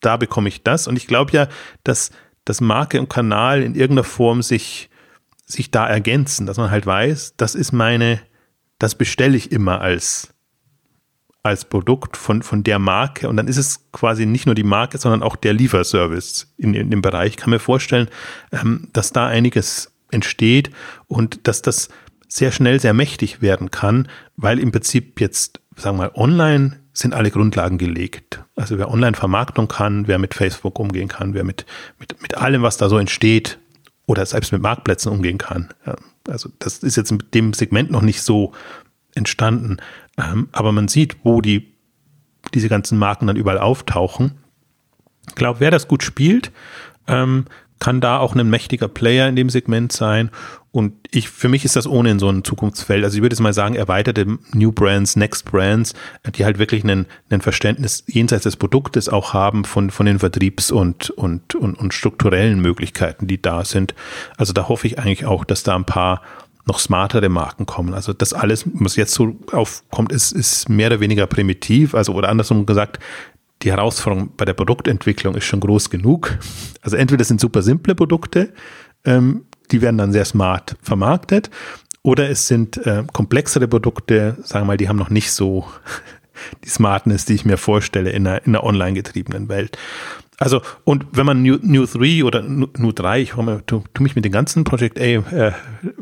da 0.02 0.18
bekomme 0.18 0.50
ich 0.50 0.64
das. 0.64 0.88
Und 0.88 0.96
ich 0.96 1.08
glaube 1.08 1.32
ja, 1.34 1.48
dass 1.84 2.12
das 2.46 2.62
Marke 2.62 3.00
und 3.00 3.10
Kanal 3.10 3.62
in 3.62 3.76
irgendeiner 3.76 4.04
Form 4.04 4.42
sich, 4.42 4.90
sich 5.46 5.72
da 5.72 5.88
ergänzen, 5.88 6.46
dass 6.46 6.58
man 6.58 6.72
halt 6.72 6.86
weiß, 6.86 7.36
das 7.38 7.56
ist 7.56 7.72
meine, 7.72 8.22
das 8.80 8.96
bestelle 8.96 9.36
ich 9.36 9.52
immer 9.52 9.82
als, 9.82 10.34
als 11.44 11.66
Produkt 11.66 12.16
von, 12.16 12.42
von 12.42 12.64
der 12.64 12.80
Marke. 12.80 13.28
Und 13.28 13.38
dann 13.38 13.48
ist 13.48 13.58
es 13.58 13.92
quasi 13.92 14.26
nicht 14.26 14.46
nur 14.46 14.56
die 14.56 14.64
Marke, 14.64 14.98
sondern 14.98 15.24
auch 15.24 15.36
der 15.36 15.54
Lieferservice 15.54 16.54
in, 16.58 16.74
in 16.74 16.90
dem 16.92 17.02
Bereich. 17.02 17.32
Ich 17.32 17.38
kann 17.38 17.50
mir 17.50 17.60
vorstellen, 17.60 18.08
ähm, 18.52 18.90
dass 18.94 19.12
da 19.12 19.28
einiges 19.28 19.92
entsteht 20.12 20.72
und 21.08 21.48
dass 21.48 21.62
das 21.62 21.90
sehr 22.30 22.52
schnell 22.52 22.80
sehr 22.80 22.94
mächtig 22.94 23.42
werden 23.42 23.72
kann, 23.72 24.10
weil 24.36 24.60
im 24.60 24.72
Prinzip 24.72 25.20
jetzt 25.20 25.62
sagen 25.78 25.98
wir 25.98 26.06
mal, 26.06 26.12
online 26.16 26.80
sind 26.94 27.14
alle 27.14 27.32
Grundlagen 27.32 27.78
gelegt. 27.78 28.44
Also 28.56 28.78
wer 28.78 28.90
online 28.90 29.16
Vermarktung 29.16 29.68
kann, 29.68 30.08
wer 30.08 30.18
mit 30.18 30.34
Facebook 30.34 30.80
umgehen 30.80 31.08
kann, 31.08 31.34
wer 31.34 31.44
mit, 31.44 31.66
mit, 32.00 32.22
mit 32.22 32.38
allem, 32.38 32.64
was 32.64 32.78
da 32.78 32.90
so 32.90 32.98
entsteht, 32.98 33.60
oder 34.08 34.26
selbst 34.26 34.52
mit 34.52 34.62
Marktplätzen 34.62 35.12
umgehen 35.12 35.38
kann. 35.38 35.70
Ja, 35.86 35.96
Also 36.28 36.50
das 36.60 36.80
ist 36.80 36.96
jetzt 36.96 37.12
mit 37.12 37.34
dem 37.34 37.54
Segment 37.54 37.92
noch 37.92 38.02
nicht 38.02 38.22
so 38.22 38.54
entstanden. 39.14 39.78
Ähm, 40.18 40.50
aber 40.52 40.72
man 40.72 40.88
sieht, 40.88 41.18
wo 41.24 41.42
die, 41.42 41.74
diese 42.54 42.70
ganzen 42.70 42.98
Marken 42.98 43.28
dann 43.28 43.36
überall 43.36 43.60
auftauchen. 43.60 44.32
Ich 45.28 45.36
glaube, 45.36 45.60
wer 45.60 45.72
das 45.72 45.88
gut 45.88 46.04
spielt, 46.04 46.52
ähm, 47.08 47.46
kann 47.80 48.02
da 48.02 48.18
auch 48.18 48.34
ein 48.34 48.50
mächtiger 48.50 48.88
Player 48.88 49.28
in 49.28 49.36
dem 49.36 49.50
Segment 49.50 49.92
sein. 49.92 50.32
Und 50.78 50.94
ich, 51.10 51.28
für 51.28 51.50
mich 51.50 51.66
ist 51.66 51.76
das 51.76 51.88
ohnehin 51.88 52.20
so 52.20 52.30
ein 52.30 52.44
Zukunftsfeld. 52.44 53.04
Also 53.04 53.18
ich 53.18 53.24
würde 53.24 53.34
jetzt 53.34 53.42
mal 53.42 53.52
sagen, 53.52 53.74
erweiterte 53.74 54.38
New 54.54 54.72
Brands, 54.72 55.16
Next 55.16 55.46
Brands, 55.46 55.96
die 56.36 56.46
halt 56.46 56.60
wirklich 56.60 56.84
ein, 56.84 57.08
ein 57.32 57.42
Verständnis 57.42 58.04
jenseits 58.06 58.44
des 58.44 58.58
Produktes 58.58 59.10
auch 59.10 59.34
haben 59.34 59.66
von, 59.66 59.90
von 59.90 60.06
den 60.06 60.20
Vertriebs- 60.20 60.70
und, 60.70 61.10
und, 61.10 61.56
und, 61.56 61.80
und 61.80 61.96
strukturellen 61.96 62.62
Möglichkeiten, 62.62 63.26
die 63.26 63.42
da 63.42 63.66
sind. 63.66 63.96
Also 64.38 64.54
da 64.54 64.68
hoffe 64.70 64.86
ich 64.86 65.00
eigentlich 65.00 65.26
auch, 65.26 65.46
dass 65.46 65.64
da 65.64 65.76
ein 65.76 65.86
paar 65.86 66.22
noch 66.68 66.78
smartere 66.78 67.30
Marken 67.30 67.66
kommen. 67.66 67.96
Also 67.96 68.14
das 68.14 68.34
alles, 68.34 68.64
was 68.72 68.98
jetzt 68.98 69.16
so 69.16 69.36
aufkommt, 69.52 70.12
ist, 70.12 70.32
ist 70.32 70.70
mehr 70.70 70.90
oder 70.90 71.00
weniger 71.00 71.26
primitiv. 71.26 71.96
Also 71.96 72.14
oder 72.14 72.30
andersrum 72.30 72.68
gesagt, 72.68 73.00
die 73.64 73.72
Herausforderung 73.72 74.30
bei 74.38 74.46
der 74.46 74.54
Produktentwicklung 74.54 75.34
ist 75.34 75.46
schon 75.46 75.60
groß 75.60 75.90
genug. 75.90 76.38
Also 76.84 76.98
entweder 76.98 77.24
sind 77.24 77.42
super 77.42 77.64
simple 77.64 77.96
Produkte, 77.96 78.54
ähm, 79.06 79.46
die 79.72 79.82
werden 79.82 79.98
dann 79.98 80.12
sehr 80.12 80.26
smart 80.26 80.76
vermarktet, 80.82 81.50
oder 82.04 82.30
es 82.30 82.48
sind 82.48 82.78
äh, 82.86 83.04
komplexere 83.12 83.68
Produkte, 83.68 84.38
sagen 84.44 84.64
wir 84.64 84.68
mal, 84.68 84.78
die 84.78 84.88
haben 84.88 84.98
noch 84.98 85.10
nicht 85.10 85.32
so 85.32 85.66
die 86.64 86.70
Smartness, 86.70 87.26
die 87.26 87.34
ich 87.34 87.46
mir 87.46 87.58
vorstelle 87.58 88.12
in 88.12 88.26
einer, 88.26 88.46
in 88.46 88.56
einer 88.56 88.64
online 88.64 88.94
getriebenen 88.94 89.50
Welt. 89.50 89.78
Also, 90.40 90.62
und 90.84 91.06
wenn 91.12 91.26
man 91.26 91.42
New, 91.42 91.58
New 91.62 91.86
3 91.86 92.24
oder 92.24 92.44
New 92.44 92.92
3, 92.92 93.22
ich 93.22 93.32
tu, 93.32 93.84
tu 93.94 94.04
mich 94.04 94.16
mit 94.16 94.24
den 94.24 94.32
ganzen 94.32 94.64
Project 94.64 95.00
A 95.00 95.04
äh, 95.04 95.52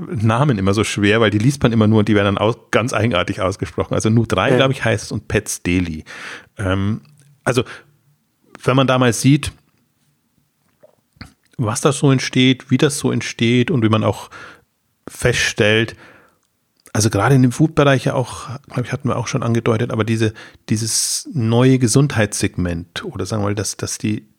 Namen 0.10 0.58
immer 0.58 0.74
so 0.74 0.84
schwer, 0.84 1.22
weil 1.22 1.32
die 1.32 1.38
liest 1.38 1.64
man 1.64 1.72
immer 1.72 1.88
nur 1.88 2.00
und 2.00 2.10
die 2.10 2.16
werden 2.16 2.36
dann 2.36 2.38
aus, 2.38 2.58
ganz 2.70 2.94
eigenartig 2.94 3.42
ausgesprochen. 3.42 3.94
Also 3.94 4.10
New 4.10 4.26
3, 4.26 4.50
ja. 4.50 4.56
glaube 4.58 4.74
ich, 4.74 4.84
heißt 4.84 5.06
es 5.06 5.12
und 5.14 5.30
Pets 5.30 5.64
Daily. 5.64 6.04
Ähm, 6.58 7.02
also, 7.46 7.64
wenn 8.64 8.76
man 8.76 8.88
da 8.88 9.00
mal 9.00 9.14
sieht, 9.14 9.54
was 11.58 11.82
das 11.82 12.00
so 12.00 12.12
entsteht, 12.12 12.70
wie 12.72 12.78
das 12.78 12.98
so 12.98 13.12
entsteht 13.12 13.72
und 13.72 13.84
wie 13.84 13.90
man 13.90 14.04
auch 14.04 14.30
feststellt, 15.08 15.96
also 16.96 17.10
gerade 17.10 17.36
in 17.36 17.42
dem 17.42 17.52
Food-Bereich 17.52 18.06
ja 18.06 18.14
auch, 18.14 18.48
glaube 18.68 18.84
ich, 18.84 18.94
hatten 18.94 19.10
wir 19.10 19.18
auch 19.18 19.28
schon 19.28 19.44
angedeutet, 19.44 19.92
aber 19.92 20.06
diese, 20.06 20.34
dieses 20.70 21.28
neue 21.34 21.78
Gesundheitssegment 21.78 23.04
oder 23.04 23.26
sagen 23.26 23.44
wir 23.44 23.48
mal, 23.48 23.56
dass, 23.56 23.76
dass 23.76 23.98
die, 23.98 24.30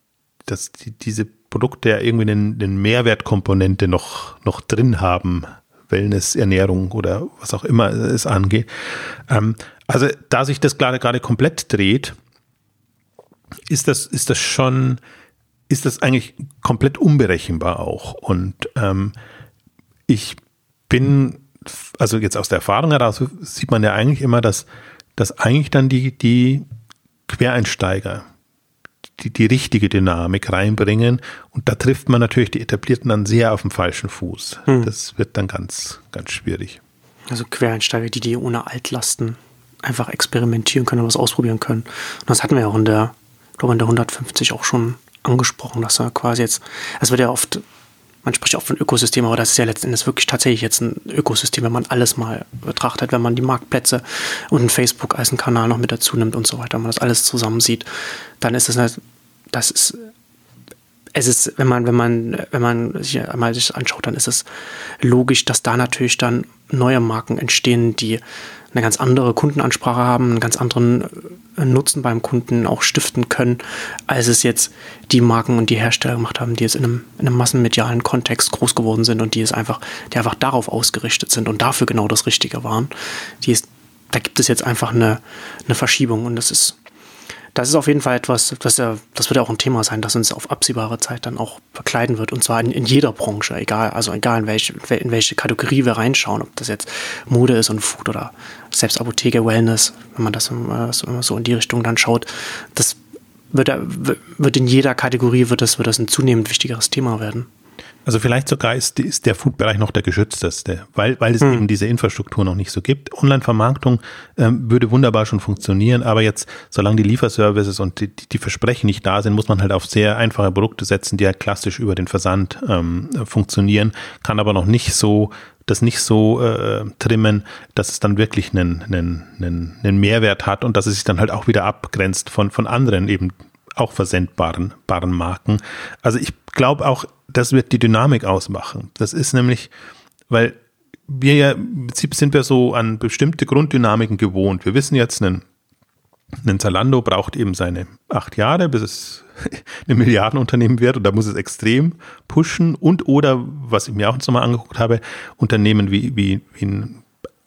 dass 0.47 0.73
die, 0.73 0.93
diese 0.93 1.27
Produkte 1.27 1.91
ja 1.91 1.99
irgendwie 1.99 2.31
eine, 2.31 2.55
eine 2.55 2.69
Mehrwertkomponente 2.69 3.89
noch, 3.89 4.43
noch 4.45 4.62
drin 4.62 5.03
haben, 5.03 5.45
Wellness, 5.91 6.35
Ernährung 6.35 6.93
oder 6.93 7.29
was 7.41 7.53
auch 7.53 7.64
immer 7.64 7.91
es 7.91 8.27
angeht. 8.27 8.67
Ähm, 9.29 9.55
also 9.87 10.09
da 10.31 10.47
sich 10.47 10.59
das 10.59 10.79
gerade 10.79 10.99
gerade 10.99 11.21
komplett 11.21 11.71
dreht, 11.71 12.14
ist 13.69 13.87
das, 13.87 14.07
ist 14.07 14.31
das 14.31 14.39
schon, 14.39 14.99
ist 15.69 15.85
das 15.85 16.03
eigentlich 16.03 16.35
komplett 16.62 16.99
unberechenbar 16.99 17.81
auch. 17.81 18.14
Und 18.14 18.55
ähm, 18.77 19.12
ich 20.07 20.37
bin, 20.89 21.39
also 21.99 22.19
jetzt 22.19 22.37
aus 22.37 22.49
der 22.49 22.57
Erfahrung 22.57 22.93
heraus 22.93 23.23
sieht 23.41 23.71
man 23.71 23.83
ja 23.83 23.93
eigentlich 23.93 24.23
immer, 24.23 24.41
dass, 24.41 24.67
dass 25.17 25.39
eigentlich 25.39 25.71
dann 25.71 25.89
die, 25.89 26.17
die 26.17 26.64
Quereinsteiger 27.29 28.25
die, 29.21 29.33
die 29.33 29.47
richtige 29.47 29.89
Dynamik 29.89 30.53
reinbringen. 30.53 31.21
Und 31.51 31.69
da 31.69 31.75
trifft 31.75 32.09
man 32.09 32.21
natürlich 32.21 32.51
die 32.51 32.61
Etablierten 32.61 33.09
dann 33.09 33.27
sehr 33.27 33.53
auf 33.53 33.62
dem 33.62 33.71
falschen 33.71 34.09
Fuß. 34.09 34.61
Hm. 34.64 34.85
Das 34.85 35.19
wird 35.19 35.37
dann 35.37 35.49
ganz, 35.49 36.01
ganz 36.12 36.33
schwierig. 36.33 36.81
Also 37.31 37.45
Quereinsteiger, 37.45 38.09
die 38.09 38.21
die 38.21 38.37
ohne 38.37 38.67
Altlasten 38.67 39.37
einfach 39.83 40.09
experimentieren 40.09 40.87
können 40.87 41.01
und 41.01 41.09
was 41.09 41.17
ausprobieren 41.17 41.61
können. 41.61 41.83
Und 41.83 42.31
das 42.31 42.43
hatten 42.43 42.55
wir 42.55 42.62
ja 42.62 42.69
auch 42.69 42.77
in 42.77 42.85
der 42.85 43.14
ich 43.53 43.59
glaube 43.59 43.73
in 43.73 43.79
der 43.79 43.87
150 43.87 44.53
auch 44.53 44.64
schon 44.64 44.97
angesprochen, 45.27 45.83
dass 45.83 46.01
er 46.01 46.11
quasi 46.11 46.43
jetzt, 46.43 46.62
es 47.01 47.11
wird 47.11 47.20
ja 47.20 47.31
oft, 47.31 47.61
man 48.24 48.35
spricht 48.35 48.57
auch 48.57 48.62
von 48.62 48.77
Ökosystem, 48.77 49.24
aber 49.24 49.37
das 49.37 49.53
ist 49.53 49.57
ja 49.59 49.64
letztendlich 49.64 50.07
wirklich 50.07 50.27
tatsächlich 50.27 50.61
jetzt 50.61 50.81
ein 50.81 51.01
Ökosystem, 51.09 51.64
wenn 51.64 51.72
man 51.72 51.87
alles 51.87 52.16
mal 52.16 52.45
betrachtet, 52.53 53.12
wenn 53.12 53.22
man 53.22 53.37
die 53.37 53.43
Marktplätze 53.43 54.03
und 54.51 54.72
Facebook 54.72 55.18
als 55.18 55.31
einen 55.31 55.39
Kanal 55.39 55.68
noch 55.68 55.79
mit 55.79 55.93
dazu 55.93 56.16
nimmt 56.16 56.35
und 56.35 56.47
so 56.47 56.59
weiter, 56.59 56.74
wenn 56.74 56.83
man 56.83 56.91
das 56.91 56.99
alles 56.99 57.24
zusammen 57.24 57.61
sieht, 57.61 57.85
dann 58.41 58.55
ist 58.55 58.68
es 58.68 58.77
halt, 58.77 59.01
das 59.53 59.70
ist 59.70 59.97
es 61.18 61.29
ist, 61.29 61.55
wenn 61.57 61.66
man, 61.66 61.87
wenn 61.87 61.95
man, 61.95 62.47
wenn 62.51 62.61
man 62.61 63.03
sich 63.03 63.27
einmal 63.27 63.55
sich 63.55 63.74
anschaut, 63.74 64.07
dann 64.07 64.14
ist 64.14 64.29
es 64.29 64.45
logisch, 65.01 65.47
dass 65.47 65.62
da 65.62 65.79
natürlich 65.79 66.18
dann 66.18 66.45
neue 66.70 67.01
Marken 67.01 67.39
entstehen, 67.39 67.97
die 67.97 68.20
eine 68.77 68.83
ganz 68.83 68.99
andere 68.99 69.33
Kundenansprache 69.35 70.01
haben, 70.01 70.31
einen 70.33 70.41
ganz 70.41 70.57
anderen 70.57 71.05
äh, 71.57 71.64
Nutzen 71.64 72.03
beim 72.03 72.22
Kunden 72.22 72.66
auch 72.66 72.83
stiften 72.83 73.29
können, 73.29 73.59
als 74.07 74.29
es 74.29 74.43
jetzt 74.43 74.72
die 75.12 75.20
Marken 75.20 75.59
und 75.59 75.70
die 75.70 75.77
Hersteller 75.77 76.14
gemacht 76.14 76.41
haben, 76.41 76.57
die 76.57 76.64
jetzt 76.64 76.77
in 76.77 76.85
einem, 76.85 77.05
in 77.18 77.27
einem 77.27 77.37
massenmedialen 77.37 78.03
Kontext 78.03 78.51
groß 78.53 78.74
geworden 78.74 79.05
sind 79.05 79.22
und 79.22 79.35
die 79.35 79.41
es 79.41 79.53
einfach, 79.53 79.81
die 80.12 80.18
einfach 80.18 80.35
darauf 80.35 80.68
ausgerichtet 80.68 81.31
sind 81.31 81.49
und 81.49 81.62
dafür 81.62 81.87
genau 81.87 82.07
das 82.09 82.27
Richtige 82.27 82.64
waren. 82.64 82.89
Die 83.45 83.53
ist, 83.53 83.66
da 84.11 84.18
gibt 84.18 84.39
es 84.39 84.49
jetzt 84.49 84.64
einfach 84.64 84.93
eine, 84.93 85.20
eine 85.64 85.74
Verschiebung 85.74 86.27
und 86.27 86.37
das 86.37 86.51
ist 86.51 86.77
das 87.57 87.70
ist 87.70 87.74
auf 87.74 87.87
jeden 87.87 88.03
Fall 88.03 88.16
etwas, 88.16 88.55
das, 88.59 88.77
ja, 88.77 88.99
das 89.14 89.31
wird 89.31 89.37
ja 89.37 89.43
auch 89.43 89.49
ein 89.49 89.57
Thema 89.57 89.83
sein, 89.83 90.03
das 90.03 90.14
uns 90.14 90.31
auf 90.31 90.51
absehbare 90.51 90.99
Zeit 90.99 91.24
dann 91.24 91.39
auch 91.39 91.59
begleiten 91.72 92.18
wird. 92.18 92.31
Und 92.31 92.45
zwar 92.45 92.61
in, 92.61 92.70
in 92.70 92.85
jeder 92.85 93.12
Branche, 93.12 93.57
egal, 93.57 93.89
also 93.91 94.12
egal 94.12 94.41
in 94.41 94.47
welche, 94.47 94.74
in 94.95 95.11
welche 95.11 95.37
Kategorie 95.37 95.87
wir 95.87 95.93
reinschauen, 95.93 96.43
ob 96.43 96.55
das 96.57 96.68
jetzt 96.68 96.87
Mode 97.24 97.57
ist 97.57 97.70
und 97.70 97.81
Food 97.81 98.11
oder 98.11 98.35
selbst 98.79 99.01
Apotheke, 99.01 99.45
Wellness, 99.45 99.93
wenn 100.14 100.24
man 100.24 100.33
das 100.33 100.51
so 101.20 101.37
in 101.37 101.45
die 101.45 101.55
Richtung 101.55 101.83
dann 101.83 101.97
schaut, 101.97 102.27
das 102.74 102.97
wird, 103.53 103.70
wird 104.39 104.57
in 104.57 104.66
jeder 104.66 104.95
Kategorie 104.95 105.49
wird 105.49 105.62
das, 105.62 105.79
wird 105.79 105.87
das 105.87 105.99
ein 105.99 106.09
zunehmend 106.09 106.51
wichtigeres 106.51 106.91
Thema 106.91 107.20
werden. 107.20 107.47
Also 108.07 108.21
vielleicht 108.21 108.49
sogar 108.49 108.77
ist, 108.77 109.01
ist 109.01 109.27
der 109.27 109.35
Food-Bereich 109.35 109.79
noch 109.79 109.91
der 109.91 110.05
geschützteste, 110.05 110.87
weil, 110.95 111.19
weil 111.21 111.35
es 111.35 111.41
hm. 111.41 111.53
eben 111.53 111.67
diese 111.67 111.87
Infrastruktur 111.87 112.45
noch 112.45 112.55
nicht 112.55 112.71
so 112.71 112.81
gibt. 112.81 113.13
Online-Vermarktung 113.13 114.01
ähm, 114.39 114.71
würde 114.71 114.93
wunderbar 114.93 115.27
schon 115.27 115.41
funktionieren, 115.41 116.05
aber 116.05 116.23
jetzt, 116.23 116.49
solange 116.71 116.99
die 116.99 117.03
Lieferservices 117.03 117.81
und 117.81 117.99
die, 117.99 118.15
die 118.15 118.39
Versprechen 118.39 118.87
nicht 118.87 119.05
da 119.05 119.23
sind, 119.23 119.33
muss 119.33 119.49
man 119.49 119.61
halt 119.61 119.73
auf 119.73 119.87
sehr 119.87 120.17
einfache 120.19 120.53
Produkte 120.53 120.85
setzen, 120.85 121.17
die 121.17 121.27
halt 121.27 121.41
klassisch 121.41 121.81
über 121.81 121.97
den 121.97 122.07
Versand 122.07 122.61
ähm, 122.69 123.11
funktionieren, 123.25 123.91
kann 124.23 124.39
aber 124.39 124.53
noch 124.53 124.67
nicht 124.67 124.95
so 124.95 125.31
das 125.67 125.83
nicht 125.83 125.99
so 125.99 126.41
äh, 126.43 126.85
trimmen, 127.01 127.45
dass 127.75 127.91
es 127.91 127.99
dann 127.99 128.17
wirklich 128.17 128.53
einen, 128.53 128.83
einen, 128.83 129.25
einen, 129.41 129.77
einen 129.83 129.99
Mehrwert 129.99 130.47
hat 130.47 130.65
und 130.65 130.77
dass 130.77 130.87
es 130.87 130.95
sich 130.95 131.05
dann 131.05 131.19
halt 131.19 131.33
auch 131.33 131.49
wieder 131.49 131.65
abgrenzt 131.65 132.31
von, 132.31 132.53
von 132.53 132.69
anderen 132.69 133.09
eben 133.09 133.33
auch 133.77 133.93
versendbaren 133.93 134.74
baren 134.87 135.12
Marken. 135.12 135.59
Also 136.03 136.18
ich 136.18 136.33
glaube 136.53 136.87
auch, 136.87 137.05
das 137.29 137.53
wird 137.53 137.72
die 137.72 137.79
Dynamik 137.79 138.24
ausmachen. 138.24 138.91
Das 138.95 139.12
ist 139.12 139.33
nämlich, 139.33 139.70
weil 140.29 140.55
wir 141.07 141.35
ja, 141.35 141.53
im 141.53 141.87
Prinzip 141.87 142.14
sind 142.14 142.35
wir 142.35 142.43
so 142.43 142.74
an 142.74 142.99
bestimmte 142.99 143.47
Grunddynamiken 143.47 144.16
gewohnt. 144.16 144.64
Wir 144.64 144.74
wissen 144.74 144.97
jetzt, 144.97 145.22
ein, 145.22 145.43
ein 146.45 146.59
Zalando 146.59 147.03
braucht 147.03 147.37
eben 147.37 147.55
seine 147.55 147.87
acht 148.09 148.37
Jahre, 148.37 148.68
bis 148.68 148.83
es 148.83 149.24
ein 149.89 149.99
Milliardenunternehmen 149.99 150.81
wird 150.81 150.97
und 150.97 151.05
da 151.05 151.12
muss 151.12 151.27
es 151.27 151.37
extrem 151.37 151.93
pushen 152.27 152.74
und 152.74 153.07
oder, 153.07 153.45
was 153.47 153.87
ich 153.89 153.95
mir 153.95 154.11
auch 154.11 154.18
nochmal 154.18 154.43
angeguckt 154.43 154.79
habe, 154.79 155.01
Unternehmen 155.37 155.91
wie, 155.91 156.16
wie, 156.16 156.41
wie 156.55 156.97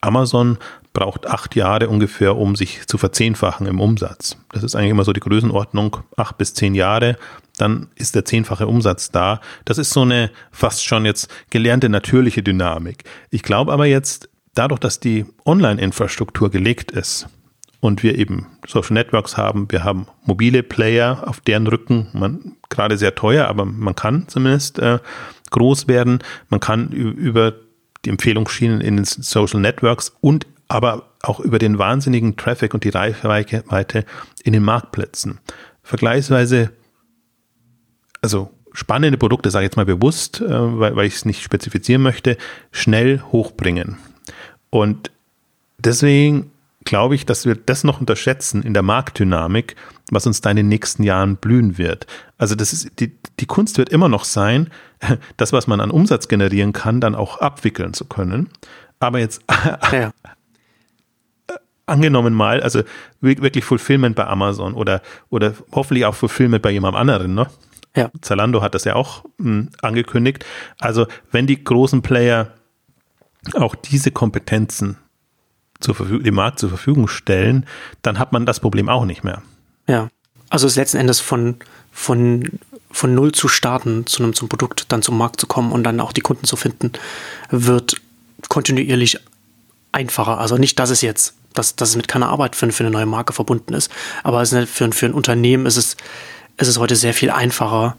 Amazon 0.00 0.56
braucht 0.92 1.26
acht 1.26 1.54
Jahre 1.54 1.88
ungefähr, 1.88 2.36
um 2.36 2.56
sich 2.56 2.86
zu 2.86 2.98
verzehnfachen 2.98 3.66
im 3.66 3.80
Umsatz. 3.80 4.36
Das 4.52 4.62
ist 4.62 4.74
eigentlich 4.74 4.90
immer 4.90 5.04
so 5.04 5.12
die 5.12 5.20
Größenordnung, 5.20 5.98
acht 6.16 6.36
bis 6.38 6.54
zehn 6.54 6.74
Jahre, 6.74 7.16
dann 7.58 7.88
ist 7.94 8.14
der 8.14 8.24
zehnfache 8.24 8.66
Umsatz 8.66 9.10
da. 9.10 9.40
Das 9.64 9.78
ist 9.78 9.90
so 9.90 10.02
eine 10.02 10.30
fast 10.50 10.84
schon 10.84 11.04
jetzt 11.04 11.30
gelernte 11.50 11.88
natürliche 11.88 12.42
Dynamik. 12.42 13.04
Ich 13.30 13.42
glaube 13.42 13.72
aber 13.72 13.86
jetzt, 13.86 14.28
dadurch, 14.54 14.80
dass 14.80 14.98
die 15.00 15.26
Online-Infrastruktur 15.44 16.50
gelegt 16.50 16.90
ist 16.90 17.28
und 17.80 18.02
wir 18.02 18.18
eben 18.18 18.46
Social 18.66 18.94
Networks 18.94 19.36
haben, 19.36 19.70
wir 19.70 19.84
haben 19.84 20.06
mobile 20.24 20.62
Player, 20.62 21.22
auf 21.26 21.40
deren 21.40 21.66
Rücken 21.66 22.08
man 22.12 22.56
gerade 22.68 22.98
sehr 22.98 23.14
teuer, 23.14 23.46
aber 23.46 23.64
man 23.64 23.94
kann 23.94 24.26
zumindest 24.28 24.78
äh, 24.78 24.98
groß 25.50 25.86
werden. 25.88 26.20
Man 26.48 26.60
kann 26.60 26.88
über 26.90 27.54
die 28.04 28.10
Empfehlungsschienen 28.10 28.80
in 28.80 28.96
den 28.96 29.04
Social 29.04 29.60
Networks 29.60 30.12
und 30.20 30.46
aber 30.70 31.08
auch 31.22 31.40
über 31.40 31.58
den 31.58 31.78
wahnsinnigen 31.78 32.36
Traffic 32.36 32.74
und 32.74 32.84
die 32.84 32.90
Reichweite 32.90 34.04
in 34.44 34.52
den 34.52 34.62
Marktplätzen. 34.62 35.40
Vergleichsweise, 35.82 36.70
also 38.22 38.50
spannende 38.72 39.18
Produkte, 39.18 39.50
sage 39.50 39.64
ich 39.64 39.70
jetzt 39.70 39.76
mal 39.76 39.84
bewusst, 39.84 40.40
äh, 40.40 40.48
weil, 40.48 40.94
weil 40.94 41.06
ich 41.06 41.16
es 41.16 41.24
nicht 41.24 41.42
spezifizieren 41.42 42.02
möchte, 42.02 42.36
schnell 42.70 43.20
hochbringen. 43.32 43.98
Und 44.70 45.10
deswegen 45.78 46.52
glaube 46.84 47.16
ich, 47.16 47.26
dass 47.26 47.46
wir 47.46 47.56
das 47.56 47.82
noch 47.82 47.98
unterschätzen 47.98 48.62
in 48.62 48.72
der 48.72 48.84
Marktdynamik, 48.84 49.74
was 50.12 50.26
uns 50.28 50.40
da 50.40 50.50
in 50.50 50.56
den 50.56 50.68
nächsten 50.68 51.02
Jahren 51.02 51.36
blühen 51.36 51.78
wird. 51.78 52.06
Also 52.38 52.54
das 52.54 52.72
ist, 52.72 53.00
die, 53.00 53.12
die 53.40 53.46
Kunst 53.46 53.76
wird 53.76 53.88
immer 53.88 54.08
noch 54.08 54.24
sein, 54.24 54.70
das, 55.36 55.52
was 55.52 55.66
man 55.66 55.80
an 55.80 55.90
Umsatz 55.90 56.28
generieren 56.28 56.72
kann, 56.72 57.00
dann 57.00 57.16
auch 57.16 57.40
abwickeln 57.40 57.92
zu 57.92 58.04
können. 58.04 58.50
Aber 59.00 59.18
jetzt 59.18 59.42
ja. 59.92 60.12
Angenommen 61.90 62.34
mal, 62.34 62.62
also 62.62 62.82
wirklich 63.20 63.64
Fulfillment 63.64 64.16
bei 64.16 64.26
Amazon 64.26 64.74
oder, 64.74 65.02
oder 65.28 65.54
hoffentlich 65.72 66.06
auch 66.06 66.14
Fulfillment 66.14 66.62
bei 66.62 66.70
jemand 66.70 66.96
anderen, 66.96 67.34
ne? 67.34 67.46
Ja. 67.96 68.10
Zalando 68.20 68.62
hat 68.62 68.74
das 68.74 68.84
ja 68.84 68.94
auch 68.94 69.24
mh, 69.38 69.44
hm, 69.44 69.68
angekündigt. 69.82 70.44
Also 70.78 71.06
wenn 71.32 71.46
die 71.46 71.62
großen 71.62 72.02
Player 72.02 72.52
auch 73.54 73.74
diese 73.74 74.12
Kompetenzen 74.12 74.96
zur 75.80 75.94
Verfügung, 75.94 76.22
dem 76.22 76.34
Markt 76.34 76.60
zur 76.60 76.68
Verfügung 76.68 77.08
stellen, 77.08 77.66
dann 78.02 78.18
hat 78.18 78.32
man 78.32 78.46
das 78.46 78.60
Problem 78.60 78.88
auch 78.88 79.04
nicht 79.04 79.24
mehr. 79.24 79.42
Ja, 79.88 80.08
also 80.50 80.66
es 80.66 80.74
ist 80.74 80.76
letzten 80.76 80.98
Endes 80.98 81.20
von, 81.20 81.56
von, 81.90 82.60
von 82.90 83.14
null 83.14 83.32
zu 83.32 83.48
starten, 83.48 84.06
zu 84.06 84.22
einem 84.22 84.34
zum 84.34 84.48
Produkt, 84.48 84.92
dann 84.92 85.02
zum 85.02 85.16
Markt 85.16 85.40
zu 85.40 85.46
kommen 85.46 85.72
und 85.72 85.84
dann 85.84 86.00
auch 86.00 86.12
die 86.12 86.20
Kunden 86.20 86.44
zu 86.44 86.56
finden, 86.56 86.92
wird 87.50 87.96
kontinuierlich 88.48 89.18
einfacher. 89.92 90.38
Also 90.38 90.56
nicht, 90.56 90.78
dass 90.78 90.90
es 90.90 91.00
jetzt, 91.00 91.34
dass, 91.54 91.76
dass 91.76 91.90
es 91.90 91.96
mit 91.96 92.08
keiner 92.08 92.28
Arbeit 92.28 92.56
für, 92.56 92.70
für 92.72 92.84
eine 92.84 92.90
neue 92.90 93.06
Marke 93.06 93.32
verbunden 93.32 93.74
ist, 93.74 93.90
aber 94.22 94.42
es 94.42 94.52
ist 94.52 94.70
für, 94.70 94.90
für 94.92 95.06
ein 95.06 95.14
Unternehmen 95.14 95.66
ist 95.66 95.76
es, 95.76 95.96
ist 96.56 96.78
heute 96.78 96.96
sehr 96.96 97.14
viel 97.14 97.30
einfacher, 97.30 97.96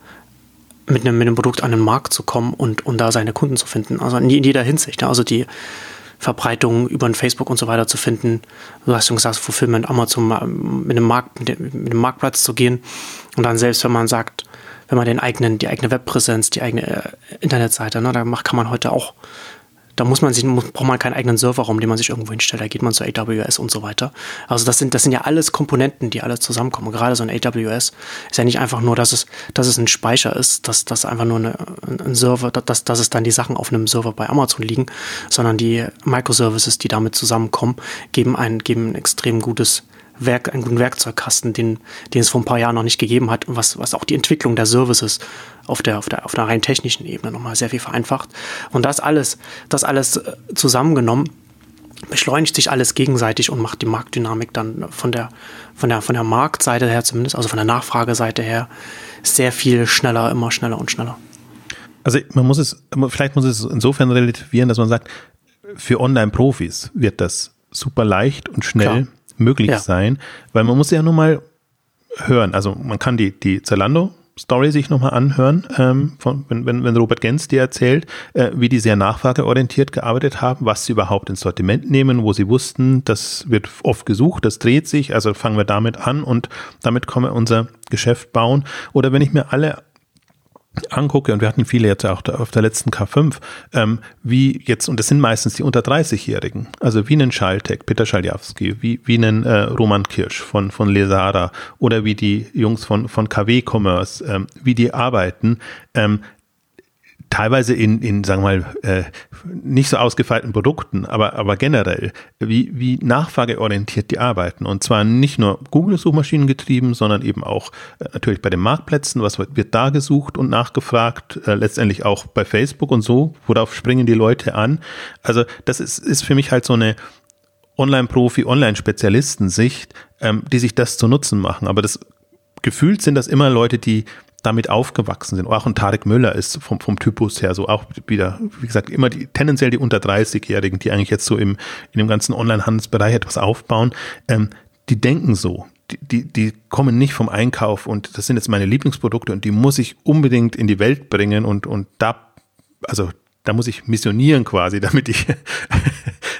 mit 0.87 1.05
einem, 1.05 1.17
mit 1.17 1.27
einem 1.27 1.35
Produkt 1.35 1.63
an 1.63 1.71
den 1.71 1.79
Markt 1.79 2.11
zu 2.13 2.23
kommen 2.23 2.53
und, 2.53 2.85
und 2.85 2.97
da 2.97 3.11
seine 3.11 3.33
Kunden 3.33 3.55
zu 3.55 3.65
finden. 3.65 3.99
Also 3.99 4.17
in 4.17 4.29
jeder 4.29 4.63
Hinsicht. 4.63 5.03
Also 5.03 5.23
die, 5.23 5.45
Verbreitung 6.21 6.87
über 6.87 7.07
ein 7.07 7.15
Facebook 7.15 7.49
und 7.49 7.57
so 7.57 7.65
weiter 7.65 7.87
zu 7.87 7.97
finden. 7.97 8.43
Du 8.85 8.93
hast 8.93 9.07
schon 9.07 9.17
gesagt, 9.17 9.37
Fulfillment, 9.37 9.89
Amazon 9.89 10.27
mit 10.85 10.95
dem, 10.95 11.03
Markt, 11.03 11.39
mit 11.39 11.49
dem 11.49 11.97
Marktplatz 11.97 12.43
zu 12.43 12.53
gehen. 12.53 12.83
Und 13.35 13.43
dann 13.43 13.57
selbst, 13.57 13.83
wenn 13.83 13.91
man 13.91 14.07
sagt, 14.07 14.43
wenn 14.87 14.97
man 14.97 15.07
den 15.07 15.19
eigenen, 15.19 15.57
die 15.57 15.67
eigene 15.67 15.89
Webpräsenz, 15.89 16.51
die 16.51 16.61
eigene 16.61 16.85
äh, 16.85 17.01
Internetseite, 17.39 18.01
ne, 18.01 18.11
da 18.11 18.23
kann 18.23 18.55
man 18.55 18.69
heute 18.69 18.91
auch 18.91 19.15
da 19.95 20.03
muss 20.03 20.21
man 20.21 20.33
sich, 20.33 20.45
braucht 20.45 20.87
man 20.87 20.99
keinen 20.99 21.13
eigenen 21.13 21.37
Serverraum, 21.37 21.79
den 21.79 21.89
man 21.89 21.97
sich 21.97 22.09
irgendwo 22.09 22.31
hinstellt. 22.31 22.61
Da 22.61 22.67
geht 22.67 22.81
man 22.81 22.93
zu 22.93 23.03
AWS 23.03 23.59
und 23.59 23.71
so 23.71 23.81
weiter. 23.81 24.13
Also 24.47 24.65
das 24.65 24.77
sind, 24.77 24.93
das 24.93 25.03
sind 25.03 25.11
ja 25.11 25.21
alles 25.21 25.51
Komponenten, 25.51 26.09
die 26.09 26.21
alle 26.21 26.39
zusammenkommen. 26.39 26.91
Gerade 26.91 27.15
so 27.15 27.23
ein 27.23 27.29
AWS 27.29 27.91
ist 28.29 28.37
ja 28.37 28.43
nicht 28.43 28.59
einfach 28.59 28.81
nur, 28.81 28.95
dass 28.95 29.11
es, 29.13 29.25
dass 29.53 29.67
es 29.67 29.77
ein 29.77 29.87
Speicher 29.87 30.35
ist, 30.35 30.67
dass 30.67 30.85
das 30.85 31.05
einfach 31.05 31.25
nur 31.25 31.37
eine, 31.37 31.55
ein 31.87 32.15
Server, 32.15 32.51
dass, 32.51 32.83
dass 32.83 32.99
es 32.99 33.09
dann 33.09 33.23
die 33.23 33.31
Sachen 33.31 33.57
auf 33.57 33.73
einem 33.73 33.87
Server 33.87 34.13
bei 34.13 34.29
Amazon 34.29 34.65
liegen, 34.65 34.85
sondern 35.29 35.57
die 35.57 35.85
Microservices, 36.05 36.77
die 36.77 36.87
damit 36.87 37.15
zusammenkommen, 37.15 37.75
geben 38.11 38.35
ein, 38.35 38.59
geben 38.59 38.91
ein 38.91 38.95
extrem 38.95 39.41
gutes 39.41 39.83
Werk, 40.25 40.53
einen 40.53 40.63
guten 40.63 40.79
Werkzeugkasten, 40.79 41.53
den, 41.53 41.79
den 42.13 42.21
es 42.21 42.29
vor 42.29 42.41
ein 42.41 42.45
paar 42.45 42.59
Jahren 42.59 42.75
noch 42.75 42.83
nicht 42.83 42.99
gegeben 42.99 43.31
hat, 43.31 43.45
was, 43.47 43.77
was 43.77 43.93
auch 43.93 44.03
die 44.03 44.15
Entwicklung 44.15 44.55
der 44.55 44.65
Services 44.65 45.19
auf 45.67 45.81
der, 45.81 45.97
auf 45.97 46.09
der, 46.09 46.25
auf 46.25 46.33
der 46.33 46.45
rein 46.45 46.61
technischen 46.61 47.05
Ebene 47.05 47.31
nochmal 47.31 47.55
sehr 47.55 47.69
viel 47.69 47.79
vereinfacht. 47.79 48.29
Und 48.71 48.85
das 48.85 48.99
alles, 48.99 49.37
das 49.69 49.83
alles 49.83 50.17
äh, 50.17 50.33
zusammengenommen, 50.55 51.29
beschleunigt 52.09 52.55
sich 52.55 52.71
alles 52.71 52.95
gegenseitig 52.95 53.49
und 53.49 53.59
macht 53.59 53.81
die 53.81 53.85
Marktdynamik 53.85 54.53
dann 54.53 54.85
von 54.89 55.11
der, 55.11 55.29
von 55.75 55.89
der, 55.89 56.01
von 56.01 56.13
der 56.13 56.23
Marktseite 56.23 56.87
her 56.87 57.03
zumindest, 57.03 57.35
also 57.35 57.47
von 57.47 57.57
der 57.57 57.65
Nachfrageseite 57.65 58.41
her, 58.41 58.69
sehr 59.23 59.51
viel 59.51 59.85
schneller, 59.85 60.31
immer 60.31 60.51
schneller 60.51 60.79
und 60.79 60.89
schneller. 60.89 61.17
Also 62.03 62.19
man 62.33 62.47
muss 62.47 62.57
es, 62.57 62.83
vielleicht 63.09 63.35
muss 63.35 63.45
es 63.45 63.63
insofern 63.63 64.09
relativieren, 64.09 64.67
dass 64.67 64.79
man 64.79 64.89
sagt, 64.89 65.09
für 65.75 65.99
Online-Profis 65.99 66.89
wird 66.95 67.21
das 67.21 67.53
super 67.69 68.03
leicht 68.03 68.49
und 68.49 68.65
schnell 68.65 68.87
Klar 68.87 69.07
möglich 69.43 69.71
ja. 69.71 69.79
sein, 69.79 70.19
weil 70.53 70.63
man 70.63 70.77
muss 70.77 70.91
ja 70.91 71.01
nur 71.01 71.13
mal 71.13 71.41
hören. 72.17 72.53
Also 72.53 72.75
man 72.75 72.99
kann 72.99 73.17
die, 73.17 73.37
die 73.37 73.61
Zalando 73.61 74.11
Story 74.39 74.71
sich 74.71 74.89
nochmal 74.89 75.11
anhören, 75.11 75.67
ähm, 75.77 76.13
von, 76.17 76.45
wenn, 76.47 76.65
wenn, 76.65 76.83
wenn 76.83 76.97
Robert 76.97 77.21
Gens 77.21 77.47
dir 77.47 77.59
erzählt, 77.59 78.07
äh, 78.33 78.49
wie 78.53 78.69
die 78.69 78.79
sehr 78.79 78.95
nachfrageorientiert 78.95 79.91
gearbeitet 79.91 80.41
haben, 80.41 80.65
was 80.65 80.85
sie 80.85 80.93
überhaupt 80.93 81.29
ins 81.29 81.41
Sortiment 81.41 81.89
nehmen, 81.91 82.23
wo 82.23 82.33
sie 82.33 82.47
wussten, 82.47 83.03
das 83.03 83.49
wird 83.49 83.69
oft 83.83 84.05
gesucht, 84.05 84.45
das 84.45 84.57
dreht 84.57 84.87
sich, 84.87 85.13
also 85.13 85.33
fangen 85.33 85.57
wir 85.57 85.65
damit 85.65 85.97
an 85.97 86.23
und 86.23 86.49
damit 86.81 87.07
können 87.07 87.25
wir 87.25 87.33
unser 87.33 87.67
Geschäft 87.89 88.31
bauen. 88.31 88.63
Oder 88.93 89.11
wenn 89.11 89.21
ich 89.21 89.33
mir 89.33 89.51
alle 89.51 89.83
angucke, 90.89 91.33
und 91.33 91.41
wir 91.41 91.47
hatten 91.47 91.65
viele 91.65 91.87
jetzt 91.87 92.05
auch 92.05 92.23
auf 92.25 92.51
der 92.51 92.61
letzten 92.61 92.91
K5, 92.91 93.37
ähm, 93.73 93.99
wie 94.23 94.61
jetzt, 94.65 94.87
und 94.87 94.99
das 94.99 95.07
sind 95.07 95.19
meistens 95.19 95.55
die 95.55 95.63
unter 95.63 95.81
30-Jährigen, 95.81 96.67
also 96.79 97.09
wie 97.09 97.13
einen 97.13 97.31
Schaltek, 97.31 97.85
Peter 97.85 98.05
Schaljawski, 98.05 98.81
wie, 98.81 98.99
wie 99.03 99.17
einen 99.17 99.43
äh, 99.43 99.61
Roman 99.63 100.03
Kirsch 100.03 100.39
von, 100.39 100.71
von 100.71 100.89
Lesara 100.89 101.51
oder 101.79 102.05
wie 102.05 102.15
die 102.15 102.47
Jungs 102.53 102.85
von, 102.85 103.09
von 103.09 103.27
KW 103.27 103.63
Commerce, 103.69 104.23
ähm, 104.23 104.47
wie 104.63 104.75
die 104.75 104.93
arbeiten, 104.93 105.59
ähm, 105.93 106.21
teilweise 107.31 107.73
in, 107.73 108.01
in 108.01 108.23
sagen 108.23 108.43
wir 108.43 108.59
mal, 108.59 108.75
äh, 108.83 109.03
nicht 109.45 109.89
so 109.89 109.97
ausgefeilten 109.97 110.53
Produkten, 110.53 111.05
aber, 111.05 111.33
aber 111.33 111.57
generell, 111.57 112.11
wie, 112.39 112.69
wie 112.73 112.99
nachfrageorientiert 113.01 114.11
die 114.11 114.19
arbeiten. 114.19 114.65
Und 114.65 114.83
zwar 114.83 115.03
nicht 115.03 115.39
nur 115.39 115.59
Google-Suchmaschinen 115.71 116.45
getrieben, 116.45 116.93
sondern 116.93 117.23
eben 117.23 117.43
auch 117.43 117.71
äh, 117.99 118.09
natürlich 118.13 118.41
bei 118.41 118.49
den 118.49 118.59
Marktplätzen, 118.59 119.21
was 119.23 119.39
wird 119.39 119.73
da 119.73 119.89
gesucht 119.89 120.37
und 120.37 120.49
nachgefragt, 120.49 121.39
äh, 121.47 121.55
letztendlich 121.55 122.05
auch 122.05 122.27
bei 122.27 122.45
Facebook 122.45 122.91
und 122.91 123.01
so, 123.01 123.33
worauf 123.47 123.73
springen 123.73 124.05
die 124.05 124.13
Leute 124.13 124.53
an. 124.53 124.79
Also 125.23 125.45
das 125.65 125.79
ist, 125.79 125.99
ist 125.99 126.23
für 126.23 126.35
mich 126.35 126.51
halt 126.51 126.65
so 126.65 126.73
eine 126.73 126.97
Online-Profi, 127.77 128.45
Online-Spezialisten-Sicht, 128.45 129.93
ähm, 130.19 130.43
die 130.51 130.59
sich 130.59 130.75
das 130.75 130.97
zu 130.97 131.07
Nutzen 131.07 131.39
machen. 131.39 131.67
Aber 131.69 131.81
das 131.81 131.97
gefühlt 132.61 133.01
sind 133.01 133.15
das 133.15 133.27
immer 133.27 133.49
Leute, 133.49 133.79
die 133.79 134.03
damit 134.43 134.69
aufgewachsen 134.69 135.35
sind. 135.35 135.47
Auch 135.47 135.65
ein 135.65 135.75
Tarek 135.75 136.05
Müller 136.05 136.35
ist 136.35 136.61
vom, 136.61 136.79
vom 136.79 136.97
Typus 136.97 137.41
her 137.41 137.53
so 137.53 137.67
auch 137.67 137.85
wieder, 138.07 138.39
wie 138.59 138.67
gesagt, 138.67 138.89
immer 138.89 139.09
die, 139.09 139.27
tendenziell 139.27 139.69
die 139.69 139.77
unter 139.77 139.97
30-Jährigen, 139.97 140.79
die 140.79 140.91
eigentlich 140.91 141.09
jetzt 141.09 141.25
so 141.25 141.37
im, 141.37 141.57
in 141.91 141.99
dem 141.99 142.07
ganzen 142.07 142.33
Online-Handelsbereich 142.33 143.13
etwas 143.13 143.37
aufbauen, 143.37 143.91
ähm, 144.27 144.49
die 144.89 144.99
denken 144.99 145.35
so. 145.35 145.65
Die, 145.99 146.23
die, 146.23 146.53
kommen 146.69 146.97
nicht 146.97 147.13
vom 147.13 147.27
Einkauf 147.27 147.85
und 147.85 148.17
das 148.17 148.25
sind 148.25 148.37
jetzt 148.37 148.47
meine 148.47 148.65
Lieblingsprodukte 148.65 149.33
und 149.33 149.43
die 149.43 149.51
muss 149.51 149.77
ich 149.77 149.97
unbedingt 150.03 150.55
in 150.55 150.67
die 150.67 150.79
Welt 150.79 151.09
bringen 151.09 151.43
und, 151.43 151.67
und 151.67 151.87
da, 151.97 152.31
also 152.87 153.09
da 153.43 153.53
muss 153.53 153.67
ich 153.67 153.87
missionieren 153.87 154.43
quasi, 154.43 154.79
damit 154.81 155.09
ich, 155.09 155.25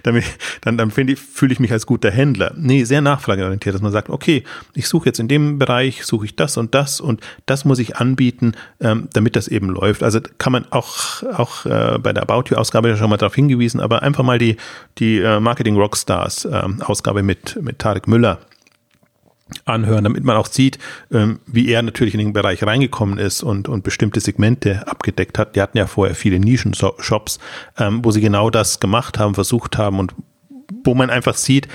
damit, 0.04 0.24
dann, 0.62 0.78
dann 0.78 0.92
finde 0.92 1.14
ich, 1.14 1.20
fühle 1.20 1.54
ich 1.54 1.60
mich 1.60 1.72
als 1.72 1.86
guter 1.86 2.12
Händler. 2.12 2.54
Nee, 2.56 2.84
sehr 2.84 3.02
nachfrageorientiert, 3.02 3.74
dass 3.76 3.82
man 3.82 3.92
sagt, 3.92 4.10
okay, 4.10 4.44
ich 4.74 4.88
suche 4.88 5.08
jetzt 5.08 5.20
in 5.20 5.28
dem 5.28 5.60
Bereich, 5.60 6.06
suche 6.06 6.26
ich 6.26 6.36
das 6.36 6.58
und 6.58 6.76
das 6.76 7.02
und 7.02 7.22
das 7.46 7.66
muss 7.66 7.80
ich 7.80 7.98
anbieten, 7.98 8.54
ähm, 8.80 9.10
damit 9.14 9.36
das 9.36 9.48
eben 9.48 9.70
läuft. 9.70 10.04
Also 10.04 10.20
kann 10.38 10.52
man 10.52 10.66
auch, 10.72 11.24
auch 11.24 11.66
äh, 11.66 11.98
bei 12.00 12.14
der 12.14 12.24
About 12.24 12.50
You-Ausgabe 12.50 12.90
ja 12.90 12.98
schon 12.98 13.10
mal 13.10 13.18
darauf 13.18 13.36
hingewiesen, 13.36 13.80
aber 13.80 14.04
einfach 14.04 14.24
mal 14.24 14.38
die, 14.38 14.58
die 14.98 15.20
äh, 15.20 15.40
Marketing 15.40 15.76
Rockstars 15.76 16.46
äh, 16.46 16.64
Ausgabe 16.82 17.24
mit, 17.24 17.58
mit 17.62 17.80
Tarek 17.80 18.08
Müller 18.08 18.40
anhören, 19.66 20.04
damit 20.04 20.24
man 20.24 20.38
auch 20.38 20.48
sieht, 20.48 20.80
ähm, 21.12 21.40
wie 21.46 21.70
er 21.70 21.82
natürlich 21.82 22.14
in 22.14 22.20
den 22.20 22.34
Bereich 22.34 22.64
reingekommen 22.64 23.18
ist 23.18 23.44
und, 23.44 23.70
und 23.70 23.84
bestimmte 23.84 24.20
Segmente 24.20 24.88
abgedeckt 24.88 25.38
hat. 25.38 25.56
Die 25.56 25.62
hatten 25.62 25.78
ja 25.78 25.88
vorher 25.88 26.16
viele 26.16 26.40
Nischen-Shops, 26.40 27.40
ähm, 27.78 28.04
wo 28.04 28.12
sie 28.12 28.22
genau 28.22 28.50
das 28.50 28.80
gemacht 28.80 29.20
haben, 29.20 29.36
versucht 29.36 29.78
haben 29.78 30.00
und 30.00 30.14
wo 30.84 30.96
man 30.96 31.10
einfach 31.10 31.36
sieht, 31.36 31.68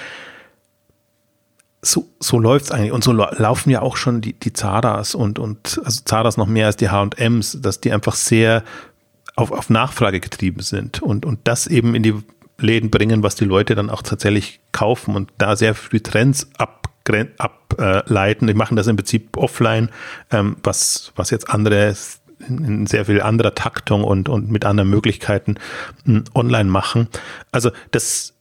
so, 1.82 2.08
so 2.18 2.38
läuft 2.38 2.66
es 2.66 2.70
eigentlich. 2.72 2.92
Und 2.92 3.04
so 3.04 3.12
laufen 3.12 3.70
ja 3.70 3.82
auch 3.82 3.96
schon 3.96 4.20
die, 4.20 4.32
die 4.32 4.52
Zaras 4.52 5.14
und, 5.14 5.38
und 5.38 5.80
also 5.84 6.02
Zaras 6.04 6.36
noch 6.36 6.46
mehr 6.46 6.66
als 6.66 6.76
die 6.76 6.88
HMs, 6.88 7.58
dass 7.60 7.80
die 7.80 7.92
einfach 7.92 8.14
sehr 8.14 8.64
auf, 9.36 9.52
auf 9.52 9.70
Nachfrage 9.70 10.20
getrieben 10.20 10.62
sind 10.62 11.02
und, 11.02 11.24
und 11.24 11.40
das 11.44 11.66
eben 11.66 11.94
in 11.94 12.02
die 12.02 12.14
Läden 12.58 12.90
bringen, 12.90 13.22
was 13.22 13.34
die 13.34 13.44
Leute 13.44 13.74
dann 13.74 13.90
auch 13.90 14.02
tatsächlich 14.02 14.60
kaufen 14.72 15.14
und 15.14 15.30
da 15.38 15.56
sehr 15.56 15.74
früh 15.74 16.00
Trends 16.00 16.48
ab 16.56 16.88
ableiten. 17.38 18.46
Die 18.46 18.54
machen 18.54 18.76
das 18.76 18.86
im 18.86 18.96
Prinzip 18.96 19.36
offline, 19.36 19.90
ähm, 20.30 20.56
was, 20.62 21.12
was 21.16 21.30
jetzt 21.30 21.50
andere 21.50 21.94
in 22.48 22.86
sehr 22.86 23.06
viel 23.06 23.22
anderer 23.22 23.54
Taktung 23.54 24.04
und, 24.04 24.28
und 24.28 24.50
mit 24.50 24.64
anderen 24.64 24.90
Möglichkeiten 24.90 25.56
hm, 26.04 26.24
online 26.34 26.70
machen. 26.70 27.08
Also 27.50 27.70
das, 27.90 28.34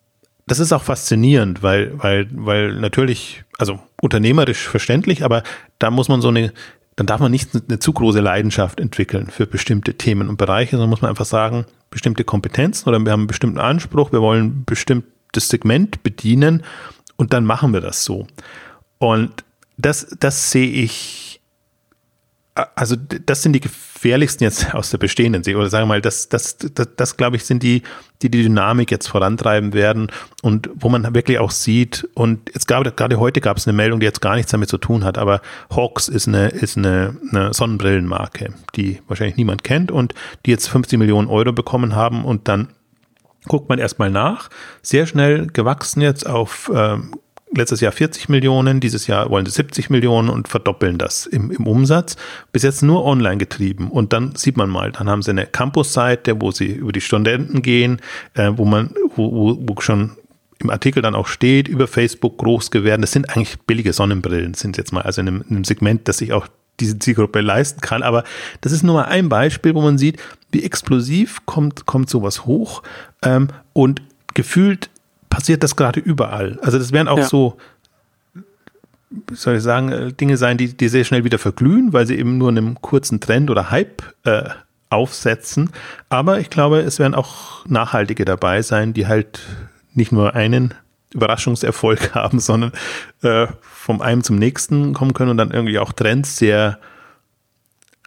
das 0.47 0.59
ist 0.59 0.73
auch 0.73 0.83
faszinierend, 0.83 1.63
weil, 1.63 1.91
weil, 1.97 2.27
weil 2.31 2.73
natürlich, 2.73 3.43
also 3.57 3.79
unternehmerisch 4.01 4.67
verständlich, 4.67 5.23
aber 5.23 5.43
da 5.79 5.91
muss 5.91 6.09
man 6.09 6.21
so 6.21 6.27
eine, 6.27 6.53
dann 6.95 7.07
darf 7.07 7.19
man 7.19 7.31
nicht 7.31 7.49
eine 7.53 7.79
zu 7.79 7.93
große 7.93 8.19
Leidenschaft 8.19 8.79
entwickeln 8.79 9.27
für 9.27 9.47
bestimmte 9.47 9.95
Themen 9.95 10.29
und 10.29 10.37
Bereiche, 10.37 10.71
sondern 10.71 10.89
muss 10.89 11.01
man 11.01 11.09
einfach 11.09 11.25
sagen, 11.25 11.65
bestimmte 11.89 12.23
Kompetenzen 12.23 12.89
oder 12.89 12.99
wir 12.99 13.11
haben 13.11 13.21
einen 13.21 13.27
bestimmten 13.27 13.59
Anspruch, 13.59 14.11
wir 14.11 14.21
wollen 14.21 14.45
ein 14.45 14.65
bestimmtes 14.65 15.49
Segment 15.49 16.03
bedienen 16.03 16.63
und 17.17 17.33
dann 17.33 17.45
machen 17.45 17.73
wir 17.73 17.81
das 17.81 18.03
so. 18.03 18.27
Und 18.97 19.43
das, 19.77 20.15
das 20.19 20.51
sehe 20.51 20.69
ich 20.69 21.25
also 22.75 22.95
das 22.95 23.43
sind 23.43 23.53
die 23.53 23.59
gefährlichsten 23.59 24.45
jetzt 24.45 24.73
aus 24.73 24.89
der 24.89 24.97
bestehenden 24.97 25.43
Serie. 25.43 25.59
Oder 25.59 25.69
sagen 25.69 25.83
wir 25.83 25.95
mal, 25.95 26.01
das, 26.01 26.29
das, 26.29 26.57
das, 26.57 26.87
das 26.95 27.17
glaube 27.17 27.35
ich, 27.35 27.45
sind 27.45 27.63
die, 27.63 27.83
die 28.21 28.31
die 28.31 28.43
Dynamik 28.43 28.91
jetzt 28.91 29.07
vorantreiben 29.07 29.73
werden 29.73 30.09
und 30.41 30.69
wo 30.73 30.87
man 30.89 31.13
wirklich 31.13 31.39
auch 31.39 31.51
sieht, 31.51 32.07
und 32.13 32.49
jetzt 32.53 32.67
gab, 32.67 32.83
gerade 32.95 33.19
heute 33.19 33.41
gab 33.41 33.57
es 33.57 33.67
eine 33.67 33.75
Meldung, 33.75 33.99
die 33.99 34.05
jetzt 34.05 34.21
gar 34.21 34.35
nichts 34.35 34.51
damit 34.51 34.69
zu 34.69 34.77
tun 34.77 35.03
hat, 35.03 35.17
aber 35.17 35.41
Hawks 35.69 36.07
ist 36.07 36.27
eine, 36.27 36.47
ist 36.47 36.77
eine, 36.77 37.17
eine 37.31 37.53
Sonnenbrillenmarke, 37.53 38.53
die 38.75 39.01
wahrscheinlich 39.07 39.35
niemand 39.35 39.63
kennt 39.63 39.91
und 39.91 40.13
die 40.45 40.51
jetzt 40.51 40.69
50 40.69 40.97
Millionen 40.97 41.27
Euro 41.27 41.51
bekommen 41.51 41.95
haben 41.95 42.23
und 42.23 42.47
dann 42.47 42.69
guckt 43.45 43.69
man 43.69 43.79
erstmal 43.79 44.09
nach. 44.09 44.49
Sehr 44.81 45.07
schnell 45.07 45.47
gewachsen 45.47 46.01
jetzt 46.01 46.27
auf 46.27 46.71
ähm, 46.73 47.11
letztes 47.57 47.81
Jahr 47.81 47.91
40 47.91 48.29
Millionen, 48.29 48.79
dieses 48.79 49.07
Jahr 49.07 49.29
wollen 49.29 49.45
sie 49.45 49.51
70 49.51 49.89
Millionen 49.89 50.29
und 50.29 50.47
verdoppeln 50.47 50.97
das 50.97 51.25
im, 51.25 51.51
im 51.51 51.67
Umsatz. 51.67 52.15
Bis 52.51 52.63
jetzt 52.63 52.83
nur 52.83 53.05
online 53.05 53.37
getrieben. 53.37 53.89
Und 53.89 54.13
dann 54.13 54.35
sieht 54.35 54.57
man 54.57 54.69
mal, 54.69 54.91
dann 54.91 55.09
haben 55.09 55.21
sie 55.21 55.31
eine 55.31 55.45
Campus-Seite, 55.45 56.41
wo 56.41 56.51
sie 56.51 56.67
über 56.67 56.91
die 56.91 57.01
Studenten 57.01 57.61
gehen, 57.61 58.01
äh, 58.33 58.51
wo 58.55 58.65
man, 58.65 58.93
wo, 59.15 59.57
wo, 59.59 59.81
schon 59.81 60.11
im 60.59 60.69
Artikel 60.69 61.01
dann 61.01 61.15
auch 61.15 61.27
steht, 61.27 61.67
über 61.67 61.87
Facebook 61.87 62.37
groß 62.37 62.71
geworden. 62.71 63.01
Das 63.01 63.11
sind 63.11 63.29
eigentlich 63.29 63.59
billige 63.61 63.93
Sonnenbrillen, 63.93 64.53
sind 64.53 64.77
jetzt 64.77 64.93
mal, 64.93 65.01
also 65.01 65.21
in 65.21 65.27
einem, 65.27 65.41
in 65.49 65.55
einem 65.57 65.63
Segment, 65.63 66.07
das 66.07 66.17
sich 66.17 66.33
auch 66.33 66.47
diese 66.79 66.99
Zielgruppe 66.99 67.41
leisten 67.41 67.81
kann. 67.81 68.03
Aber 68.03 68.23
das 68.61 68.71
ist 68.71 68.83
nur 68.83 68.95
mal 68.95 69.05
ein 69.05 69.29
Beispiel, 69.29 69.75
wo 69.75 69.81
man 69.81 69.97
sieht, 69.97 70.19
wie 70.51 70.63
explosiv 70.63 71.45
kommt, 71.45 71.85
kommt 71.85 72.09
sowas 72.09 72.45
hoch 72.45 72.83
ähm, 73.23 73.49
und 73.73 74.01
gefühlt 74.33 74.89
passiert 75.29 75.63
das 75.63 75.75
gerade 75.75 75.99
überall. 75.99 76.59
Also 76.61 76.77
das 76.77 76.91
wären 76.91 77.07
auch 77.07 77.17
ja. 77.17 77.25
so, 77.25 77.57
soll 79.33 79.57
ich 79.57 79.63
sagen, 79.63 79.91
äh, 79.91 80.13
Dinge 80.13 80.37
sein, 80.37 80.57
die, 80.57 80.75
die 80.75 80.87
sehr 80.87 81.03
schnell 81.03 81.23
wieder 81.23 81.39
verglühen, 81.39 81.93
weil 81.93 82.07
sie 82.07 82.17
eben 82.17 82.37
nur 82.37 82.49
einem 82.49 82.81
kurzen 82.81 83.19
Trend 83.19 83.49
oder 83.49 83.71
Hype 83.71 84.03
äh, 84.23 84.49
aufsetzen. 84.89 85.71
Aber 86.09 86.39
ich 86.39 86.49
glaube, 86.49 86.79
es 86.79 86.99
werden 86.99 87.15
auch 87.15 87.65
nachhaltige 87.65 88.25
dabei 88.25 88.61
sein, 88.61 88.93
die 88.93 89.07
halt 89.07 89.41
nicht 89.93 90.11
nur 90.11 90.35
einen 90.35 90.73
Überraschungserfolg 91.15 92.13
haben, 92.15 92.39
sondern 92.39 92.71
äh, 93.23 93.47
vom 93.61 94.01
einen 94.01 94.23
zum 94.23 94.35
nächsten 94.35 94.93
kommen 94.93 95.13
können 95.13 95.31
und 95.31 95.37
dann 95.37 95.51
irgendwie 95.51 95.79
auch 95.79 95.93
Trends 95.93 96.37
sehr 96.37 96.79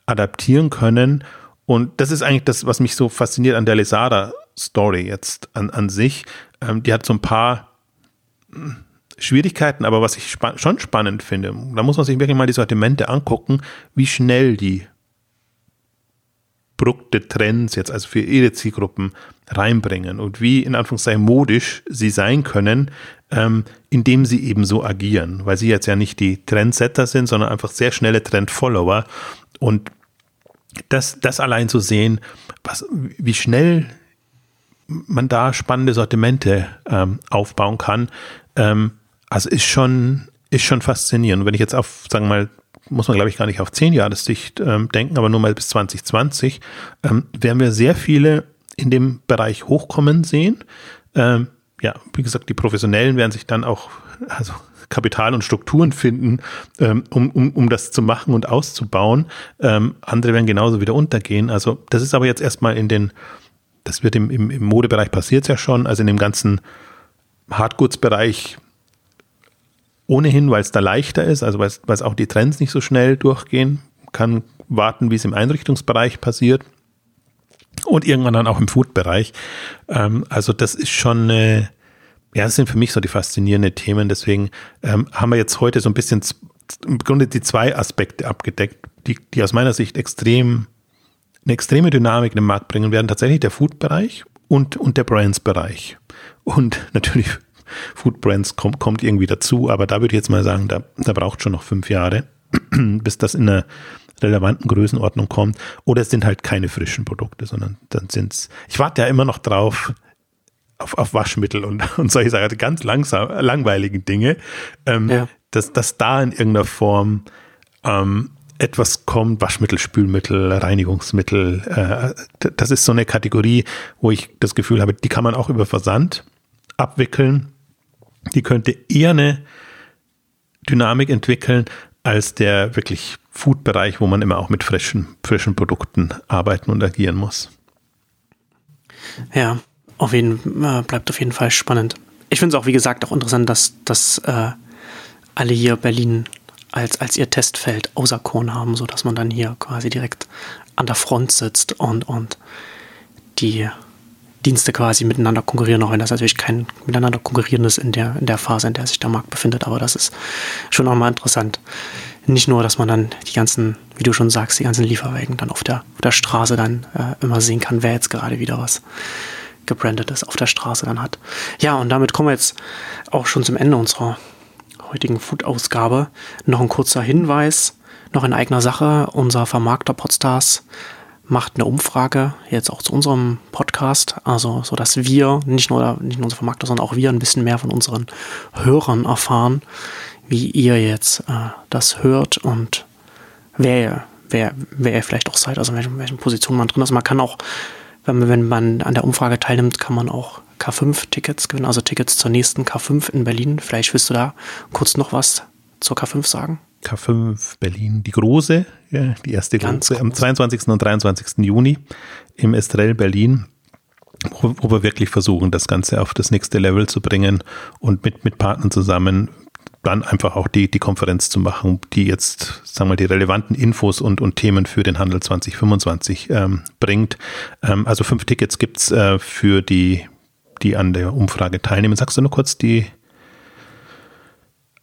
adaptieren 0.07 0.71
können. 0.71 1.25
Und 1.67 2.01
das 2.01 2.11
ist 2.11 2.23
eigentlich 2.23 2.45
das, 2.45 2.65
was 2.67 2.81
mich 2.81 2.95
so 2.95 3.09
fasziniert 3.09 3.57
an 3.57 3.67
der 3.67 3.75
Lesada 3.75 4.33
Story 4.59 5.03
jetzt 5.03 5.49
an, 5.55 5.71
an 5.71 5.89
sich. 5.89 6.25
Ähm, 6.61 6.83
die 6.83 6.93
hat 6.93 7.05
so 7.05 7.13
ein 7.13 7.21
paar 7.21 7.73
hm, 8.53 8.77
Schwierigkeiten, 9.19 9.85
aber 9.85 10.01
was 10.01 10.17
ich 10.17 10.31
spa 10.31 10.57
schon 10.57 10.79
spannend 10.79 11.23
finde, 11.23 11.49
da 11.75 11.83
muss 11.83 11.97
man 11.97 12.07
sich 12.07 12.19
wirklich 12.19 12.37
mal 12.37 12.47
die 12.47 12.53
Sortimente 12.53 13.09
angucken, 13.09 13.63
wie 13.95 14.07
schnell 14.07 14.57
die 14.57 14.87
Produkte, 16.79 17.29
Trends 17.29 17.75
jetzt 17.75 17.91
also 17.91 18.09
für 18.09 18.21
ihre 18.21 18.53
Zielgruppen 18.53 19.13
reinbringen 19.49 20.21
und 20.21 20.41
wie 20.41 20.63
in 20.63 20.75
Anführungszeichen 20.75 21.21
modisch 21.21 21.83
sie 21.89 22.09
sein 22.09 22.45
können, 22.45 22.91
ähm, 23.31 23.65
indem 23.91 24.25
sie 24.25 24.45
eben 24.45 24.65
so 24.65 24.83
agieren, 24.83 25.43
weil 25.45 25.59
sie 25.59 25.69
jetzt 25.69 25.87
ja 25.87 25.97
nicht 25.97 26.21
die 26.21 26.45
Trendsetter 26.47 27.07
sind, 27.07 27.27
sondern 27.27 27.51
einfach 27.51 27.71
sehr 27.71 27.93
schnelle 27.93 28.23
Trendfollower 28.23 29.05
und 29.59 29.91
das, 30.89 31.19
das 31.21 31.41
allein 31.41 31.69
zu 31.69 31.81
sehen, 31.81 32.21
was, 32.63 32.87
wie 32.91 33.35
schnell 33.35 33.87
man 34.87 35.29
da 35.29 35.53
spannende 35.53 35.93
Sortimente 35.93 36.69
ähm, 36.89 37.19
aufbauen 37.31 37.77
kann. 37.77 38.09
Ähm, 38.57 38.93
also 39.29 39.51
ist 39.51 39.65
schon, 39.65 40.29
ist 40.51 40.65
schon 40.65 40.81
faszinierend. 40.81 41.45
Wenn 41.45 41.55
ich 41.55 41.61
jetzt 41.61 41.75
auf, 41.75 42.07
sagen 42.11 42.27
wir 42.27 42.29
mal, 42.29 42.49
muss 42.91 43.09
man 43.09 43.17
glaube 43.17 43.31
ich 43.31 43.37
gar 43.37 43.47
nicht 43.47 43.61
auf 43.61 43.73
zehn 43.73 43.93
Jahre 43.93 44.17
Sicht 44.17 44.61
ähm, 44.61 44.89
denken, 44.91 45.19
aber 45.19 45.29
nur 45.29 45.41
mal 45.41 45.55
bis 45.55 45.69
2020, 45.69 46.61
ähm, 47.03 47.27
werden 47.39 47.61
wir 47.61 47.73
sehr 47.73 47.95
viele 47.95 48.45
in 48.77 48.91
dem 48.91 49.21
Bereich 49.27 49.65
hochkommen 49.65 50.25
sehen. 50.25 50.65
Ähm, 51.15 51.49
ja, 51.81 51.95
wie 52.15 52.23
gesagt, 52.23 52.49
die 52.49 52.55
Professionellen 52.55 53.17
werden 53.17 53.33
sich 53.33 53.47
dann 53.47 53.65
auch, 53.65 53.91
also 54.29 54.53
Kapital 54.89 55.35
und 55.35 55.45
Strukturen 55.45 55.93
finden, 55.93 56.39
ähm, 56.79 57.05
um, 57.11 57.31
um, 57.31 57.51
um 57.51 57.69
das 57.69 57.93
zu 57.93 58.03
machen 58.03 58.35
und 58.35 58.49
auszubauen. 58.49 59.27
Ähm, 59.61 59.97
andere 60.01 60.33
werden 60.33 60.47
genauso 60.47 60.81
wieder 60.81 60.95
untergehen. 60.95 61.51
Also 61.51 61.85
das 61.91 62.03
ist 62.03 62.15
aber 62.15 62.27
jetzt 62.27 62.41
erstmal 62.41 62.77
in 62.77 62.89
den 62.89 63.13
das 63.89 64.03
wird 64.03 64.15
im, 64.17 64.31
im, 64.31 64.51
im 64.51 64.65
Modebereich 64.65 65.11
passiert 65.11 65.49
ja 65.49 65.57
schon, 65.57 65.87
also 65.87 66.03
in 66.03 66.07
dem 66.07 66.19
ganzen 66.19 66.61
Hardgoods-Bereich 67.51 68.59
ohnehin, 70.09 70.51
weil 70.51 70.63
es 70.63 70.73
da 70.73 70.81
leichter 70.81 71.25
ist, 71.25 71.45
also 71.45 71.61
weil 71.61 71.69
es 71.69 72.03
auch 72.03 72.15
die 72.15 72.27
Trends 72.27 72.59
nicht 72.59 72.73
so 72.73 72.81
schnell 72.81 73.17
durchgehen, 73.17 73.81
kann 74.11 74.43
warten, 74.69 75.11
wie 75.11 75.15
es 75.15 75.25
im 75.25 75.35
Einrichtungsbereich 75.35 76.21
passiert 76.21 76.65
und 77.87 78.07
irgendwann 78.07 78.35
dann 78.35 78.47
auch 78.47 78.59
im 78.59 78.69
Food-Bereich. 78.69 79.33
Ähm, 79.89 80.25
also 80.29 80.53
das 80.53 80.75
ist 80.75 80.91
schon, 80.91 81.31
äh, 81.31 81.61
ja, 82.35 82.45
das 82.45 82.57
sind 82.57 82.69
für 82.69 82.79
mich 82.79 82.93
so 82.93 83.01
die 83.01 83.09
faszinierenden 83.09 83.75
Themen. 83.75 84.09
Deswegen 84.09 84.51
ähm, 84.83 85.09
haben 85.13 85.31
wir 85.31 85.37
jetzt 85.37 85.61
heute 85.61 85.81
so 85.81 85.89
ein 85.89 85.95
bisschen 85.95 86.23
im 86.87 86.99
Grunde 86.99 87.27
die 87.27 87.41
zwei 87.41 87.77
Aspekte 87.77 88.27
abgedeckt, 88.27 88.87
die, 89.07 89.19
die 89.35 89.43
aus 89.43 89.53
meiner 89.53 89.73
Sicht 89.73 89.97
extrem 89.97 90.67
eine 91.45 91.55
extreme 91.55 91.91
Dynamik 91.91 92.33
in 92.33 92.37
den 92.37 92.45
Markt 92.45 92.69
bringen 92.69 92.93
werden 92.93 93.09
tatsächlich 93.09 93.41
der 93.41 93.51
Food-Bereich 93.51 94.25
und, 94.49 94.77
und 94.77 94.97
der 94.97 95.05
Brands-Bereich. 95.05 95.97
Und 96.45 96.87
natürlich 96.93 97.29
Food 97.95 98.21
Brands 98.21 98.57
kommt, 98.57 98.79
kommt 98.79 99.03
irgendwie 99.03 99.27
dazu, 99.27 99.71
aber 99.71 99.87
da 99.87 100.01
würde 100.01 100.15
ich 100.15 100.19
jetzt 100.19 100.31
mal 100.31 100.45
sagen, 100.45 100.69
da, 100.69 100.83
da 100.97 101.13
braucht 101.13 101.43
schon 101.43 101.53
noch 101.53 101.63
fünf 101.63 101.91
Jahre, 101.91 102.25
bis 102.71 103.19
das 103.19 103.35
in 103.35 103.49
einer 103.49 103.65
relevanten 104.23 104.69
Größenordnung 104.69 105.29
kommt. 105.29 105.57
Oder 105.85 106.03
es 106.03 106.11
sind 106.11 106.25
halt 106.25 106.43
keine 106.43 106.69
frischen 106.69 107.05
Produkte, 107.05 107.47
sondern 107.47 107.77
dann 107.91 108.09
sind 108.11 108.33
es. 108.33 108.49
Ich 108.69 108.79
warte 108.79 109.03
ja 109.03 109.09
immer 109.09 109.25
noch 109.25 109.39
drauf, 109.39 109.93
auf, 110.79 110.97
auf 110.97 111.15
Waschmittel 111.15 111.65
und, 111.65 111.83
und 111.99 112.11
solche 112.11 112.31
Sachen, 112.31 112.45
also 112.45 112.57
ganz 112.57 112.85
langsam, 112.85 113.29
langweiligen 113.31 114.05
Dinge, 114.05 114.37
ähm, 114.87 115.11
ja. 115.11 115.29
dass, 115.51 115.73
dass 115.73 115.97
da 115.97 116.23
in 116.23 116.33
irgendeiner 116.33 116.65
Form 116.65 117.23
ähm, 117.85 118.31
etwas 118.59 119.07
kommt, 119.07 119.41
Waschmittel, 119.41 119.79
Spülmittel, 119.79 120.53
Reinigungsmittel, 120.53 121.63
äh, 122.41 122.51
das 122.57 122.71
ist 122.71 122.85
so 122.85 122.93
eine 122.93 123.05
Kategorie, 123.05 123.65
wo 124.01 124.11
ich 124.11 124.31
das 124.41 124.55
Gefühl 124.55 124.81
habe, 124.81 124.95
die 124.95 125.09
kann 125.09 125.25
man 125.25 125.35
auch 125.35 125.49
über 125.49 125.65
Versand 125.65 126.25
abwickeln. 126.77 127.53
Die 128.35 128.43
könnte 128.43 128.77
eher 128.89 129.11
eine 129.11 129.43
Dynamik 130.69 131.11
entwickeln 131.11 131.65
als 132.03 132.35
der 132.35 132.77
wirklich 132.77 133.17
Food-Bereich, 133.31 134.01
wo 134.01 134.07
man 134.07 134.23
immer 134.23 134.39
auch 134.39 134.49
mit 134.49 134.65
frischen, 134.65 135.09
frischen 135.25 135.55
Produkten 135.55 136.11
arbeiten 136.27 136.71
und 136.71 136.83
agieren 136.83 137.17
muss. 137.17 137.51
Ja, 139.35 139.59
auf 139.99 140.13
jeden, 140.13 140.65
äh, 140.65 140.83
bleibt 140.83 141.11
auf 141.11 141.19
jeden 141.19 141.33
Fall 141.33 141.51
spannend. 141.51 141.95
Ich 142.31 142.39
finde 142.39 142.57
es 142.57 142.63
auch, 142.63 142.67
wie 142.67 142.73
gesagt, 142.73 143.05
auch 143.05 143.13
interessant, 143.13 143.49
dass, 143.49 143.75
dass 143.85 144.19
äh, 144.19 144.51
alle 145.35 145.55
hier 145.55 145.77
Berlin 145.77 146.25
als, 146.73 147.01
als 147.01 147.17
ihr 147.17 147.31
Testfeld 147.31 147.91
auserkoren 147.95 148.55
haben, 148.55 148.77
sodass 148.77 149.05
man 149.05 149.15
dann 149.15 149.31
hier 149.31 149.57
quasi 149.59 149.91
direkt 149.91 150.29
an 150.77 150.87
der 150.87 150.95
Front 150.95 151.33
sitzt 151.33 151.79
und, 151.81 152.09
und 152.09 152.39
die 153.39 153.69
Dienste 154.45 154.73
quasi 154.73 155.05
miteinander 155.05 155.43
konkurrieren, 155.43 155.83
auch 155.83 155.91
wenn 155.91 155.99
das 155.99 156.11
natürlich 156.11 156.37
kein 156.37 156.67
miteinander 156.87 157.19
konkurrieren 157.19 157.65
ist 157.65 157.79
in 157.79 157.93
der, 157.93 158.17
in 158.21 158.27
der 158.27 158.39
Phase, 158.39 158.69
in 158.69 158.75
der 158.75 158.87
sich 158.87 158.99
der 158.99 159.11
Markt 159.11 159.31
befindet, 159.31 159.67
aber 159.67 159.79
das 159.79 159.97
ist 159.97 160.13
schon 160.71 160.87
nochmal 160.87 161.09
interessant. 161.09 161.61
Nicht 162.27 162.47
nur, 162.47 162.63
dass 162.63 162.79
man 162.79 162.89
dann 162.89 163.11
die 163.27 163.33
ganzen, 163.33 163.77
wie 163.97 164.05
du 164.05 164.13
schon 164.13 164.31
sagst, 164.31 164.59
die 164.59 164.65
ganzen 164.65 164.85
Lieferwagen 164.85 165.37
dann 165.39 165.51
auf 165.51 165.65
der, 165.65 165.83
auf 165.95 166.01
der 166.03 166.13
Straße 166.13 166.57
dann 166.57 166.87
äh, 166.95 167.25
immer 167.25 167.41
sehen 167.41 167.59
kann, 167.59 167.83
wer 167.83 167.93
jetzt 167.93 168.11
gerade 168.11 168.39
wieder 168.39 168.59
was 168.59 168.83
gebrandetes 169.67 170.25
auf 170.25 170.37
der 170.37 170.47
Straße 170.47 170.87
dann 170.87 171.03
hat. 171.03 171.19
Ja, 171.61 171.77
und 171.77 171.89
damit 171.89 172.13
kommen 172.13 172.29
wir 172.29 172.33
jetzt 172.33 172.55
auch 173.11 173.27
schon 173.27 173.45
zum 173.45 173.57
Ende 173.57 173.77
unserer 173.77 174.19
heutigen 174.93 175.21
Food-Ausgabe 175.21 176.09
noch 176.47 176.61
ein 176.61 176.69
kurzer 176.69 177.03
Hinweis, 177.03 177.77
noch 178.13 178.25
in 178.25 178.33
eigener 178.33 178.61
Sache. 178.61 179.09
Unser 179.13 179.47
Vermarkter 179.47 179.95
Podstars 179.95 180.65
macht 181.29 181.57
eine 181.57 181.67
Umfrage 181.67 182.35
jetzt 182.51 182.71
auch 182.71 182.83
zu 182.83 182.93
unserem 182.93 183.39
Podcast, 183.53 184.17
also 184.25 184.63
so 184.65 184.77
dass 184.77 184.97
wir 184.97 185.41
nicht 185.47 185.71
nur 185.71 185.99
nicht 186.01 186.19
nur 186.19 186.25
unser 186.25 186.37
Vermarkter, 186.37 186.67
sondern 186.67 186.85
auch 186.85 186.97
wir 186.97 187.11
ein 187.11 187.19
bisschen 187.19 187.45
mehr 187.45 187.59
von 187.59 187.71
unseren 187.71 188.07
Hörern 188.55 189.05
erfahren, 189.05 189.63
wie 190.27 190.51
ihr 190.51 190.83
jetzt 190.83 191.21
äh, 191.29 191.51
das 191.71 192.03
hört 192.03 192.39
und 192.39 192.87
wer 193.57 194.05
wer 194.31 194.55
wer 194.71 194.95
ihr 194.95 195.03
vielleicht 195.03 195.29
auch 195.29 195.37
seid, 195.37 195.59
also 195.59 195.73
in 195.73 195.77
welchen, 195.77 195.99
welchen 195.99 196.19
Positionen 196.19 196.59
man 196.59 196.69
drin 196.69 196.83
ist. 196.83 196.91
Man 196.91 197.05
kann 197.05 197.21
auch, 197.21 197.39
wenn 198.05 198.19
man, 198.19 198.29
wenn 198.29 198.49
man 198.49 198.83
an 198.83 198.95
der 198.95 199.05
Umfrage 199.05 199.39
teilnimmt, 199.39 199.79
kann 199.79 199.95
man 199.95 200.09
auch 200.09 200.41
K5-Tickets 200.59 201.49
gewinnen, 201.49 201.67
also 201.67 201.81
Tickets 201.81 202.17
zur 202.17 202.31
nächsten 202.31 202.63
K5 202.63 203.11
in 203.11 203.25
Berlin. 203.25 203.59
Vielleicht 203.59 203.93
willst 203.93 204.11
du 204.11 204.15
da 204.15 204.35
kurz 204.73 204.97
noch 204.97 205.13
was 205.13 205.43
zur 205.81 205.97
K5 205.97 206.27
sagen? 206.27 206.59
K5 206.85 207.57
Berlin, 207.61 208.03
die 208.03 208.13
große, 208.13 208.67
die 208.91 209.33
erste 209.33 209.59
Ganz 209.59 209.89
große, 209.89 210.01
am 210.01 210.13
22. 210.13 210.69
und 210.69 210.83
23. 210.83 211.45
Juni 211.45 211.79
im 212.37 212.55
Estrell 212.55 212.95
Berlin, 212.95 213.47
wo, 214.31 214.55
wo, 214.59 214.71
wir 214.71 214.83
wirklich 214.83 215.11
versuchen, 215.11 215.51
das 215.51 215.69
Ganze 215.69 216.01
auf 216.01 216.15
das 216.15 216.31
nächste 216.31 216.59
Level 216.59 216.89
zu 216.89 217.01
bringen 217.01 217.43
und 217.81 218.05
mit, 218.05 218.25
mit 218.25 218.39
Partnern 218.39 218.71
zusammen 218.71 219.31
dann 219.83 220.03
einfach 220.03 220.37
auch 220.37 220.49
die, 220.49 220.71
die 220.71 220.79
Konferenz 220.79 221.31
zu 221.31 221.41
machen, 221.41 221.81
die 221.93 222.05
jetzt, 222.05 222.63
sagen 222.65 222.89
wir 222.89 222.93
mal, 222.93 222.97
die 222.97 223.05
relevanten 223.05 223.57
Infos 223.57 224.01
und, 224.01 224.21
und 224.21 224.37
Themen 224.37 224.67
für 224.67 224.83
den 224.83 224.99
Handel 224.99 225.21
2025 225.21 226.31
ähm, 226.31 226.63
bringt. 226.81 227.17
Ähm, 227.63 227.87
also 227.87 228.05
fünf 228.05 228.25
Tickets 228.25 228.59
gibt's 228.59 228.91
äh, 228.91 229.19
für 229.19 229.63
die, 229.63 230.07
die 230.63 230.77
an 230.77 230.93
der 230.93 231.15
Umfrage 231.15 231.63
teilnehmen. 231.63 231.97
Sagst 231.97 232.17
du 232.17 232.23
nur 232.23 232.31
kurz 232.31 232.59
die 232.59 232.87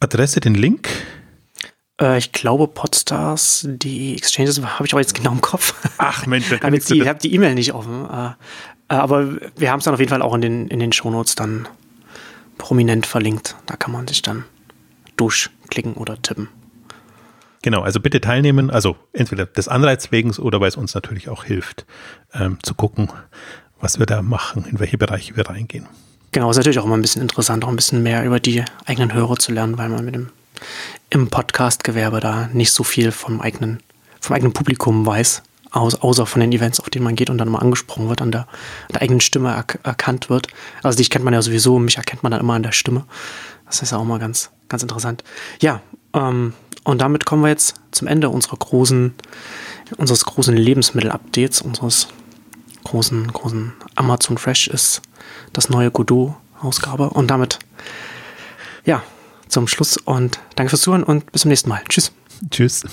Adresse, 0.00 0.40
den 0.40 0.54
Link? 0.54 0.88
Äh, 2.00 2.18
ich 2.18 2.32
glaube 2.32 2.68
Podstars, 2.68 3.66
die 3.68 4.14
Exchanges, 4.16 4.60
habe 4.62 4.86
ich 4.86 4.92
aber 4.92 5.00
jetzt 5.00 5.14
genau 5.14 5.32
im 5.32 5.40
Kopf. 5.40 5.74
Ach 5.98 6.26
Mensch, 6.26 6.48
da 6.50 6.56
kann 6.58 6.74
ich 6.74 6.84
die, 6.84 7.00
Ich 7.00 7.08
habe 7.08 7.18
die 7.18 7.32
E-Mail 7.34 7.54
nicht 7.54 7.72
offen. 7.72 8.08
Äh, 8.08 8.28
äh, 8.88 8.94
aber 8.94 9.38
wir 9.56 9.70
haben 9.70 9.78
es 9.78 9.84
dann 9.84 9.94
auf 9.94 10.00
jeden 10.00 10.10
Fall 10.10 10.22
auch 10.22 10.34
in 10.34 10.40
den, 10.40 10.68
in 10.68 10.78
den 10.78 10.92
Shownotes 10.92 11.34
dann 11.34 11.68
prominent 12.58 13.06
verlinkt. 13.06 13.56
Da 13.66 13.76
kann 13.76 13.92
man 13.92 14.06
sich 14.06 14.22
dann 14.22 14.44
durchklicken 15.16 15.94
oder 15.94 16.20
tippen. 16.20 16.48
Genau, 17.62 17.82
also 17.82 17.98
bitte 17.98 18.20
teilnehmen, 18.20 18.70
also 18.70 18.96
entweder 19.12 19.46
des 19.46 19.66
Anreiz 19.66 20.12
wegen 20.12 20.30
oder 20.36 20.60
weil 20.60 20.68
es 20.68 20.76
uns 20.76 20.94
natürlich 20.94 21.28
auch 21.28 21.42
hilft, 21.42 21.84
ähm, 22.32 22.58
zu 22.62 22.74
gucken, 22.74 23.10
was 23.80 23.98
wir 23.98 24.06
da 24.06 24.22
machen, 24.22 24.66
in 24.70 24.78
welche 24.78 24.98
Bereiche 24.98 25.36
wir 25.36 25.48
reingehen. 25.48 25.86
Genau, 26.30 26.50
ist 26.50 26.58
natürlich 26.58 26.78
auch 26.78 26.84
immer 26.84 26.96
ein 26.96 27.02
bisschen 27.02 27.22
interessant, 27.22 27.64
auch 27.64 27.68
ein 27.68 27.76
bisschen 27.76 28.02
mehr 28.02 28.24
über 28.24 28.38
die 28.38 28.62
eigenen 28.84 29.12
Hörer 29.12 29.36
zu 29.36 29.52
lernen, 29.52 29.78
weil 29.78 29.88
man 29.88 30.04
mit 30.04 30.14
dem 30.14 30.28
im 31.10 31.28
Podcast-Gewerbe 31.28 32.20
da 32.20 32.48
nicht 32.52 32.72
so 32.72 32.84
viel 32.84 33.12
vom 33.12 33.40
eigenen, 33.40 33.80
vom 34.20 34.34
eigenen 34.34 34.52
Publikum 34.52 35.06
weiß, 35.06 35.42
außer 35.70 36.26
von 36.26 36.40
den 36.40 36.52
Events, 36.52 36.80
auf 36.80 36.90
denen 36.90 37.04
man 37.04 37.16
geht 37.16 37.30
und 37.30 37.38
dann 37.38 37.48
mal 37.48 37.58
angesprochen 37.58 38.08
wird, 38.08 38.22
an 38.22 38.32
der, 38.32 38.42
an 38.42 38.92
der 38.94 39.02
eigenen 39.02 39.20
Stimme 39.20 39.50
er, 39.50 39.64
erkannt 39.84 40.30
wird. 40.30 40.48
Also 40.82 40.96
dich 40.96 41.10
kennt 41.10 41.24
man 41.24 41.34
ja 41.34 41.42
sowieso, 41.42 41.78
mich 41.78 41.96
erkennt 41.96 42.22
man 42.22 42.32
dann 42.32 42.40
immer 42.40 42.54
an 42.54 42.62
der 42.62 42.72
Stimme. 42.72 43.04
Das 43.66 43.82
ist 43.82 43.92
ja 43.92 43.98
auch 43.98 44.04
mal 44.04 44.18
ganz, 44.18 44.50
ganz 44.68 44.82
interessant. 44.82 45.22
Ja, 45.60 45.80
ähm, 46.14 46.54
und 46.84 47.00
damit 47.00 47.26
kommen 47.26 47.42
wir 47.42 47.48
jetzt 47.48 47.74
zum 47.90 48.06
Ende 48.06 48.30
unserer 48.30 48.56
großen, 48.56 49.14
unseres 49.96 50.24
großen 50.24 50.56
Lebensmittel-Updates, 50.56 51.60
unseres 51.60 52.08
großen, 52.84 53.32
großen 53.32 53.72
Amazon 53.96 54.38
Fresh 54.38 54.68
ist 54.68 55.02
das 55.52 55.68
neue 55.68 55.90
Godot-Ausgabe. 55.90 57.10
Und 57.10 57.28
damit, 57.28 57.58
ja, 58.84 59.02
zum 59.48 59.68
Schluss 59.68 59.96
und 59.96 60.38
danke 60.54 60.70
fürs 60.70 60.82
Zuhören 60.82 61.04
und 61.04 61.30
bis 61.32 61.42
zum 61.42 61.50
nächsten 61.50 61.68
Mal. 61.68 61.82
Tschüss. 61.88 62.12
Tschüss. 62.50 62.84